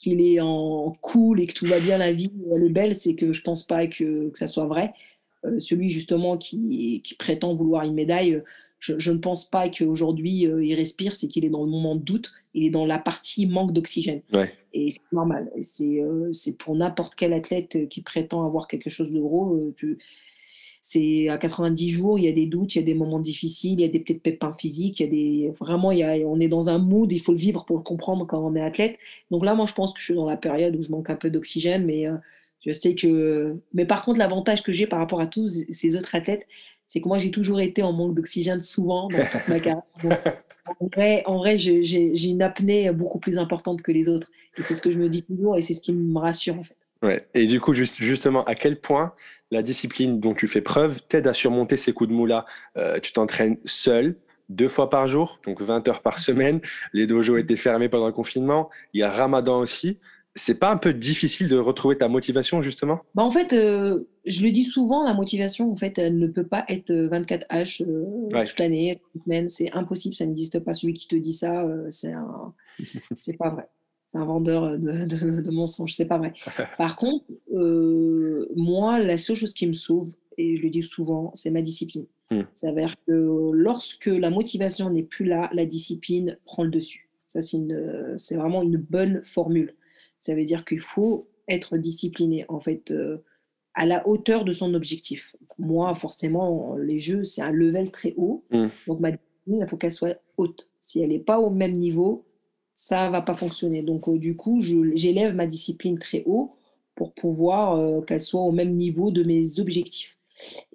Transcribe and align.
qu'il 0.00 0.20
est 0.20 0.40
en 0.40 0.96
cool 1.02 1.40
et 1.40 1.46
que 1.46 1.54
tout 1.54 1.66
va 1.66 1.78
bien, 1.78 1.98
la 1.98 2.12
vie, 2.12 2.32
elle 2.54 2.64
est 2.64 2.70
belle, 2.70 2.94
c'est 2.94 3.14
que 3.14 3.32
je 3.32 3.42
pense 3.42 3.64
pas 3.64 3.86
que, 3.86 4.30
que 4.30 4.38
ça 4.38 4.46
soit 4.46 4.66
vrai. 4.66 4.92
Euh, 5.44 5.58
celui 5.58 5.90
justement 5.90 6.36
qui, 6.36 7.02
qui, 7.04 7.14
prétend 7.14 7.54
vouloir 7.54 7.84
une 7.84 7.94
médaille, 7.94 8.42
je, 8.80 8.98
je 8.98 9.12
ne 9.12 9.18
pense 9.18 9.44
pas 9.44 9.68
qu'aujourd'hui 9.68 10.46
euh, 10.46 10.64
il 10.64 10.74
respire, 10.74 11.14
c'est 11.14 11.28
qu'il 11.28 11.44
est 11.44 11.50
dans 11.50 11.64
le 11.64 11.70
moment 11.70 11.94
de 11.94 12.02
doute, 12.02 12.32
il 12.54 12.64
est 12.64 12.70
dans 12.70 12.86
la 12.86 12.98
partie 12.98 13.46
manque 13.46 13.72
d'oxygène. 13.72 14.22
Et 14.72 14.90
c'est 14.90 15.00
normal. 15.12 15.50
C'est 15.62 16.00
euh, 16.00 16.32
pour 16.58 16.74
n'importe 16.74 17.14
quel 17.14 17.32
athlète 17.32 17.88
qui 17.88 18.02
prétend 18.02 18.44
avoir 18.44 18.66
quelque 18.66 18.90
chose 18.90 19.10
de 19.10 19.20
gros. 19.20 19.72
Tu, 19.76 19.98
c'est 20.82 21.28
à 21.28 21.36
90 21.36 21.90
jours, 21.90 22.18
il 22.18 22.24
y 22.24 22.28
a 22.28 22.32
des 22.32 22.46
doutes, 22.46 22.74
il 22.74 22.78
y 22.78 22.80
a 22.80 22.84
des 22.84 22.94
moments 22.94 23.20
difficiles, 23.20 23.74
il 23.74 23.82
y 23.82 23.84
a 23.84 23.88
des 23.88 24.00
peut-être 24.00 24.22
pépins 24.22 24.54
physiques, 24.54 25.00
il 25.00 25.02
y 25.02 25.06
a 25.06 25.10
des 25.10 25.52
vraiment, 25.60 25.92
il 25.92 25.98
y 25.98 26.02
a, 26.02 26.14
on 26.26 26.40
est 26.40 26.48
dans 26.48 26.70
un 26.70 26.78
mood, 26.78 27.12
il 27.12 27.20
faut 27.20 27.32
le 27.32 27.38
vivre 27.38 27.66
pour 27.66 27.76
le 27.76 27.82
comprendre 27.82 28.26
quand 28.26 28.40
on 28.40 28.56
est 28.56 28.62
athlète. 28.62 28.96
Donc 29.30 29.44
là, 29.44 29.54
moi, 29.54 29.66
je 29.66 29.74
pense 29.74 29.92
que 29.92 30.00
je 30.00 30.04
suis 30.06 30.14
dans 30.14 30.28
la 30.28 30.38
période 30.38 30.74
où 30.74 30.82
je 30.82 30.88
manque 30.88 31.10
un 31.10 31.16
peu 31.16 31.30
d'oxygène, 31.30 31.84
mais 31.84 32.06
euh, 32.06 32.16
je 32.64 32.72
sais 32.72 32.94
que. 32.94 33.56
Mais 33.74 33.84
par 33.84 34.04
contre, 34.04 34.18
l'avantage 34.18 34.62
que 34.62 34.72
j'ai 34.72 34.86
par 34.86 34.98
rapport 35.00 35.20
à 35.20 35.26
tous 35.26 35.64
ces 35.68 35.96
autres 35.96 36.14
athlètes, 36.14 36.46
c'est 36.90 37.00
que 37.00 37.06
moi, 37.06 37.20
j'ai 37.20 37.30
toujours 37.30 37.60
été 37.60 37.84
en 37.84 37.92
manque 37.92 38.16
d'oxygène 38.16 38.62
souvent 38.62 39.06
dans 39.08 39.24
toute 39.24 39.46
ma 39.48 39.60
carrière. 39.60 39.82
en 40.80 40.86
vrai, 40.92 41.22
en 41.24 41.38
vrai 41.38 41.56
j'ai 41.56 42.24
une 42.24 42.42
apnée 42.42 42.90
beaucoup 42.90 43.20
plus 43.20 43.38
importante 43.38 43.80
que 43.80 43.92
les 43.92 44.08
autres. 44.08 44.28
Et 44.58 44.62
c'est 44.64 44.74
ce 44.74 44.82
que 44.82 44.90
je 44.90 44.98
me 44.98 45.08
dis 45.08 45.22
toujours 45.22 45.56
et 45.56 45.60
c'est 45.60 45.72
ce 45.72 45.80
qui 45.80 45.92
me 45.92 46.18
rassure 46.18 46.58
en 46.58 46.64
fait. 46.64 46.76
Ouais. 47.02 47.28
Et 47.32 47.46
du 47.46 47.60
coup, 47.60 47.72
juste, 47.74 48.02
justement, 48.02 48.42
à 48.44 48.56
quel 48.56 48.80
point 48.80 49.14
la 49.52 49.62
discipline 49.62 50.18
dont 50.18 50.34
tu 50.34 50.48
fais 50.48 50.60
preuve 50.62 51.00
t'aide 51.08 51.28
à 51.28 51.32
surmonter 51.32 51.76
ces 51.76 51.92
coups 51.92 52.10
de 52.10 52.14
mou-là? 52.14 52.44
Euh, 52.76 52.98
Tu 52.98 53.12
t'entraînes 53.12 53.56
seul, 53.64 54.16
deux 54.48 54.68
fois 54.68 54.90
par 54.90 55.06
jour, 55.06 55.38
donc 55.46 55.62
20 55.62 55.86
heures 55.86 56.02
par 56.02 56.18
semaine. 56.18 56.60
Les 56.92 57.06
dojos 57.06 57.36
étaient 57.36 57.56
fermés 57.56 57.88
pendant 57.88 58.06
le 58.08 58.12
confinement. 58.12 58.68
Il 58.94 59.00
y 59.00 59.02
a 59.04 59.10
Ramadan 59.10 59.60
aussi. 59.60 59.98
C'est 60.34 60.60
pas 60.60 60.70
un 60.70 60.76
peu 60.76 60.92
difficile 60.92 61.48
de 61.48 61.56
retrouver 61.56 61.96
ta 61.96 62.08
motivation, 62.08 62.62
justement? 62.62 63.00
Bah 63.14 63.22
En 63.22 63.30
fait, 63.30 63.52
euh, 63.52 64.08
je 64.26 64.42
le 64.42 64.50
dis 64.50 64.64
souvent, 64.64 65.04
la 65.04 65.14
motivation, 65.14 65.70
en 65.70 65.76
fait, 65.76 65.98
elle 65.98 66.18
ne 66.18 66.26
peut 66.26 66.46
pas 66.46 66.64
être 66.68 66.92
24H 66.92 67.82
euh, 67.82 68.44
toute 68.46 68.58
l'année, 68.58 69.00
toute 69.12 69.24
semaine. 69.24 69.48
C'est 69.48 69.72
impossible, 69.72 70.14
ça 70.14 70.26
n'existe 70.26 70.58
pas. 70.60 70.74
Celui 70.74 70.94
qui 70.94 71.08
te 71.08 71.16
dit 71.16 71.32
ça, 71.32 71.64
c'est 71.88 72.12
un... 72.12 72.54
c'est 73.16 73.36
pas 73.36 73.50
vrai 73.50 73.68
c'est 74.10 74.18
un 74.18 74.24
vendeur 74.24 74.76
de, 74.76 75.06
de, 75.06 75.40
de 75.40 75.50
mensonges, 75.50 75.94
c'est 75.94 76.04
pas 76.04 76.18
vrai. 76.18 76.32
Par 76.76 76.96
contre, 76.96 77.24
euh, 77.54 78.48
moi, 78.56 78.98
la 78.98 79.16
seule 79.16 79.36
chose 79.36 79.54
qui 79.54 79.68
me 79.68 79.72
sauve, 79.72 80.12
et 80.36 80.56
je 80.56 80.62
le 80.62 80.70
dis 80.70 80.82
souvent, 80.82 81.30
c'est 81.34 81.50
ma 81.50 81.62
discipline. 81.62 82.06
Hmm. 82.32 82.42
Ça 82.52 82.72
veut 82.72 82.80
dire 82.80 82.96
que 83.06 83.52
lorsque 83.52 84.06
la 84.06 84.30
motivation 84.30 84.90
n'est 84.90 85.04
plus 85.04 85.26
là, 85.26 85.48
la 85.52 85.64
discipline 85.64 86.38
prend 86.44 86.64
le 86.64 86.70
dessus. 86.70 87.08
Ça, 87.24 87.40
c'est 87.40 88.34
vraiment 88.34 88.62
une 88.62 88.78
bonne 88.78 89.22
formule. 89.24 89.74
Ça 90.18 90.34
veut 90.34 90.44
dire 90.44 90.64
qu'il 90.64 90.80
faut 90.80 91.28
être 91.46 91.78
discipliné, 91.78 92.44
en 92.48 92.58
fait, 92.58 92.90
euh, 92.90 93.18
à 93.80 93.86
la 93.86 94.06
hauteur 94.06 94.44
de 94.44 94.52
son 94.52 94.74
objectif. 94.74 95.34
Moi, 95.58 95.94
forcément, 95.94 96.76
les 96.76 96.98
jeux, 96.98 97.24
c'est 97.24 97.40
un 97.40 97.50
level 97.50 97.90
très 97.90 98.12
haut. 98.18 98.44
Hmm. 98.50 98.66
Donc, 98.86 99.00
ma 99.00 99.10
discipline, 99.10 99.60
il 99.62 99.66
faut 99.66 99.78
qu'elle 99.78 99.90
soit 99.90 100.20
haute. 100.36 100.70
Si 100.82 101.00
elle 101.00 101.08
n'est 101.08 101.18
pas 101.18 101.40
au 101.40 101.48
même 101.48 101.78
niveau, 101.78 102.26
ça 102.74 103.08
va 103.08 103.22
pas 103.22 103.32
fonctionner. 103.32 103.80
Donc, 103.80 104.06
euh, 104.06 104.18
du 104.18 104.36
coup, 104.36 104.60
j'élève 104.60 105.34
ma 105.34 105.46
discipline 105.46 105.98
très 105.98 106.24
haut 106.26 106.56
pour 106.94 107.14
pouvoir 107.14 107.76
euh, 107.76 108.02
qu'elle 108.02 108.20
soit 108.20 108.42
au 108.42 108.52
même 108.52 108.74
niveau 108.74 109.10
de 109.10 109.22
mes 109.22 109.60
objectifs. 109.60 110.18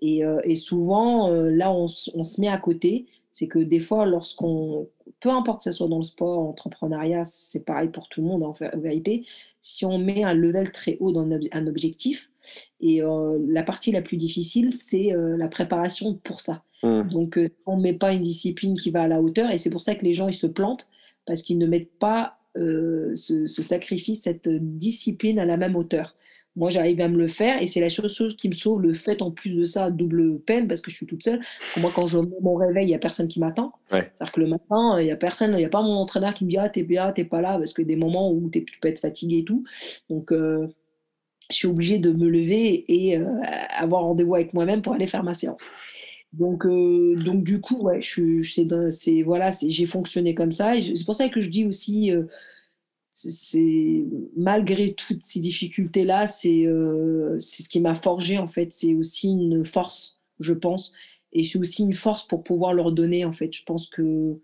Et, 0.02 0.26
euh, 0.26 0.42
et 0.44 0.56
souvent, 0.56 1.30
là, 1.30 1.72
on, 1.72 1.86
on, 2.16 2.24
se 2.24 2.42
met 2.42 2.48
à 2.48 2.58
côté. 2.58 3.06
C'est 3.36 3.48
que 3.48 3.60
des 3.60 3.82
fois, 3.82 4.06
lorsqu'on, 4.06 4.88
peu 5.20 5.30
importe 5.30 5.58
que 5.58 5.66
ce 5.66 5.72
soit 5.74 5.90
dans 5.90 5.98
le 5.98 6.04
sport, 6.04 6.40
entrepreneuriat, 6.40 7.26
c'est 7.26 7.66
pareil 7.66 7.90
pour 7.90 8.08
tout 8.08 8.22
le 8.22 8.28
monde 8.28 8.44
en, 8.44 8.54
vérité, 8.80 9.26
si 9.60 9.86
on 9.86 9.98
met 9.98 10.24
un 10.24 10.34
level 10.34 10.72
très 10.72 10.96
haut 11.02 11.12
dans 11.12 11.28
un 11.52 11.68
objectif, 11.68 12.32
et 12.80 13.02
la 13.50 13.64
partie 13.64 13.92
la 13.92 14.02
plus 14.02 14.16
difficile, 14.16 14.72
c'est 14.72 15.14
la 15.14 15.50
préparation 15.50 16.14
pour 16.24 16.40
ça. 16.40 16.64
Mmh. 16.82 17.10
Donc, 17.10 17.38
on 17.66 17.76
ne 17.76 17.82
met 17.82 17.94
pas 17.94 18.14
une 18.14 18.22
discipline 18.22 18.80
qui 18.80 18.90
va 18.90 19.04
à 19.04 19.10
la 19.10 19.22
hauteur, 19.22 19.52
et 19.52 19.58
c'est 19.58 19.70
pour 19.70 19.82
ça 19.82 19.96
que 19.96 20.06
les 20.06 20.14
gens, 20.14 20.30
ils 20.30 20.34
se 20.34 20.48
plantent, 20.48 20.88
parce 21.26 21.42
qu'ils 21.42 21.58
ne 21.58 21.68
mettent 21.68 22.00
pas 22.00 22.38
euh, 22.58 23.14
ce, 23.16 23.46
sacrifice, 23.46 24.22
cette 24.22 24.48
discipline 24.48 25.40
à 25.40 25.46
la 25.46 25.58
même 25.58 25.76
hauteur. 25.76 26.16
Moi, 26.56 26.70
j'arrive 26.70 27.02
à 27.02 27.08
me 27.08 27.18
le 27.18 27.28
faire 27.28 27.62
et 27.62 27.66
c'est 27.66 27.82
la 27.82 27.90
chose 27.90 28.36
qui 28.38 28.48
me 28.48 28.54
sauve 28.54 28.82
le 28.82 28.94
fait 28.94 29.22
en 29.22 29.32
plus 29.32 29.56
de 29.56 29.66
ça, 29.66 29.92
double 29.92 30.40
peine 30.40 30.68
parce 30.68 30.82
que 30.82 30.90
je 30.90 30.96
suis 30.96 31.06
toute 31.06 31.24
seule. 31.24 31.42
moi, 31.78 31.92
quand 31.94 32.08
je 32.08 32.18
mets 32.18 32.30
mon 32.42 32.56
réveil, 32.56 32.86
il 32.86 32.90
n'y 32.90 32.96
a 32.96 33.00
personne 33.00 33.28
qui 33.28 33.40
m'attend. 33.40 33.74
C'est-à-dire 33.92 34.32
que 34.32 34.40
le 34.40 34.48
matin, 34.48 35.00
il 35.00 35.06
n'y 35.06 35.12
a 35.12 35.18
personne, 35.18 35.52
il 35.52 35.58
n'y 35.58 35.66
a 35.66 35.70
pas 35.70 35.82
mon 35.82 35.96
entraîneur 35.96 36.34
qui 36.34 36.46
me 36.46 36.50
dit 36.50 36.58
Ah, 36.58 36.70
t'es 36.70 36.84
bien, 36.84 37.12
t'es 37.12 37.26
pas 37.26 37.42
là, 37.42 37.58
parce 37.58 37.74
que 37.74 37.82
des 37.82 37.96
moments 37.96 38.32
où 38.32 38.50
tu 38.50 38.66
peux 38.82 38.88
être 38.88 39.00
fatigué 39.00 39.40
et 39.40 39.44
tout. 39.44 39.64
Donc, 40.10 40.32
euh, 40.32 40.68
je 41.50 41.56
suis 41.56 41.68
obligée 41.68 42.00
de 42.00 42.12
me 42.12 42.28
lever 42.28 42.86
et 42.88 43.18
euh, 43.18 43.26
avoir 43.78 44.04
rendez-vous 44.04 44.36
avec 44.36 44.54
moi-même 44.54 44.82
pour 44.82 44.94
aller 44.94 45.08
faire 45.08 45.24
ma 45.24 45.34
séance. 45.34 45.70
Donc, 46.34 46.66
euh, 46.66 47.16
donc 47.16 47.44
du 47.44 47.62
coup, 47.62 47.78
ouais, 47.84 48.02
je, 48.02 48.42
c'est, 48.90 49.22
voilà, 49.22 49.50
j'ai 49.66 49.86
fonctionné 49.86 50.36
comme 50.36 50.52
ça. 50.52 50.76
Et 50.76 50.82
c'est 50.82 51.06
pour 51.06 51.16
ça 51.16 51.30
que 51.30 51.40
je 51.40 51.50
dis 51.50 51.66
aussi, 51.66 52.12
euh, 52.12 52.24
c'est, 53.18 54.04
malgré 54.36 54.94
toutes 54.94 55.22
ces 55.22 55.40
difficultés-là, 55.40 56.28
c'est, 56.28 56.66
euh, 56.66 57.40
c'est 57.40 57.64
ce 57.64 57.70
qui 57.70 57.80
m'a 57.80 57.96
forgé, 57.96 58.38
en 58.38 58.50
fait. 58.50 58.74
C'est 58.74 58.94
aussi 58.94 59.30
une 59.30 59.66
force, 59.66 60.20
je 60.42 60.54
pense. 60.54 60.92
Et 61.32 61.46
c'est 61.46 61.58
aussi 61.58 61.84
une 61.84 61.94
force 61.94 62.28
pour 62.28 62.44
pouvoir 62.44 62.74
leur 62.74 62.92
donner, 62.92 63.24
en 63.24 63.32
fait. 63.32 63.54
Je 63.54 63.64
pense 63.64 63.88
que, 63.88 64.38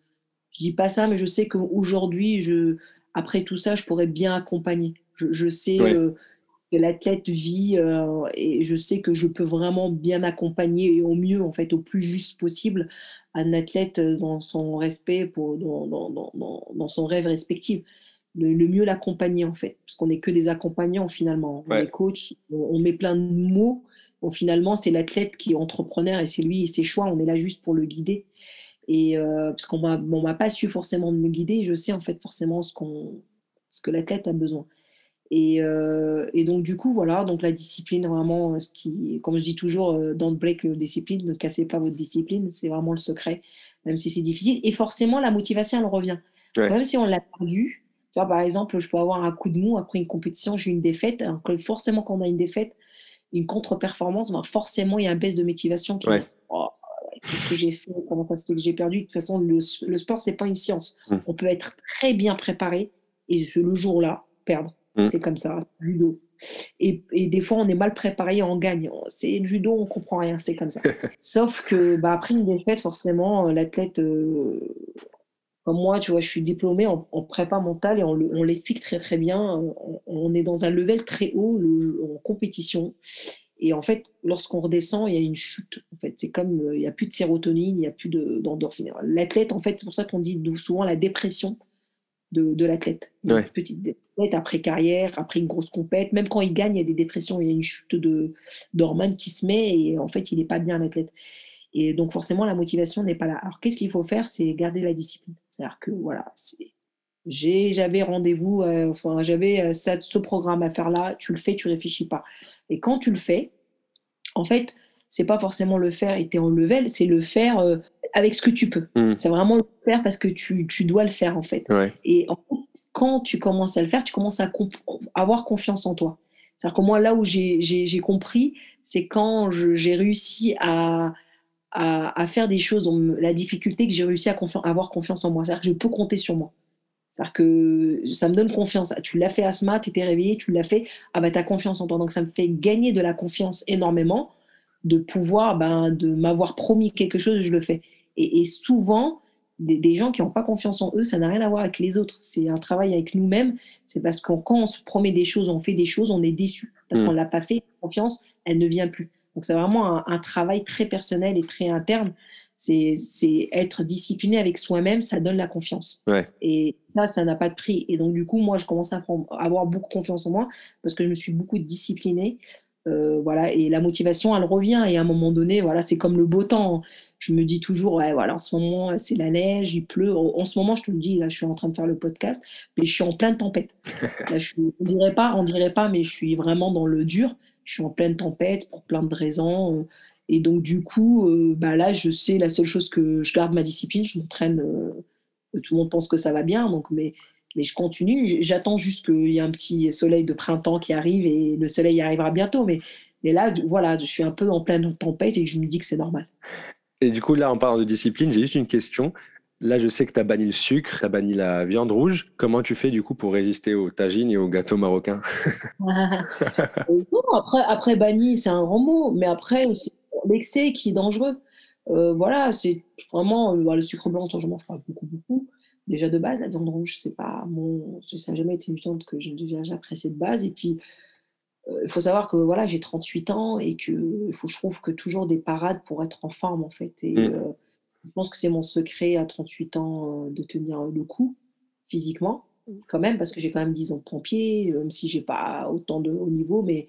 je 0.51 0.59
dis 0.59 0.71
pas 0.71 0.87
ça, 0.87 1.07
mais 1.07 1.17
je 1.17 1.25
sais 1.25 1.49
qu'aujourd'hui, 1.49 2.41
je, 2.43 2.77
après 3.13 3.43
tout 3.43 3.57
ça, 3.57 3.75
je 3.75 3.83
pourrais 3.83 4.07
bien 4.07 4.33
accompagner. 4.33 4.93
Je, 5.15 5.33
je 5.33 5.49
sais 5.49 5.77
que 5.77 6.77
l'athlète 6.77 7.27
vit 7.27 7.77
euh, 7.77 8.23
et 8.35 8.63
je 8.63 8.77
sais 8.77 9.01
que 9.01 9.13
je 9.13 9.27
peux 9.27 9.43
vraiment 9.43 9.89
bien 9.89 10.23
accompagner 10.23 10.95
et 10.95 11.01
au 11.01 11.15
mieux, 11.15 11.43
en 11.43 11.51
fait, 11.51 11.73
au 11.73 11.79
plus 11.79 12.01
juste 12.01 12.39
possible, 12.39 12.87
un 13.33 13.51
athlète 13.51 13.99
dans 13.99 14.39
son 14.39 14.77
respect, 14.77 15.25
pour, 15.25 15.57
dans, 15.57 15.87
dans, 15.87 16.09
dans, 16.09 16.67
dans 16.73 16.87
son 16.87 17.05
rêve 17.05 17.25
respectif. 17.25 17.81
Le, 18.33 18.67
mieux 18.67 18.85
l'accompagner, 18.85 19.43
en 19.43 19.53
fait, 19.53 19.77
parce 19.85 19.95
qu'on 19.95 20.07
n'est 20.07 20.19
que 20.19 20.31
des 20.31 20.47
accompagnants 20.47 21.09
finalement. 21.09 21.65
On 21.67 21.75
est 21.75 21.89
coach, 21.89 22.33
on, 22.51 22.79
met 22.79 22.93
plein 22.93 23.15
de 23.15 23.21
mots. 23.21 23.83
Bon, 24.21 24.31
finalement, 24.31 24.75
c'est 24.75 24.91
l'athlète 24.91 25.35
qui 25.35 25.51
est 25.51 25.55
entrepreneur 25.55 26.19
et 26.19 26.25
c'est 26.25 26.41
lui 26.41 26.63
et 26.63 26.67
ses 26.67 26.83
choix. 26.83 27.05
On 27.05 27.19
est 27.19 27.25
là 27.25 27.35
juste 27.35 27.61
pour 27.61 27.73
le 27.73 27.85
guider. 27.85 28.25
Et 28.87 29.17
euh, 29.17 29.51
parce 29.51 29.65
qu'on 29.65 29.79
m'a 29.79 30.33
pas 30.33 30.49
su 30.49 30.69
forcément 30.69 31.11
me 31.11 31.27
guider, 31.27 31.63
je 31.63 31.73
sais 31.73 31.91
en 31.91 31.99
fait 31.99 32.21
forcément 32.21 32.61
ce, 32.61 32.73
qu'on 32.73 33.21
ce 33.69 33.81
que 33.81 33.91
l'athlète 33.91 34.27
a 34.27 34.33
besoin. 34.33 34.65
Euh, 35.33 36.29
et, 36.33 36.43
donc, 36.43 36.63
du 36.63 36.75
coup, 36.75 36.91
voilà, 36.91 37.23
donc 37.23 37.41
la 37.41 37.51
discipline, 37.51 38.05
vraiment, 38.07 38.59
ce 38.59 38.67
qui, 38.69 39.19
comme 39.21 39.37
je 39.37 39.43
dis 39.43 39.55
toujours, 39.55 39.91
euh, 39.91 40.13
don't 40.13 40.37
break 40.37 40.63
your 40.63 40.75
discipline, 40.75 41.25
ne 41.25 41.33
cassez 41.33 41.65
pas 41.65 41.79
votre 41.79 41.95
discipline, 41.95 42.51
c'est 42.51 42.67
vraiment 42.67 42.91
le 42.91 42.97
secret, 42.97 43.41
même 43.85 43.97
si 43.97 44.09
c'est 44.09 44.21
difficile. 44.21 44.59
Et 44.63 44.71
forcément, 44.71 45.19
la 45.19 45.31
motivation, 45.31 45.79
elle 45.79 45.85
revient. 45.85 46.17
Même 46.57 46.83
si 46.83 46.97
on 46.97 47.05
l'a 47.05 47.21
perdu, 47.21 47.80
tu 48.13 48.19
vois, 48.19 48.27
par 48.27 48.41
exemple, 48.41 48.77
je 48.79 48.89
peux 48.89 48.97
avoir 48.97 49.23
un 49.23 49.31
coup 49.31 49.49
de 49.49 49.57
mou 49.57 49.77
après 49.77 49.99
une 49.99 50.07
compétition, 50.07 50.57
j'ai 50.57 50.71
une 50.71 50.81
défaite. 50.81 51.21
Alors 51.21 51.41
que 51.41 51.55
forcément, 51.57 52.01
quand 52.01 52.15
on 52.15 52.21
a 52.21 52.27
une 52.27 52.37
défaite, 52.37 52.75
une 53.31 53.45
contre-performance, 53.45 54.31
ben 54.31 54.43
forcément, 54.43 54.99
il 54.99 55.05
y 55.05 55.07
a 55.07 55.11
un 55.11 55.15
baisse 55.15 55.35
de 55.35 55.43
motivation 55.43 55.97
qui 55.97 56.09
oh, 56.49 56.67
qu'est-ce 57.21 57.49
que 57.49 57.55
j'ai 57.55 57.71
fait 57.71 57.91
Comment 58.09 58.25
ça 58.25 58.35
se 58.35 58.45
fait 58.45 58.53
que 58.53 58.59
j'ai 58.59 58.73
perdu? 58.73 58.99
De 58.99 59.03
toute 59.03 59.13
façon, 59.13 59.39
le, 59.39 59.59
le 59.87 59.97
sport, 59.97 60.19
c'est 60.19 60.33
pas 60.33 60.45
une 60.45 60.55
science. 60.55 60.97
Mmh. 61.09 61.17
On 61.27 61.33
peut 61.33 61.45
être 61.45 61.75
très 61.87 62.13
bien 62.13 62.35
préparé 62.35 62.91
et 63.29 63.45
le 63.55 63.75
jour-là, 63.75 64.25
perdre. 64.43 64.73
Mmh. 64.95 65.07
C'est 65.07 65.19
comme 65.21 65.37
ça, 65.37 65.59
judo. 65.79 66.19
Et, 66.79 67.03
et, 67.13 67.27
des 67.27 67.39
fois, 67.39 67.59
on 67.59 67.67
est 67.67 67.75
mal 67.75 67.93
préparé, 67.93 68.41
on 68.41 68.57
gagne. 68.57 68.89
C'est 69.07 69.37
le 69.37 69.45
judo, 69.45 69.73
on 69.73 69.85
comprend 69.85 70.17
rien, 70.17 70.37
c'est 70.37 70.55
comme 70.55 70.71
ça. 70.71 70.81
Sauf 71.17 71.61
que 71.61 71.95
bah, 71.95 72.13
après 72.13 72.33
une 72.33 72.45
défaite, 72.45 72.81
forcément, 72.81 73.47
euh, 73.47 73.53
l'athlète, 73.53 73.99
euh, 73.99 74.59
comme 75.63 75.77
moi, 75.77 75.99
tu 75.99 76.11
vois, 76.11 76.21
je 76.21 76.27
suis 76.27 76.41
diplômée 76.41 76.87
en, 76.87 76.97
prépa 77.23 77.59
mentale 77.59 77.99
et 77.99 78.03
on, 78.03 78.15
l'explique 78.43 78.79
très 78.79 78.97
très 78.97 79.17
bien. 79.17 79.61
On, 80.07 80.33
est 80.33 80.43
dans 80.43 80.65
un 80.65 80.71
level 80.71 81.05
très 81.05 81.31
haut 81.35 81.59
en 82.03 82.17
compétition. 82.17 82.95
Et 83.59 83.73
en 83.73 83.83
fait, 83.83 84.05
lorsqu'on 84.23 84.59
redescend, 84.59 85.07
il 85.07 85.13
y 85.13 85.17
a 85.17 85.21
une 85.21 85.35
chute. 85.35 85.83
En 85.93 85.97
fait, 85.97 86.15
c'est 86.17 86.31
comme 86.31 86.59
euh, 86.61 86.75
il 86.75 86.79
n'y 86.79 86.87
a 86.87 86.91
plus 86.91 87.05
de 87.05 87.13
sérotonine, 87.13 87.75
il 87.75 87.81
n'y 87.81 87.87
a 87.87 87.91
plus 87.91 88.09
d'endorphine. 88.09 88.91
L'athlète, 89.03 89.51
en 89.51 89.61
fait, 89.61 89.79
c'est 89.79 89.85
pour 89.85 89.93
ça 89.93 90.03
qu'on 90.03 90.17
dit 90.17 90.41
souvent 90.57 90.83
la 90.83 90.95
dépression 90.95 91.57
de, 92.31 92.65
l'athlète. 92.65 93.11
Ouais. 93.23 93.43
Petite 93.53 93.83
dépression 93.83 94.01
après 94.33 94.61
carrière, 94.61 95.13
après 95.17 95.39
une 95.39 95.47
grosse 95.47 95.69
compète. 95.69 96.13
Même 96.13 96.27
quand 96.27 96.41
il 96.41 96.53
gagne, 96.53 96.75
il 96.75 96.79
y 96.79 96.81
a 96.81 96.85
des 96.85 96.93
dépressions, 96.93 97.41
il 97.41 97.47
y 97.47 97.49
a 97.49 97.53
une 97.53 97.63
chute 97.63 97.95
d'hormones 98.73 99.15
qui 99.15 99.29
se 99.29 99.45
met 99.45 99.77
et 99.77 99.97
en 99.97 100.07
fait, 100.07 100.31
il 100.31 100.37
n'est 100.37 100.45
pas 100.45 100.59
bien 100.59 100.77
l'athlète. 100.77 101.11
Et 101.73 101.93
donc, 101.93 102.11
forcément, 102.11 102.45
la 102.45 102.55
motivation 102.55 103.03
n'est 103.03 103.15
pas 103.15 103.27
là. 103.27 103.37
Alors, 103.41 103.59
qu'est-ce 103.59 103.77
qu'il 103.77 103.91
faut 103.91 104.03
faire? 104.03 104.27
C'est 104.27 104.53
garder 104.53 104.81
la 104.81 104.93
discipline. 104.93 105.35
C'est-à-dire 105.47 105.77
que, 105.79 105.91
voilà, 105.91 106.25
j'avais 107.25 108.03
rendez-vous, 108.03 108.61
euh, 108.61 108.89
enfin, 108.89 109.21
j'avais 109.21 109.61
euh, 109.61 109.73
ce 109.73 110.17
programme 110.17 110.63
à 110.63 110.71
faire 110.71 110.89
là, 110.89 111.15
tu 111.15 111.31
le 111.31 111.37
fais, 111.37 111.55
tu 111.55 111.67
réfléchis 111.67 112.07
pas. 112.07 112.23
Et 112.69 112.79
quand 112.79 112.99
tu 112.99 113.11
le 113.11 113.17
fais, 113.17 113.51
en 114.35 114.43
fait, 114.43 114.73
c'est 115.09 115.25
pas 115.25 115.39
forcément 115.39 115.77
le 115.77 115.91
faire 115.91 116.17
et 116.17 116.27
tu 116.27 116.37
es 116.37 116.39
en 116.39 116.49
level, 116.49 116.89
c'est 116.89 117.05
le 117.05 117.21
faire 117.21 117.59
euh, 117.59 117.77
avec 118.13 118.33
ce 118.33 118.41
que 118.41 118.49
tu 118.49 118.69
peux. 118.69 118.87
Mmh. 118.95 119.15
C'est 119.15 119.29
vraiment 119.29 119.57
le 119.57 119.65
faire 119.83 120.03
parce 120.03 120.17
que 120.17 120.27
tu, 120.27 120.65
tu, 120.67 120.85
dois 120.85 121.03
le 121.03 121.11
faire, 121.11 121.37
en 121.37 121.41
fait. 121.41 121.65
Et 122.03 122.27
quand 122.91 123.21
tu 123.21 123.39
commences 123.39 123.77
à 123.77 123.81
le 123.81 123.87
faire, 123.87 124.03
tu 124.03 124.13
commences 124.13 124.39
à 124.39 124.51
avoir 125.13 125.45
confiance 125.45 125.85
en 125.85 125.95
toi. 125.95 126.17
C'est-à-dire 126.57 126.75
que 126.75 126.81
moi, 126.81 126.99
là 126.99 127.13
où 127.13 127.23
j'ai 127.23 127.99
compris, 128.01 128.55
c'est 128.83 129.07
quand 129.07 129.51
j'ai 129.51 129.95
réussi 129.95 130.55
à, 130.59 131.13
à, 131.71 132.27
faire 132.27 132.47
des 132.47 132.59
choses, 132.59 132.89
la 133.19 133.33
difficulté 133.33 133.87
que 133.87 133.93
j'ai 133.93 134.03
réussi 134.03 134.29
à 134.29 134.35
avoir 134.63 134.89
confiance 134.89 135.23
en 135.23 135.31
moi. 135.31 135.45
C'est-à-dire 135.45 135.61
que 135.61 135.67
je 135.67 135.73
peux 135.73 135.89
compter 135.89 136.17
sur 136.17 136.35
moi. 136.35 136.51
C'est-à-dire 137.09 137.33
que 137.33 138.03
ça 138.11 138.29
me 138.29 138.33
donne 138.33 138.51
confiance. 138.51 138.93
Tu 139.03 139.17
l'as 139.17 139.29
fait 139.29 139.43
à 139.43 139.51
ce 139.51 139.65
tu 139.79 139.89
étais 139.89 140.03
réveillé, 140.03 140.37
tu 140.37 140.51
l'as 140.51 140.63
fait, 140.63 140.87
ah 141.13 141.21
bah 141.21 141.31
tu 141.31 141.37
as 141.37 141.43
confiance 141.43 141.81
en 141.81 141.87
toi. 141.87 141.97
Donc 141.97 142.11
ça 142.11 142.21
me 142.21 142.27
fait 142.27 142.49
gagner 142.49 142.93
de 142.93 143.01
la 143.01 143.13
confiance 143.13 143.63
énormément 143.67 144.31
de 144.83 144.97
pouvoir, 144.97 145.57
ben, 145.57 145.91
de 145.91 146.13
m'avoir 146.13 146.55
promis 146.55 146.91
quelque 146.91 147.17
chose, 147.17 147.41
je 147.41 147.51
le 147.51 147.61
fais. 147.61 147.81
Et, 148.17 148.43
souvent, 148.43 149.21
des, 149.59 149.95
gens 149.95 150.11
qui 150.11 150.21
n'ont 150.21 150.31
pas 150.31 150.43
confiance 150.43 150.81
en 150.81 150.91
eux, 150.95 151.03
ça 151.03 151.17
n'a 151.17 151.29
rien 151.29 151.41
à 151.41 151.49
voir 151.49 151.61
avec 151.61 151.79
les 151.79 151.97
autres. 151.97 152.17
C'est 152.19 152.49
un 152.49 152.57
travail 152.57 152.93
avec 152.93 153.15
nous-mêmes. 153.15 153.57
C'est 153.85 154.01
parce 154.01 154.19
que 154.21 154.33
quand 154.33 154.63
on 154.63 154.65
se 154.65 154.81
promet 154.83 155.11
des 155.11 155.25
choses, 155.25 155.49
on 155.49 155.59
fait 155.59 155.73
des 155.73 155.85
choses, 155.85 156.11
on 156.11 156.21
est 156.21 156.31
déçu. 156.31 156.73
Parce 156.89 157.01
mmh. 157.01 157.05
qu'on 157.05 157.11
ne 157.11 157.17
l'a 157.17 157.25
pas 157.25 157.41
fait, 157.41 157.63
confiance, 157.79 158.23
elle 158.45 158.57
ne 158.57 158.67
vient 158.67 158.87
plus. 158.87 159.09
Donc 159.35 159.45
c'est 159.45 159.53
vraiment 159.53 160.07
un, 160.07 160.19
travail 160.19 160.63
très 160.63 160.85
personnel 160.85 161.37
et 161.37 161.41
très 161.41 161.69
interne. 161.69 162.13
C'est 162.57 163.49
être 163.51 163.83
discipliné 163.83 164.37
avec 164.37 164.57
soi-même, 164.57 165.01
ça 165.01 165.19
donne 165.19 165.37
la 165.37 165.47
confiance. 165.47 166.03
Et 166.41 166.75
ça, 166.89 167.07
ça 167.07 167.25
n'a 167.25 167.35
pas 167.35 167.49
de 167.49 167.55
prix. 167.55 167.85
Et 167.87 167.97
donc 167.97 168.13
du 168.13 168.25
coup, 168.25 168.37
moi, 168.37 168.57
je 168.57 168.65
commence 168.65 168.93
à, 168.93 169.03
avoir 169.31 169.65
beaucoup 169.65 169.89
confiance 169.89 170.27
en 170.27 170.31
moi 170.31 170.49
parce 170.83 170.93
que 170.93 171.03
je 171.03 171.09
me 171.09 171.15
suis 171.15 171.31
beaucoup 171.31 171.57
disciplinée. 171.57 172.37
Euh, 172.87 173.21
voilà, 173.21 173.51
et 173.51 173.69
la 173.69 173.79
motivation, 173.79 174.35
elle 174.35 174.43
revient. 174.43 174.83
Et 174.87 174.97
à 174.97 175.01
un 175.01 175.05
moment 175.05 175.31
donné, 175.31 175.61
voilà, 175.61 175.81
c'est 175.81 175.97
comme 175.97 176.17
le 176.17 176.25
beau 176.25 176.43
temps. 176.43 176.81
Je 177.19 177.33
me 177.33 177.43
dis 177.43 177.59
toujours, 177.59 177.93
ouais, 177.93 178.13
voilà, 178.13 178.35
en 178.35 178.39
ce 178.39 178.55
moment, 178.55 178.97
c'est 178.97 179.15
la 179.15 179.29
neige, 179.29 179.73
il 179.75 179.85
pleut. 179.85 180.15
En 180.15 180.45
ce 180.45 180.57
moment, 180.57 180.75
je 180.75 180.83
te 180.83 180.91
le 180.91 180.97
dis, 180.97 181.17
là, 181.17 181.29
je 181.29 181.37
suis 181.37 181.45
en 181.45 181.53
train 181.53 181.69
de 181.69 181.75
faire 181.75 181.85
le 181.85 181.95
podcast, 181.95 182.43
mais 182.77 182.85
je 182.85 182.91
suis 182.91 183.03
en 183.03 183.13
pleine 183.13 183.37
tempête. 183.37 183.69
Là, 184.31 184.39
je 184.39 184.55
on 184.57 184.83
dirait 184.83 185.13
pas, 185.13 185.35
on 185.35 185.43
dirait 185.43 185.73
pas, 185.73 185.87
mais 185.87 186.01
je 186.01 186.11
suis 186.11 186.35
vraiment 186.35 186.71
dans 186.71 186.87
le 186.87 187.05
dur 187.05 187.35
je 187.63 187.73
suis 187.73 187.83
en 187.83 187.89
pleine 187.89 188.17
tempête 188.17 188.69
pour 188.69 188.83
plein 188.83 189.03
de 189.03 189.13
raisons. 189.13 189.87
Et 190.29 190.39
donc, 190.39 190.63
du 190.63 190.83
coup, 190.83 191.27
euh, 191.27 191.53
bah 191.57 191.75
là, 191.75 191.93
je 191.93 192.09
sais, 192.09 192.37
la 192.37 192.49
seule 192.49 192.65
chose 192.65 192.89
que 192.89 193.23
je 193.23 193.33
garde 193.33 193.53
ma 193.53 193.63
discipline, 193.63 194.03
je 194.03 194.19
m'entraîne. 194.19 194.59
Euh, 194.59 195.59
tout 195.61 195.73
le 195.75 195.79
monde 195.79 195.91
pense 195.91 196.07
que 196.07 196.17
ça 196.17 196.31
va 196.31 196.43
bien, 196.43 196.69
donc, 196.69 196.89
mais, 196.89 197.13
mais 197.55 197.63
je 197.63 197.73
continue. 197.73 198.41
J'attends 198.41 198.77
juste 198.77 199.05
qu'il 199.05 199.27
y 199.27 199.37
ait 199.37 199.41
un 199.41 199.51
petit 199.51 199.91
soleil 199.91 200.23
de 200.23 200.33
printemps 200.33 200.79
qui 200.79 200.93
arrive 200.93 201.25
et 201.25 201.57
le 201.57 201.67
soleil 201.67 202.01
arrivera 202.01 202.31
bientôt. 202.31 202.65
Mais, 202.65 202.79
mais 203.23 203.33
là, 203.33 203.53
voilà, 203.67 203.97
je 203.97 204.05
suis 204.05 204.23
un 204.23 204.31
peu 204.31 204.49
en 204.49 204.61
pleine 204.61 204.93
tempête 204.95 205.37
et 205.37 205.45
je 205.45 205.59
me 205.59 205.65
dis 205.65 205.79
que 205.79 205.85
c'est 205.85 205.97
normal. 205.97 206.27
Et 207.01 207.09
du 207.09 207.21
coup, 207.21 207.35
là, 207.35 207.51
en 207.51 207.57
parlant 207.57 207.77
de 207.77 207.83
discipline, 207.83 208.31
j'ai 208.31 208.41
juste 208.41 208.55
une 208.55 208.67
question. 208.67 209.11
Là, 209.61 209.77
je 209.77 209.87
sais 209.87 210.07
que 210.07 210.11
tu 210.11 210.19
as 210.19 210.23
banni 210.23 210.45
le 210.45 210.51
sucre, 210.51 210.99
tu 210.99 211.05
as 211.05 211.09
banni 211.09 211.35
la 211.35 211.65
viande 211.65 211.91
rouge. 211.91 212.33
Comment 212.35 212.63
tu 212.63 212.73
fais 212.73 212.89
du 212.89 213.03
coup 213.03 213.13
pour 213.13 213.31
résister 213.31 213.75
aux 213.75 213.91
tagines 213.91 214.31
et 214.31 214.37
aux 214.37 214.49
gâteaux 214.49 214.75
marocains 214.77 215.21
après, 217.33 217.61
après 217.67 217.95
banni, 217.95 218.37
c'est 218.37 218.49
un 218.49 218.63
grand 218.63 218.79
mot, 218.79 219.11
mais 219.11 219.27
après, 219.27 219.67
c'est 219.75 219.93
l'excès 220.27 220.73
qui 220.73 220.89
est 220.89 220.93
dangereux. 220.93 221.37
Euh, 221.89 222.11
voilà, 222.13 222.51
c'est 222.51 222.83
vraiment 223.13 223.53
euh, 223.55 223.63
bah, 223.63 223.75
le 223.75 223.83
sucre 223.83 224.09
blanc, 224.09 224.27
je 224.27 224.47
mange 224.47 224.65
pas 224.65 224.81
beaucoup, 224.87 225.05
beaucoup. 225.05 225.47
Déjà 225.87 226.09
de 226.09 226.17
base, 226.17 226.39
la 226.39 226.47
viande 226.47 226.69
rouge, 226.69 226.97
c'est 226.99 227.15
pas 227.15 227.45
mon, 227.47 228.01
ça 228.01 228.31
n'a 228.31 228.35
jamais 228.35 228.55
été 228.55 228.71
une 228.71 228.77
viande 228.77 229.03
que 229.03 229.19
j'ai 229.19 229.33
déjà 229.33 229.75
appréciée 229.75 230.09
de 230.09 230.17
base. 230.17 230.43
Et 230.43 230.51
puis, 230.51 230.79
euh, 231.67 231.81
il 231.83 231.91
faut 231.91 232.01
savoir 232.01 232.27
que 232.27 232.37
voilà, 232.37 232.65
j'ai 232.65 232.79
38 232.79 233.29
ans 233.29 233.59
et 233.59 233.75
que 233.75 234.31
faut, 234.33 234.47
je 234.47 234.57
trouve 234.57 234.81
que 234.81 234.89
toujours 234.89 235.27
des 235.27 235.37
parades 235.37 235.81
pour 235.85 236.03
être 236.03 236.25
en 236.25 236.29
forme 236.29 236.63
en 236.63 236.71
fait. 236.71 236.93
Et, 237.03 237.13
mm. 237.15 237.53
Je 238.03 238.11
pense 238.11 238.29
que 238.29 238.37
c'est 238.37 238.49
mon 238.49 238.61
secret 238.61 239.15
à 239.15 239.25
38 239.25 239.77
ans 239.77 240.25
euh, 240.25 240.29
de 240.31 240.43
tenir 240.43 240.81
le 240.83 241.03
coup 241.03 241.35
physiquement, 241.87 242.45
quand 242.87 242.99
même, 242.99 243.17
parce 243.17 243.31
que 243.31 243.41
j'ai 243.41 243.51
quand 243.51 243.59
même 243.59 243.73
10 243.73 243.91
ans 243.91 243.97
de 243.97 244.01
pompier, 244.01 244.71
même 244.71 244.89
si 244.89 245.09
j'ai 245.09 245.19
pas 245.19 245.69
autant 245.69 245.99
de 245.99 246.09
haut 246.09 246.29
niveau, 246.29 246.61
mais, 246.61 246.87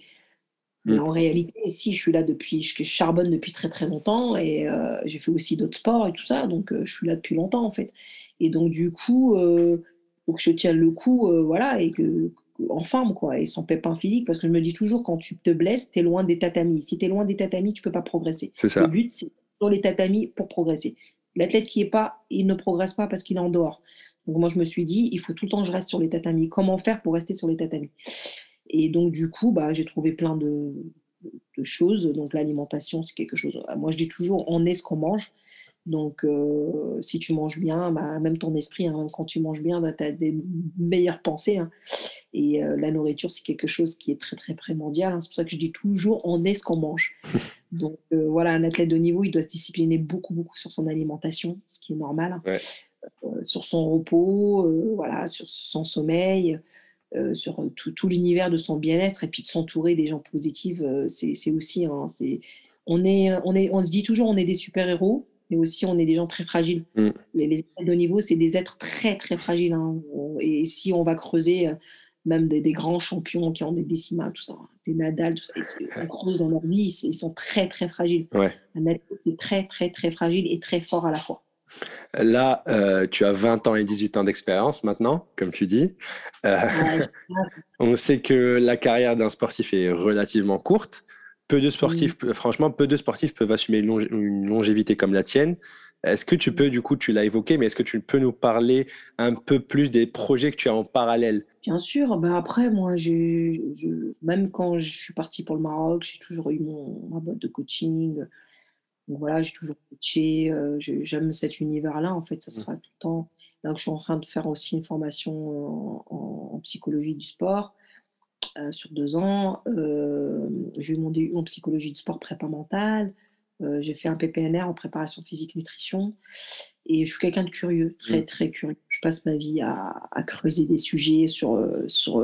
mm. 0.84 1.00
en 1.00 1.10
réalité, 1.10 1.68
si 1.68 1.92
je 1.92 2.00
suis 2.00 2.12
là 2.12 2.22
depuis, 2.22 2.60
je 2.62 2.84
charbonne 2.84 3.30
depuis 3.30 3.50
très 3.50 3.68
très 3.68 3.88
longtemps 3.88 4.36
et 4.36 4.68
euh, 4.68 4.96
j'ai 5.04 5.18
fait 5.18 5.32
aussi 5.32 5.56
d'autres 5.56 5.78
sports 5.78 6.06
et 6.06 6.12
tout 6.12 6.24
ça, 6.24 6.46
donc 6.46 6.72
euh, 6.72 6.84
je 6.84 6.94
suis 6.94 7.08
là 7.08 7.16
depuis 7.16 7.34
longtemps 7.34 7.64
en 7.64 7.72
fait. 7.72 7.92
Et 8.38 8.48
donc 8.48 8.70
du 8.70 8.92
coup, 8.92 9.36
donc 10.26 10.38
je 10.38 10.50
tiens 10.50 10.72
le 10.72 10.90
coup, 10.90 11.30
voilà, 11.44 11.80
et 11.80 11.90
que 11.90 12.32
en 12.68 12.84
forme, 12.84 13.14
quoi, 13.14 13.38
et 13.38 13.46
sans 13.46 13.62
pépin 13.62 13.94
physique, 13.94 14.26
parce 14.26 14.38
que 14.38 14.46
je 14.46 14.52
me 14.52 14.60
dis 14.60 14.72
toujours, 14.72 15.02
quand 15.02 15.16
tu 15.16 15.36
te 15.36 15.50
blesses, 15.50 15.90
tu 15.90 15.98
es 15.98 16.02
loin 16.02 16.24
des 16.24 16.38
tatamis. 16.38 16.80
Si 16.80 16.98
tu 16.98 17.04
es 17.04 17.08
loin 17.08 17.24
des 17.24 17.36
tatamis, 17.36 17.72
tu 17.72 17.82
peux 17.82 17.92
pas 17.92 18.02
progresser. 18.02 18.52
C'est 18.54 18.68
ça. 18.68 18.82
Le 18.82 18.88
but, 18.88 19.10
c'est 19.10 19.30
les 19.68 19.80
tatamis 19.80 20.28
pour 20.28 20.48
progresser. 20.48 20.96
L'athlète 21.34 21.66
qui 21.66 21.80
est 21.80 21.86
pas, 21.86 22.24
il 22.30 22.46
ne 22.46 22.54
progresse 22.54 22.94
pas 22.94 23.06
parce 23.06 23.22
qu'il 23.22 23.36
est 23.36 23.40
en 23.40 23.50
dehors. 23.50 23.82
Donc 24.26 24.36
moi, 24.36 24.48
je 24.48 24.58
me 24.58 24.64
suis 24.64 24.84
dit, 24.84 25.08
il 25.12 25.18
faut 25.18 25.32
tout 25.32 25.46
le 25.46 25.50
temps 25.50 25.62
que 25.62 25.66
je 25.66 25.72
reste 25.72 25.88
sur 25.88 25.98
les 25.98 26.08
tatamis. 26.08 26.48
Comment 26.48 26.78
faire 26.78 27.02
pour 27.02 27.14
rester 27.14 27.32
sur 27.32 27.48
les 27.48 27.56
tatamis? 27.56 27.90
Et 28.68 28.88
donc, 28.88 29.12
du 29.12 29.30
coup, 29.30 29.52
bah, 29.52 29.72
j'ai 29.72 29.84
trouvé 29.84 30.12
plein 30.12 30.36
de, 30.36 30.72
choses. 31.62 32.06
Donc, 32.12 32.34
l'alimentation, 32.34 33.02
c'est 33.02 33.14
quelque 33.14 33.36
chose. 33.36 33.62
Moi, 33.76 33.90
je 33.90 33.96
dis 33.96 34.08
toujours, 34.08 34.44
on 34.48 34.64
est 34.66 34.74
ce 34.74 34.82
qu'on 34.82 34.96
mange. 34.96 35.32
Donc, 35.84 36.24
euh, 36.24 37.00
si 37.02 37.18
tu 37.18 37.32
manges 37.32 37.58
bien, 37.58 37.90
bah, 37.90 38.20
même 38.20 38.38
ton 38.38 38.54
esprit, 38.54 38.86
hein, 38.86 39.08
quand 39.12 39.24
tu 39.24 39.40
manges 39.40 39.60
bien, 39.60 39.80
bah, 39.80 39.92
tu 39.92 40.04
as 40.04 40.12
des 40.12 40.34
meilleures 40.78 41.20
pensées. 41.22 41.58
Hein. 41.58 41.70
Et 42.32 42.62
euh, 42.62 42.76
la 42.76 42.92
nourriture, 42.92 43.30
c'est 43.30 43.42
quelque 43.42 43.66
chose 43.66 43.96
qui 43.96 44.12
est 44.12 44.20
très, 44.20 44.36
très 44.36 44.54
primordial. 44.54 45.12
Hein. 45.12 45.20
C'est 45.20 45.28
pour 45.28 45.36
ça 45.36 45.44
que 45.44 45.50
je 45.50 45.56
dis 45.56 45.72
toujours, 45.72 46.20
on 46.24 46.44
est 46.44 46.54
ce 46.54 46.62
qu'on 46.62 46.76
mange. 46.76 47.14
Donc, 47.72 47.98
euh, 48.12 48.28
voilà, 48.28 48.52
un 48.52 48.62
athlète 48.62 48.88
de 48.88 48.96
niveau, 48.96 49.24
il 49.24 49.30
doit 49.30 49.42
se 49.42 49.48
discipliner 49.48 49.98
beaucoup, 49.98 50.34
beaucoup 50.34 50.56
sur 50.56 50.70
son 50.70 50.86
alimentation, 50.86 51.58
ce 51.66 51.80
qui 51.80 51.94
est 51.94 51.96
normal. 51.96 52.40
sur 53.42 53.64
son 53.64 53.90
repos, 53.90 54.94
voilà, 54.94 55.26
sur 55.26 55.48
son 55.48 55.82
sommeil. 55.82 56.60
sur 57.32 57.64
tout, 57.74 58.08
l'univers 58.08 58.50
de 58.50 58.56
son 58.56 58.76
bien-être 58.76 59.24
et 59.24 59.26
puis 59.26 59.42
de 59.42 59.48
s'entourer 59.48 59.96
des 59.96 60.06
gens 60.06 60.20
positifs, 60.20 60.80
c'est 61.08 61.50
aussi, 61.50 61.88
on, 62.86 63.04
est, 63.04 63.32
on, 63.44 63.54
est, 63.54 63.70
on 63.72 63.84
se 63.84 63.90
dit 63.90 64.04
toujours 64.04 64.28
on 64.28 64.36
est 64.36 64.44
des 64.44 64.54
super-héros, 64.54 65.26
mais 65.52 65.58
aussi 65.58 65.84
on 65.84 65.98
est 65.98 66.06
des 66.06 66.14
gens 66.14 66.26
très 66.26 66.44
fragiles. 66.44 66.84
Mm. 66.96 67.10
Les, 67.34 67.46
les 67.46 67.84
de 67.84 67.92
niveau, 67.92 68.20
c'est 68.20 68.36
des 68.36 68.56
êtres 68.56 68.78
très 68.78 69.16
très 69.16 69.36
fragiles. 69.36 69.74
Hein. 69.74 70.00
Et 70.40 70.64
si 70.64 70.92
on 70.94 71.04
va 71.04 71.14
creuser, 71.14 71.68
euh, 71.68 71.74
même 72.24 72.48
des, 72.48 72.72
grands 72.72 72.98
champions 72.98 73.52
qui 73.52 73.64
ont 73.64 73.72
des 73.72 73.82
décimales, 73.82 74.32
tout 74.32 74.42
ça, 74.42 74.54
des 74.86 74.94
Nadal, 74.94 75.34
tout 75.34 75.44
ça, 75.44 75.52
on 75.96 76.06
creuse 76.06 76.38
dans 76.38 76.48
leur 76.48 76.64
vie, 76.64 76.96
ils 77.02 77.12
sont 77.12 77.34
très 77.34 77.68
très 77.68 77.88
fragiles. 77.88 78.28
Un 78.32 78.86
athlète, 78.86 79.02
c'est 79.20 79.36
très 79.36 79.66
très 79.66 79.90
très 79.90 80.10
fragile 80.10 80.50
et 80.50 80.58
très 80.58 80.80
fort 80.80 81.06
à 81.06 81.10
la 81.10 81.18
fois. 81.18 81.42
Là, 82.14 82.62
euh, 82.68 83.06
tu 83.06 83.24
as 83.24 83.32
20 83.32 83.66
ans 83.66 83.74
et 83.74 83.84
18 83.84 84.18
ans 84.18 84.24
d'expérience 84.24 84.84
maintenant, 84.84 85.26
comme 85.36 85.50
tu 85.50 85.66
dis. 85.66 85.96
Euh, 86.46 86.58
on 87.80 87.96
sait 87.96 88.20
que 88.20 88.58
la 88.60 88.76
carrière 88.76 89.16
d'un 89.16 89.30
sportif 89.30 89.74
est 89.74 89.90
relativement 89.90 90.58
courte. 90.58 91.04
Peu 91.52 91.60
de 91.60 91.68
sportifs, 91.68 92.16
franchement, 92.32 92.70
peu 92.70 92.86
de 92.86 92.96
sportifs 92.96 93.34
peuvent 93.34 93.52
assumer 93.52 93.80
une, 93.80 94.46
longévité 94.46 94.96
comme 94.96 95.12
la 95.12 95.22
tienne. 95.22 95.58
Est-ce 96.02 96.24
que 96.24 96.34
tu 96.34 96.54
peux, 96.54 96.70
du 96.70 96.80
coup, 96.80 96.96
tu 96.96 97.12
l'as 97.12 97.26
évoqué, 97.26 97.58
mais 97.58 97.66
est-ce 97.66 97.76
que 97.76 97.82
tu 97.82 98.00
peux 98.00 98.18
nous 98.18 98.32
parler 98.32 98.86
un 99.18 99.34
peu 99.34 99.60
plus 99.60 99.90
des 99.90 100.06
projets 100.06 100.50
que 100.50 100.56
tu 100.56 100.70
as 100.70 100.74
en 100.74 100.82
parallèle? 100.82 101.42
Bien 101.62 101.76
sûr. 101.76 102.16
Bah 102.16 102.38
après, 102.38 102.70
moi, 102.70 102.94
même 104.22 104.50
quand 104.50 104.78
je 104.78 104.90
suis 104.90 105.12
partie 105.12 105.44
pour 105.44 105.54
le 105.54 105.60
Maroc, 105.60 106.04
j'ai 106.04 106.18
toujours 106.20 106.48
eu 106.48 106.58
mon, 106.58 107.06
ma 107.10 107.20
boîte 107.20 107.36
de 107.36 107.48
coaching. 107.48 108.24
Donc 109.08 109.18
voilà, 109.18 109.42
j'ai 109.42 109.52
toujours 109.52 109.76
coaché. 109.90 110.50
Euh, 110.50 110.78
j'aime 110.78 111.34
cet 111.34 111.60
univers-là, 111.60 112.14
en 112.14 112.24
fait, 112.24 112.42
ça 112.42 112.50
mmh. 112.50 112.62
sera 112.62 112.76
tout 112.76 112.90
le 112.94 112.98
temps. 112.98 113.28
Donc, 113.62 113.76
je 113.76 113.82
suis 113.82 113.90
en 113.90 113.98
train 113.98 114.16
de 114.16 114.24
faire 114.24 114.46
aussi 114.46 114.74
une 114.74 114.86
formation 114.86 116.02
en 116.10 116.58
psychologie 116.60 117.14
du 117.14 117.26
sport. 117.26 117.74
Euh, 118.58 118.72
sur 118.72 118.90
deux 118.90 119.16
ans. 119.16 119.62
Euh, 119.66 120.48
j'ai 120.76 120.94
eu 120.94 120.96
mon 120.98 121.10
DU 121.10 121.32
en 121.34 121.42
psychologie 121.44 121.92
de 121.92 121.96
sport 121.96 122.18
prépa 122.18 122.46
mentale. 122.46 123.14
j'ai 123.80 123.94
fait 123.94 124.08
un 124.08 124.16
PPNR 124.16 124.62
en 124.62 124.74
préparation 124.74 125.22
physique 125.22 125.54
nutrition. 125.54 126.14
Et 126.84 127.04
je 127.04 127.10
suis 127.10 127.20
quelqu'un 127.20 127.44
de 127.44 127.50
curieux, 127.50 127.96
très, 127.98 128.22
mmh. 128.22 128.26
très 128.26 128.50
curieux. 128.50 128.76
Je 128.88 129.00
passe 129.00 129.24
ma 129.24 129.36
vie 129.36 129.60
à, 129.60 130.22
creuser 130.26 130.66
des 130.66 130.78
sujets 130.78 131.28
sur, 131.28 131.64
sur 131.86 132.16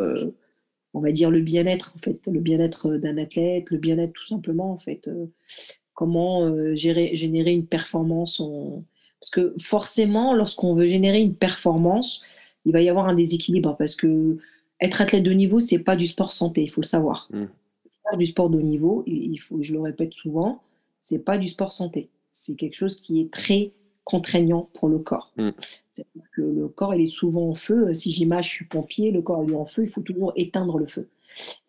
on 0.95 1.01
va 1.01 1.13
dire, 1.13 1.31
le 1.31 1.41
bien-être, 1.41 1.95
en 1.97 2.01
fait, 2.01 2.27
le 2.27 2.41
bien-être 2.41 2.97
d'un 2.97 3.19
athlète, 3.19 3.71
le 3.71 3.79
bien-être 3.79 4.13
tout 4.13 4.27
simplement, 4.27 4.73
en 4.73 4.79
fait. 4.79 5.09
comment 5.95 6.75
gérer, 6.75 7.15
générer 7.15 7.53
une 7.53 7.67
performance 7.67 8.41
en, 8.41 8.85
parce 9.21 9.31
que 9.31 9.55
forcément, 9.61 10.35
lorsqu'on 10.35 10.75
veut 10.75 10.87
générer 10.87 11.21
une 11.21 11.35
performance, 11.35 12.23
il 12.65 12.73
va 12.73 12.81
y 12.81 12.89
avoir 12.89 13.09
un 13.09 13.15
déséquilibre 13.15 13.77
parce 13.77 13.97
que 13.97 14.39
être 14.81 15.01
athlète 15.01 15.23
de 15.23 15.33
niveau, 15.33 15.61
c'est 15.61 15.79
pas 15.79 15.97
du 15.97 16.07
sport 16.07 16.33
santé, 16.33 16.63
il 16.63 16.69
faut 16.69 16.81
le 16.81 16.87
savoir. 16.87 17.29
Mm. 17.33 17.45
Faire 18.09 18.19
du 18.19 18.27
sport 18.27 18.51
de 18.51 18.61
niveau, 18.61 19.03
il 19.07 19.37
faut, 19.37 19.63
je 19.63 19.73
le 19.73 19.81
répète 19.81 20.15
souvent, 20.15 20.63
c'est 21.01 21.19
pas 21.19 21.39
du 21.39 21.49
sport 21.49 21.73
santé. 21.73 22.11
C'est 22.31 22.55
quelque 22.55 22.75
chose 22.75 22.97
qui 23.01 23.21
est 23.21 23.31
très 23.31 23.73
contraignant 24.05 24.71
pour 24.75 24.89
le 24.89 24.99
corps. 24.99 25.33
Mm. 25.37 25.51
C'est-à-dire 25.91 26.31
que 26.35 26.43
le 26.43 26.69
corps, 26.69 26.95
il 26.95 27.05
est 27.05 27.09
souvent 27.09 27.51
en 27.51 27.55
feu. 27.55 27.93
Si 27.93 28.11
j'image, 28.11 28.47
je 28.47 28.51
suis 28.51 28.65
pompier, 28.65 29.11
le 29.11 29.21
corps 29.21 29.45
est 29.49 29.55
en 29.55 29.67
feu, 29.67 29.85
il 29.85 29.91
faut 29.91 30.01
toujours 30.01 30.33
éteindre 30.37 30.79
le 30.79 30.87
feu. 30.87 31.09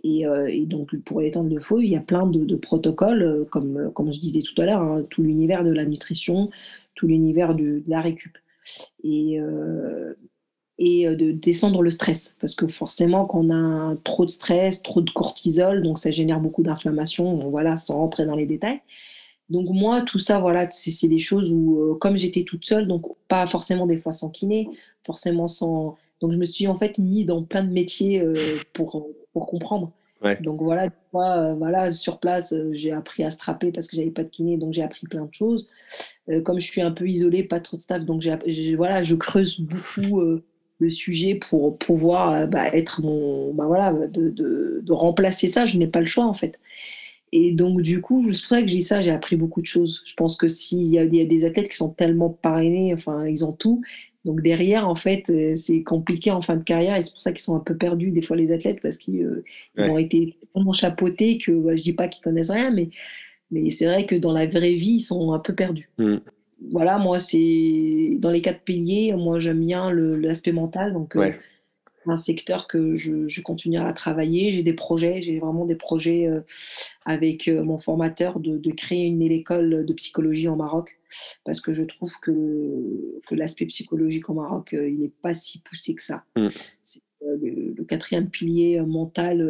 Euh, 0.06 0.46
et, 0.48 0.66
donc, 0.66 0.96
pour 1.02 1.22
éteindre 1.22 1.54
le 1.54 1.60
feu, 1.60 1.84
il 1.84 1.90
y 1.90 1.96
a 1.96 2.02
plein 2.02 2.26
de, 2.26 2.56
protocoles, 2.56 3.24
euh, 3.24 3.46
comme, 3.46 3.92
comme 3.94 4.14
je 4.14 4.20
disais 4.20 4.42
tout 4.42 4.60
à 4.62 4.66
l'heure, 4.66 4.82
hein, 4.82 5.06
tout 5.10 5.24
l'univers 5.24 5.64
de 5.64 5.72
la 5.72 5.86
nutrition, 5.86 6.50
tout 6.96 7.08
l'univers 7.08 7.56
de, 7.56 7.84
la 7.88 8.02
récup. 8.02 8.38
Et, 9.04 9.40
euh, 9.40 10.14
et 10.80 11.08
euh, 11.08 11.16
de 11.16 11.32
descendre 11.32 11.84
le 11.84 11.92
stress. 11.92 12.36
Parce 12.40 12.56
que 12.56 12.68
forcément, 12.68 13.26
quand 13.26 13.46
on 13.46 13.52
a 13.52 13.96
trop 14.04 14.26
de 14.26 14.32
stress, 14.32 14.82
trop 14.82 15.02
de 15.02 15.12
cortisol, 15.12 15.84
donc 15.84 16.00
ça 16.00 16.10
génère 16.10 16.40
beaucoup 16.40 16.64
d'inflammation, 16.64 17.38
voilà, 17.50 17.78
sans 17.78 17.98
rentrer 17.98 18.26
dans 18.26 18.36
les 18.36 18.48
détails. 18.48 18.82
Donc 19.50 19.68
moi, 19.70 20.02
tout 20.02 20.20
ça, 20.20 20.40
voilà, 20.40 20.70
c'est 20.72 21.08
des 21.08 21.20
choses 21.20 21.52
où, 21.52 21.80
euh, 21.80 21.96
comme 21.96 22.18
j'étais 22.18 22.44
toute 22.44 22.66
seule, 22.66 22.88
donc 22.88 23.06
pas 23.28 23.46
forcément 23.46 23.86
des 23.86 23.98
fois 23.98 24.12
sans 24.12 24.30
kiné, 24.30 24.68
forcément 25.06 25.48
sans... 25.48 25.98
Donc 26.22 26.32
je 26.32 26.38
me 26.38 26.46
suis 26.46 26.68
en 26.68 26.76
fait 26.76 26.98
mis 26.98 27.26
dans 27.26 27.44
plein 27.44 27.64
de 27.64 27.72
métiers 27.72 28.22
pour, 28.74 29.08
pour 29.32 29.46
comprendre. 29.46 29.94
Donc 30.42 30.62
voilà, 30.62 30.90
euh, 31.16 31.54
voilà, 31.54 31.92
sur 31.92 32.20
place, 32.20 32.52
euh, 32.52 32.70
j'ai 32.74 32.92
appris 32.92 33.24
à 33.24 33.30
strapper 33.30 33.72
parce 33.72 33.88
que 33.88 33.96
j'avais 33.96 34.12
pas 34.12 34.24
de 34.24 34.30
kiné, 34.30 34.58
donc 34.58 34.74
j'ai 34.74 34.84
appris 34.84 35.08
plein 35.08 35.26
de 35.26 35.34
choses. 35.34 35.70
Euh, 36.30 36.42
comme 36.42 36.60
je 36.60 36.66
suis 36.66 36.82
un 36.82 36.92
peu 36.92 37.08
isolée, 37.08 37.44
pas 37.44 37.62
trop 37.62 37.78
de 37.78 37.82
staff, 37.82 38.04
donc 38.04 38.22
j'ai, 38.46 38.76
voilà, 38.76 39.02
je 39.02 39.16
creuse 39.16 39.60
beaucoup 39.60 40.22
le 40.80 40.90
sujet 40.90 41.36
pour 41.36 41.78
pouvoir 41.78 42.48
bah, 42.48 42.68
être 42.74 43.02
mon, 43.02 43.54
bah, 43.54 43.66
voilà, 43.68 43.94
de, 43.94 44.30
de, 44.30 44.82
de, 44.84 44.94
remplacer 44.94 45.48
ça. 45.48 45.66
Je 45.66 45.78
n'ai 45.78 45.88
pas 45.88 46.00
le 46.00 46.06
choix 46.06 46.26
en 46.26 46.34
fait. 46.34 46.58
Et 47.32 47.52
donc 47.52 47.82
du 47.82 48.02
coup, 48.02 48.32
c'est 48.34 48.42
pour 48.42 48.50
ça 48.50 48.62
que 48.62 48.68
j'ai 48.68 48.80
ça, 48.80 49.02
j'ai 49.02 49.12
appris 49.12 49.36
beaucoup 49.36 49.62
de 49.62 49.68
choses. 49.68 50.02
Je 50.06 50.14
pense 50.16 50.36
que 50.36 50.48
s'il 50.48 50.84
y, 50.84 50.96
y, 50.96 51.22
a 51.22 51.26
des 51.26 51.46
athlètes 51.46 51.70
qui 51.70 51.76
sont 51.76 51.90
tellement 51.90 52.30
parrainés, 52.30 52.94
enfin 52.94 53.28
ils 53.28 53.46
ont 53.46 53.52
tout, 53.52 53.82
donc 54.26 54.42
derrière, 54.42 54.88
en 54.88 54.96
fait, 54.96 55.30
euh, 55.30 55.56
c'est 55.56 55.82
compliqué 55.84 56.32
en 56.32 56.42
fin 56.42 56.58
de 56.58 56.64
carrière 56.64 56.96
et 56.98 57.04
c'est 57.04 57.12
pour 57.12 57.22
ça 57.22 57.32
qu'ils 57.32 57.42
sont 57.42 57.56
un 57.56 57.62
peu 57.62 57.76
perdus 57.76 58.12
des 58.12 58.22
fois 58.22 58.36
les 58.36 58.52
athlètes 58.52 58.82
parce 58.82 58.98
qu'ils 58.98 59.24
euh, 59.24 59.44
ont 59.78 59.98
été 59.98 60.36
tellement 60.54 60.74
chapeautés 60.74 61.38
que 61.38 61.54
je 61.54 61.60
bah, 61.60 61.76
je 61.76 61.82
dis 61.82 61.94
pas 61.94 62.08
qu'ils 62.10 62.24
connaissent 62.24 62.52
rien, 62.52 62.70
mais, 62.72 62.90
mais 63.50 63.70
c'est 63.70 63.86
vrai 63.86 64.06
que 64.06 64.16
dans 64.16 64.34
la 64.34 64.46
vraie 64.46 64.74
vie, 64.74 64.96
ils 64.96 65.02
sont 65.02 65.32
un 65.32 65.40
peu 65.40 65.56
perdus. 65.56 65.90
Mm. 65.98 66.18
Voilà, 66.72 66.98
moi, 66.98 67.20
c'est 67.20 68.18
dans 68.20 68.32
les 68.32 68.42
quatre 68.42 68.62
piliers, 68.62 69.14
moi 69.16 69.40
j'aime 69.40 69.60
bien 69.60 69.92
l'aspect 69.92 70.52
mental. 70.52 70.94
Donc, 70.94 71.16
euh, 71.16 71.32
un 72.06 72.16
secteur 72.16 72.68
que 72.68 72.98
je, 72.98 73.28
je 73.28 73.42
continue 73.42 73.78
à 73.78 73.94
travailler. 73.94 74.52
J'ai 74.52 74.64
des 74.64 74.74
projets, 74.74 75.22
j'ai 75.22 75.40
vraiment 75.40 75.66
des 75.66 75.76
projets 75.76 76.28
euh, 76.28 76.42
avec 77.06 77.48
euh, 77.48 77.64
mon 77.64 77.80
formateur 77.80 78.40
de, 78.40 78.58
de, 78.58 78.72
créer 78.72 79.06
une 79.06 79.22
école 79.22 79.86
de 79.86 79.94
psychologie 79.94 80.48
en 80.48 80.56
Maroc 80.56 80.98
parce 81.44 81.62
que 81.62 81.72
je 81.72 81.84
trouve 81.84 82.14
que, 82.22 83.20
que 83.28 83.36
l'aspect 83.36 83.66
psychologique 83.66 84.30
au 84.30 84.34
Maroc, 84.34 84.70
il 84.74 85.00
n'est 85.00 85.12
pas 85.22 85.34
si 85.34 85.60
poussé 85.62 85.96
que 85.96 86.04
ça. 86.04 86.24
Mm. 86.36 86.48
Le, 87.22 87.74
le, 87.76 87.84
quatrième 87.84 88.30
pilier 88.30 88.80
mental, 88.82 89.46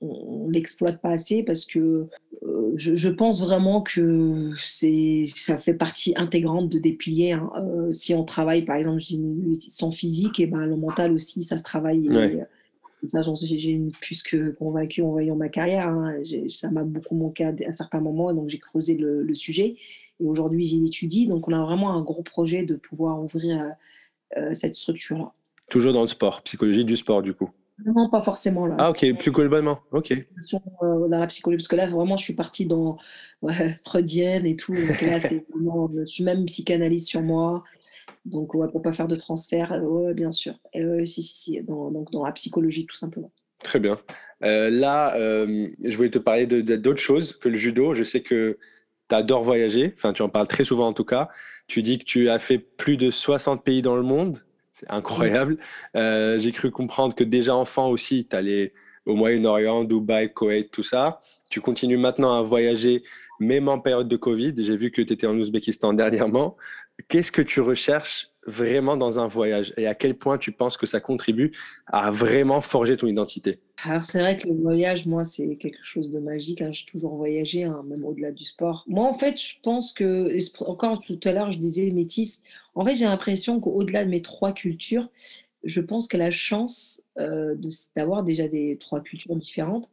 on 0.00 0.46
ne 0.46 0.52
l'exploite 0.52 1.00
pas 1.00 1.10
assez 1.10 1.42
parce 1.42 1.66
que 1.66 2.08
je, 2.74 3.08
pense 3.08 3.42
vraiment 3.42 3.82
que 3.82 4.50
ça 4.56 5.58
fait 5.58 5.74
partie 5.74 6.14
intégrante 6.16 6.68
de 6.68 6.78
des 6.78 6.92
piliers. 6.92 7.32
Hein. 7.32 7.50
Euh, 7.56 7.92
si 7.92 8.14
on 8.14 8.24
travaille, 8.24 8.64
par 8.64 8.76
exemple, 8.76 9.02
sans 9.58 9.90
physique, 9.90 10.40
et 10.40 10.46
ben 10.46 10.66
le 10.66 10.76
mental 10.76 11.12
aussi, 11.12 11.42
ça 11.42 11.56
se 11.56 11.62
travaille. 11.62 12.08
ça, 13.04 13.22
j'en 13.22 13.34
j'ai 13.34 13.80
plus 14.00 14.22
que 14.22 14.50
convaincu 14.52 15.02
en 15.02 15.10
voyant 15.10 15.36
ma 15.36 15.48
carrière. 15.48 15.88
Hein. 15.88 16.16
Ça 16.48 16.70
m'a 16.70 16.84
beaucoup 16.84 17.14
manqué 17.14 17.44
à, 17.44 17.54
un 17.66 17.72
certain 17.72 18.00
moment, 18.00 18.32
donc 18.32 18.48
j'ai 18.48 18.58
creusé 18.58 18.96
le, 18.96 19.34
sujet. 19.34 19.76
Et 20.20 20.24
aujourd'hui, 20.24 20.64
j'y 20.64 20.84
étudie. 20.84 21.26
Donc, 21.26 21.48
on 21.48 21.52
a 21.52 21.62
vraiment 21.62 21.92
un 21.92 22.02
gros 22.02 22.22
projet 22.22 22.62
de 22.62 22.74
pouvoir 22.76 23.22
ouvrir 23.22 23.74
euh, 24.36 24.54
cette 24.54 24.76
structure-là. 24.76 25.32
Toujours 25.70 25.92
dans 25.92 26.02
le 26.02 26.08
sport, 26.08 26.42
psychologie 26.42 26.84
du 26.84 26.96
sport, 26.96 27.22
du 27.22 27.32
coup. 27.32 27.48
Non, 27.86 28.10
pas 28.10 28.20
forcément 28.20 28.66
là. 28.66 28.76
Ah, 28.78 28.90
ok, 28.90 29.06
plus 29.18 29.30
globalement. 29.30 29.80
Ok. 29.92 30.12
Euh, 30.12 31.08
dans 31.08 31.18
la 31.18 31.26
psychologie, 31.28 31.58
parce 31.58 31.68
que 31.68 31.76
là, 31.76 31.86
vraiment, 31.86 32.16
je 32.16 32.24
suis 32.24 32.34
partie 32.34 32.66
dans 32.66 32.98
ouais, 33.40 33.78
freudienne 33.84 34.44
et 34.46 34.56
tout. 34.56 34.74
Donc 34.74 35.00
là, 35.00 35.20
c'est 35.20 35.46
vraiment, 35.54 35.90
je 35.96 36.04
suis 36.06 36.24
même 36.24 36.44
psychanalyste 36.46 37.08
sur 37.08 37.22
moi. 37.22 37.64
Donc, 38.26 38.54
ouais, 38.54 38.68
pour 38.68 38.82
pas 38.82 38.92
faire 38.92 39.08
de 39.08 39.16
transfert, 39.16 39.72
euh, 39.72 39.80
ouais, 39.80 40.14
bien 40.14 40.32
sûr. 40.32 40.54
Et, 40.74 41.06
si, 41.06 41.22
si, 41.22 41.34
si, 41.34 41.62
dans, 41.62 41.90
donc 41.90 42.10
dans 42.10 42.24
la 42.24 42.32
psychologie, 42.32 42.84
tout 42.84 42.96
simplement. 42.96 43.30
Très 43.62 43.78
bien. 43.78 43.98
Euh, 44.42 44.70
là, 44.70 45.14
je 45.16 45.96
voulais 45.96 46.10
te 46.10 46.18
parler 46.18 46.46
d'autres 46.46 47.00
choses 47.00 47.32
que 47.34 47.48
le 47.48 47.56
judo. 47.56 47.94
Je 47.94 48.02
sais 48.02 48.22
que 48.22 48.58
tu 49.08 49.14
adores 49.14 49.42
voyager. 49.42 49.92
Enfin, 49.96 50.12
tu 50.12 50.22
en 50.22 50.28
parles 50.28 50.48
très 50.48 50.64
souvent 50.64 50.88
en 50.88 50.92
tout 50.92 51.04
cas. 51.04 51.28
Tu 51.66 51.82
dis 51.82 51.98
que 51.98 52.04
tu 52.04 52.28
as 52.28 52.38
fait 52.38 52.58
plus 52.58 52.96
de 52.96 53.10
60 53.10 53.62
pays 53.62 53.82
dans 53.82 53.96
le 53.96 54.02
monde. 54.02 54.38
C'est 54.80 54.90
incroyable. 54.90 55.58
Euh, 55.94 56.38
j'ai 56.38 56.52
cru 56.52 56.70
comprendre 56.70 57.14
que 57.14 57.24
déjà 57.24 57.54
enfant 57.54 57.90
aussi, 57.90 58.26
tu 58.26 58.34
allais 58.34 58.72
au 59.04 59.14
Moyen-Orient, 59.14 59.84
Dubaï, 59.84 60.32
Koweït, 60.32 60.70
tout 60.70 60.82
ça. 60.82 61.20
Tu 61.50 61.60
continues 61.60 61.98
maintenant 61.98 62.32
à 62.32 62.42
voyager, 62.42 63.02
même 63.40 63.68
en 63.68 63.78
période 63.78 64.08
de 64.08 64.16
Covid. 64.16 64.54
J'ai 64.56 64.76
vu 64.76 64.90
que 64.90 65.02
tu 65.02 65.12
étais 65.12 65.26
en 65.26 65.36
Ouzbékistan 65.36 65.92
dernièrement. 65.94 66.56
Qu'est-ce 67.08 67.30
que 67.30 67.42
tu 67.42 67.60
recherches 67.60 68.28
vraiment 68.50 68.96
dans 68.96 69.18
un 69.18 69.26
voyage 69.26 69.72
et 69.76 69.86
à 69.86 69.94
quel 69.94 70.14
point 70.16 70.36
tu 70.36 70.52
penses 70.52 70.76
que 70.76 70.86
ça 70.86 71.00
contribue 71.00 71.52
à 71.86 72.10
vraiment 72.10 72.60
forger 72.60 72.96
ton 72.96 73.06
identité 73.06 73.60
Alors 73.84 74.02
c'est 74.02 74.20
vrai 74.20 74.36
que 74.36 74.48
le 74.48 74.54
voyage, 74.54 75.06
moi, 75.06 75.24
c'est 75.24 75.56
quelque 75.56 75.82
chose 75.82 76.10
de 76.10 76.18
magique. 76.18 76.60
Hein. 76.60 76.72
J'ai 76.72 76.84
toujours 76.84 77.16
voyagé, 77.16 77.64
hein, 77.64 77.82
même 77.86 78.04
au-delà 78.04 78.32
du 78.32 78.44
sport. 78.44 78.84
Moi, 78.86 79.08
en 79.08 79.14
fait, 79.14 79.40
je 79.40 79.54
pense 79.62 79.92
que, 79.92 80.36
encore 80.64 81.00
tout 81.00 81.20
à 81.24 81.32
l'heure, 81.32 81.50
je 81.50 81.58
disais 81.58 81.90
métis. 81.90 82.42
En 82.74 82.84
fait, 82.84 82.94
j'ai 82.94 83.06
l'impression 83.06 83.60
qu'au-delà 83.60 84.04
de 84.04 84.10
mes 84.10 84.22
trois 84.22 84.52
cultures, 84.52 85.08
je 85.64 85.80
pense 85.80 86.08
que 86.08 86.16
la 86.16 86.30
chance 86.30 87.02
euh, 87.18 87.56
d'avoir 87.94 88.24
déjà 88.24 88.48
des 88.48 88.76
trois 88.78 89.00
cultures 89.00 89.36
différentes, 89.36 89.90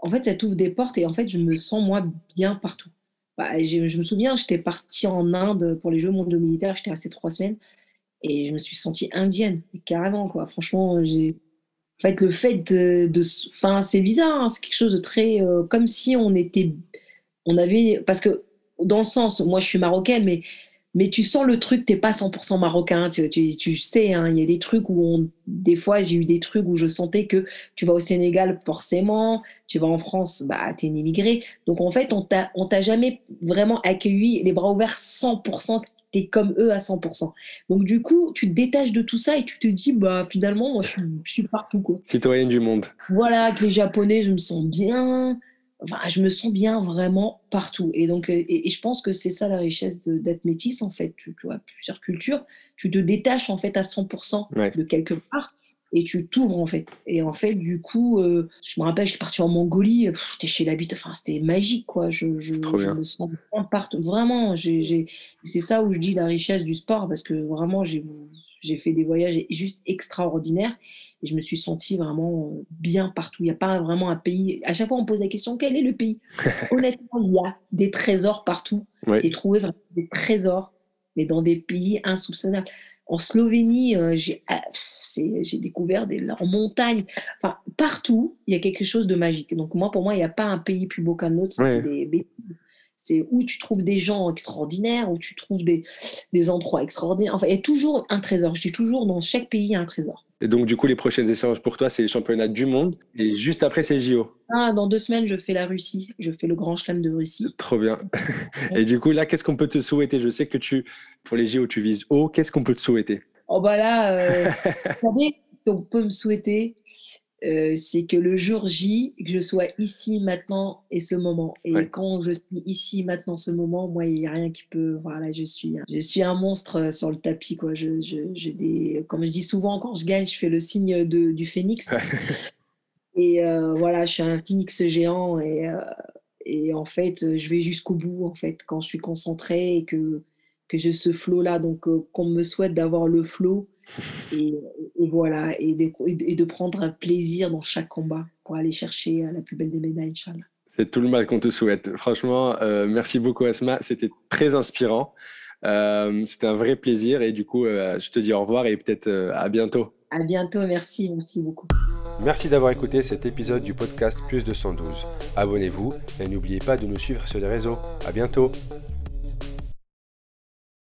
en 0.00 0.10
fait, 0.10 0.24
ça 0.24 0.34
t'ouvre 0.34 0.54
des 0.54 0.70
portes 0.70 0.98
et 0.98 1.06
en 1.06 1.12
fait, 1.12 1.28
je 1.28 1.38
me 1.38 1.54
sens 1.54 1.84
moi 1.84 2.04
bien 2.36 2.54
partout. 2.54 2.90
Bah, 3.38 3.56
je, 3.58 3.96
me 3.96 4.02
souviens, 4.02 4.34
j'étais 4.36 4.58
partie 4.58 5.06
en 5.06 5.32
Inde 5.32 5.78
pour 5.80 5.92
les 5.92 6.00
Jeux 6.00 6.10
mondiaux 6.10 6.40
militaires, 6.40 6.74
j'étais 6.76 6.90
restée 6.90 7.08
trois 7.08 7.30
semaines 7.30 7.56
et 8.22 8.44
je 8.44 8.52
me 8.52 8.58
suis 8.58 8.76
sentie 8.76 9.08
indienne, 9.12 9.62
carrément, 9.84 10.28
quoi. 10.28 10.46
Franchement, 10.48 11.04
j'ai. 11.04 11.36
Fait, 12.00 12.20
le 12.20 12.30
fait 12.30 12.54
de. 12.72 13.20
Enfin, 13.50 13.80
c'est 13.80 14.00
bizarre, 14.00 14.42
hein, 14.42 14.48
c'est 14.48 14.60
quelque 14.60 14.74
chose 14.74 14.92
de 14.92 14.98
très. 14.98 15.40
Euh, 15.40 15.62
comme 15.62 15.86
si 15.86 16.16
on 16.16 16.34
était. 16.34 16.74
On 17.46 17.56
avait. 17.58 18.02
Parce 18.06 18.20
que, 18.20 18.42
dans 18.80 18.98
le 18.98 19.04
sens, 19.04 19.40
moi, 19.40 19.60
je 19.60 19.66
suis 19.66 19.78
marocaine, 19.78 20.24
mais 20.24 20.42
mais 20.98 21.10
tu 21.10 21.22
sens 21.22 21.46
le 21.46 21.60
truc, 21.60 21.86
t'es 21.86 21.94
pas 21.94 22.10
100% 22.10 22.58
marocain, 22.58 23.08
tu, 23.08 23.30
tu, 23.30 23.76
sais, 23.76 24.14
hein, 24.14 24.28
il 24.28 24.40
y 24.40 24.42
a 24.42 24.46
des 24.46 24.58
trucs 24.58 24.90
où 24.90 25.00
on, 25.04 25.30
des 25.46 25.76
fois 25.76 26.02
j'ai 26.02 26.16
eu 26.16 26.24
des 26.24 26.40
trucs 26.40 26.66
où 26.66 26.76
je 26.76 26.88
sentais 26.88 27.26
que 27.26 27.44
tu 27.76 27.86
vas 27.86 27.92
au 27.92 28.00
Sénégal 28.00 28.58
forcément, 28.66 29.44
tu 29.68 29.78
vas 29.78 29.86
en 29.86 29.98
France, 29.98 30.42
bah 30.42 30.70
es 30.70 30.86
une 30.86 30.96
immigrée, 30.96 31.44
donc 31.68 31.80
en 31.80 31.92
fait 31.92 32.12
on 32.12 32.22
t'a, 32.22 32.50
on 32.56 32.66
t'a 32.66 32.80
jamais 32.80 33.20
vraiment 33.40 33.80
accueilli 33.82 34.42
les 34.42 34.52
bras 34.52 34.72
ouverts 34.72 34.96
100%, 34.96 35.82
es 36.14 36.26
comme 36.26 36.52
eux 36.58 36.72
à 36.72 36.78
100%. 36.78 37.32
Donc 37.70 37.84
du 37.84 38.02
coup 38.02 38.32
tu 38.34 38.48
te 38.48 38.54
détaches 38.54 38.90
de 38.90 39.02
tout 39.02 39.18
ça 39.18 39.38
et 39.38 39.44
tu 39.44 39.60
te 39.60 39.68
dis 39.68 39.92
bah 39.92 40.26
finalement 40.28 40.72
moi 40.72 40.82
je 40.82 40.88
suis, 40.88 41.02
je 41.22 41.32
suis 41.32 41.46
partout 41.46 41.80
quoi. 41.80 42.00
Citoyenne 42.06 42.48
du 42.48 42.58
monde. 42.58 42.86
Voilà, 43.08 43.44
avec 43.44 43.60
les 43.60 43.70
Japonais 43.70 44.24
je 44.24 44.32
me 44.32 44.38
sens 44.38 44.64
bien, 44.64 45.38
Enfin, 45.80 45.98
je 46.08 46.20
me 46.20 46.28
sens 46.28 46.52
bien 46.52 46.80
vraiment 46.80 47.40
partout. 47.50 47.90
Et 47.94 48.06
donc, 48.06 48.30
euh, 48.30 48.44
et, 48.48 48.68
je 48.68 48.80
pense 48.80 49.00
que 49.00 49.12
c'est 49.12 49.30
ça 49.30 49.48
la 49.48 49.58
richesse 49.58 50.00
d'être 50.00 50.44
métisse, 50.44 50.82
en 50.82 50.90
fait. 50.90 51.14
Tu, 51.16 51.34
vois, 51.44 51.60
plusieurs 51.76 52.00
cultures, 52.00 52.44
tu 52.76 52.90
te 52.90 52.98
détaches, 52.98 53.48
en 53.50 53.58
fait, 53.58 53.76
à 53.76 53.82
100% 53.82 54.76
de 54.76 54.82
quelque 54.82 55.14
part 55.14 55.54
et 55.92 56.04
tu 56.04 56.26
t'ouvres, 56.26 56.58
en 56.58 56.66
fait. 56.66 56.86
Et 57.06 57.22
en 57.22 57.32
fait, 57.32 57.54
du 57.54 57.80
coup, 57.80 58.20
euh, 58.20 58.48
je 58.62 58.80
me 58.80 58.84
rappelle, 58.84 59.06
j'étais 59.06 59.18
partie 59.18 59.40
en 59.40 59.48
Mongolie, 59.48 60.10
j'étais 60.32 60.46
chez 60.46 60.64
l'habit, 60.64 60.88
enfin, 60.92 61.14
c'était 61.14 61.40
magique, 61.40 61.86
quoi. 61.86 62.10
Je, 62.10 62.38
je, 62.38 62.54
me 62.54 63.02
sens 63.02 63.30
bien 63.30 63.64
partout. 63.64 64.02
Vraiment, 64.02 64.54
c'est 64.56 65.06
ça 65.60 65.82
où 65.82 65.92
je 65.92 65.98
dis 65.98 66.12
la 66.12 66.26
richesse 66.26 66.64
du 66.64 66.74
sport, 66.74 67.08
parce 67.08 67.22
que 67.22 67.34
vraiment, 67.34 67.84
j'ai 67.84 68.04
j'ai 68.60 68.76
fait 68.76 68.92
des 68.92 69.04
voyages 69.04 69.44
juste 69.50 69.82
extraordinaires 69.86 70.76
et 71.22 71.26
je 71.26 71.34
me 71.34 71.40
suis 71.40 71.56
sentie 71.56 71.96
vraiment 71.96 72.56
bien 72.70 73.12
partout. 73.14 73.42
Il 73.42 73.46
n'y 73.46 73.50
a 73.50 73.54
pas 73.54 73.80
vraiment 73.80 74.10
un 74.10 74.16
pays. 74.16 74.60
À 74.64 74.72
chaque 74.72 74.88
fois, 74.88 74.96
on 74.96 75.04
pose 75.04 75.20
la 75.20 75.28
question 75.28 75.56
quel 75.56 75.76
est 75.76 75.82
le 75.82 75.94
pays? 75.94 76.18
Honnêtement, 76.70 77.20
il 77.22 77.32
y 77.32 77.38
a 77.38 77.56
des 77.72 77.90
trésors 77.90 78.44
partout. 78.44 78.86
J'ai 79.06 79.30
trouvé 79.30 79.60
vraiment 79.60 79.74
des 79.92 80.08
trésors, 80.08 80.72
mais 81.16 81.24
dans 81.24 81.42
des 81.42 81.56
pays 81.56 82.00
insoupçonnables. 82.04 82.68
En 83.06 83.16
Slovénie, 83.16 83.96
euh, 83.96 84.16
ah, 84.48 84.62
j'ai 85.16 85.58
découvert 85.58 86.06
des, 86.06 86.26
en 86.38 86.46
montagne. 86.46 87.04
Enfin, 87.42 87.56
partout, 87.78 88.36
il 88.46 88.52
y 88.52 88.56
a 88.56 88.60
quelque 88.60 88.84
chose 88.84 89.06
de 89.06 89.14
magique. 89.14 89.56
Donc, 89.56 89.74
moi, 89.74 89.90
pour 89.90 90.02
moi, 90.02 90.14
il 90.14 90.18
n'y 90.18 90.24
a 90.24 90.28
pas 90.28 90.44
un 90.44 90.58
pays 90.58 90.86
plus 90.86 91.02
beau 91.02 91.14
qu'un 91.14 91.38
autre. 91.38 91.54
C'est 91.54 91.80
des 91.80 92.04
bêtises 92.04 92.54
c'est 92.98 93.26
où 93.30 93.44
tu 93.44 93.58
trouves 93.58 93.82
des 93.82 93.98
gens 93.98 94.30
extraordinaires, 94.30 95.10
où 95.10 95.16
tu 95.16 95.34
trouves 95.34 95.64
des, 95.64 95.84
des 96.32 96.50
endroits 96.50 96.82
extraordinaires. 96.82 97.34
Enfin, 97.34 97.46
il 97.46 97.54
y 97.54 97.58
a 97.58 97.62
toujours 97.62 98.04
un 98.10 98.20
trésor. 98.20 98.54
Je 98.54 98.62
dis 98.62 98.72
toujours, 98.72 99.06
dans 99.06 99.20
chaque 99.20 99.48
pays, 99.48 99.64
il 99.64 99.70
y 99.70 99.76
a 99.76 99.80
un 99.80 99.86
trésor. 99.86 100.26
Et 100.40 100.48
donc, 100.48 100.66
du 100.66 100.76
coup, 100.76 100.86
les 100.86 100.94
prochaines 100.94 101.28
échéances 101.28 101.58
pour 101.58 101.76
toi, 101.76 101.90
c'est 101.90 102.02
les 102.02 102.08
championnats 102.08 102.48
du 102.48 102.66
monde. 102.66 102.96
Et 103.16 103.34
juste 103.34 103.62
après, 103.62 103.82
c'est 103.82 103.98
JO. 103.98 104.30
Ah, 104.54 104.72
dans 104.72 104.86
deux 104.86 104.98
semaines, 104.98 105.26
je 105.26 105.36
fais 105.36 105.52
la 105.52 105.66
Russie. 105.66 106.10
Je 106.18 106.30
fais 106.30 106.46
le 106.46 106.54
Grand 106.54 106.76
Chelem 106.76 107.00
de 107.00 107.10
Russie. 107.10 107.54
Trop 107.56 107.78
bien. 107.78 107.98
Et 108.74 108.84
du 108.84 109.00
coup, 109.00 109.10
là, 109.10 109.26
qu'est-ce 109.26 109.42
qu'on 109.42 109.56
peut 109.56 109.68
te 109.68 109.80
souhaiter? 109.80 110.20
Je 110.20 110.28
sais 110.28 110.46
que 110.46 110.58
tu, 110.58 110.84
pour 111.24 111.36
les 111.36 111.46
JO, 111.46 111.66
tu 111.66 111.80
vises 111.80 112.04
haut. 112.10 112.28
Qu'est-ce 112.28 112.52
qu'on 112.52 112.62
peut 112.62 112.74
te 112.74 112.80
souhaiter? 112.80 113.22
Oh, 113.48 113.60
bah 113.60 113.76
là, 113.76 114.12
euh, 114.12 114.44
vous 115.02 115.08
savez, 115.08 115.36
ce 115.54 115.70
qu'on 115.70 115.80
peut 115.80 116.04
me 116.04 116.10
souhaiter, 116.10 116.76
euh, 117.44 117.76
c'est 117.76 118.04
que 118.04 118.16
le 118.16 118.36
jour 118.36 118.66
J, 118.66 119.14
que 119.16 119.30
je 119.30 119.38
sois 119.38 119.66
ici, 119.78 120.18
maintenant 120.20 120.82
et 120.90 120.98
ce 120.98 121.14
moment. 121.14 121.54
Et 121.64 121.86
quand 121.86 122.22
je 122.22 122.32
suis 122.32 122.62
ici, 122.66 123.04
maintenant, 123.04 123.36
ce 123.36 123.52
moment, 123.52 123.86
moi, 123.86 124.06
il 124.06 124.14
n'y 124.14 124.26
a 124.26 124.32
rien 124.32 124.50
qui 124.50 124.64
peut. 124.68 124.98
Voilà, 125.02 125.30
je 125.30 125.44
suis, 125.44 125.76
je 125.88 125.98
suis 126.00 126.22
un 126.22 126.34
monstre 126.34 126.76
euh, 126.80 126.90
sur 126.90 127.10
le 127.10 127.16
tapis. 127.16 127.56
Quoi. 127.56 127.74
Je, 127.74 128.00
je, 128.00 128.50
des, 128.50 129.04
comme 129.08 129.24
je 129.24 129.30
dis 129.30 129.42
souvent, 129.42 129.78
quand 129.78 129.94
je 129.94 130.04
gagne, 130.04 130.26
je 130.26 130.36
fais 130.36 130.48
le 130.48 130.58
signe 130.58 131.04
de, 131.04 131.30
du 131.30 131.46
phénix. 131.46 131.94
et 133.14 133.44
euh, 133.44 133.72
voilà, 133.74 134.04
je 134.04 134.14
suis 134.14 134.22
un 134.24 134.42
phénix 134.42 134.84
géant. 134.86 135.38
Et, 135.38 135.72
et 136.44 136.74
en 136.74 136.84
fait, 136.84 137.36
je 137.36 137.48
vais 137.48 137.60
jusqu'au 137.60 137.94
bout, 137.94 138.26
en 138.26 138.34
fait, 138.34 138.58
quand 138.66 138.80
je 138.80 138.88
suis 138.88 138.98
concentrée 138.98 139.76
et 139.76 139.84
que, 139.84 140.22
que 140.66 140.76
j'ai 140.76 140.92
ce 140.92 141.12
flow-là. 141.12 141.60
Donc, 141.60 141.86
qu'on 142.12 142.24
me 142.24 142.42
souhaite 142.42 142.74
d'avoir 142.74 143.06
le 143.06 143.22
flow 143.22 143.68
et, 144.32 144.58
voilà, 145.06 145.58
et 145.60 145.74
de, 145.74 145.92
et 146.06 146.34
de, 146.34 146.44
prendre 146.44 146.82
un 146.82 146.88
plaisir 146.88 147.50
dans 147.50 147.62
chaque 147.62 147.88
combat 147.88 148.26
pour 148.42 148.56
aller 148.56 148.72
chercher 148.72 149.22
la 149.32 149.40
plus 149.40 149.56
belle 149.56 149.70
des 149.70 149.78
médailles, 149.78 150.10
Inch'Allah. 150.10 150.44
C'est 150.78 150.90
tout 150.90 151.00
le 151.00 151.08
mal 151.08 151.26
qu'on 151.26 151.40
te 151.40 151.50
souhaite. 151.50 151.96
Franchement, 151.96 152.56
euh, 152.62 152.86
merci 152.86 153.18
beaucoup 153.18 153.44
Asma, 153.44 153.78
c'était 153.80 154.10
très 154.28 154.54
inspirant. 154.54 155.12
Euh, 155.64 156.24
c'était 156.24 156.46
un 156.46 156.54
vrai 156.54 156.76
plaisir 156.76 157.20
et 157.20 157.32
du 157.32 157.44
coup, 157.44 157.66
euh, 157.66 157.98
je 157.98 158.10
te 158.10 158.20
dis 158.20 158.32
au 158.32 158.40
revoir 158.40 158.66
et 158.66 158.76
peut-être 158.76 159.08
à 159.34 159.48
bientôt. 159.48 159.92
À 160.10 160.22
bientôt, 160.22 160.60
merci, 160.60 161.10
merci 161.10 161.42
beaucoup. 161.42 161.66
Merci 162.22 162.48
d'avoir 162.48 162.70
écouté 162.70 163.02
cet 163.02 163.26
épisode 163.26 163.64
du 163.64 163.74
podcast 163.74 164.22
Plus 164.28 164.44
212. 164.44 165.06
Abonnez-vous 165.36 165.94
et 166.20 166.28
n'oubliez 166.28 166.60
pas 166.60 166.76
de 166.76 166.86
nous 166.86 166.98
suivre 166.98 167.26
sur 167.26 167.40
les 167.40 167.48
réseaux. 167.48 167.78
À 168.06 168.12
bientôt. 168.12 168.52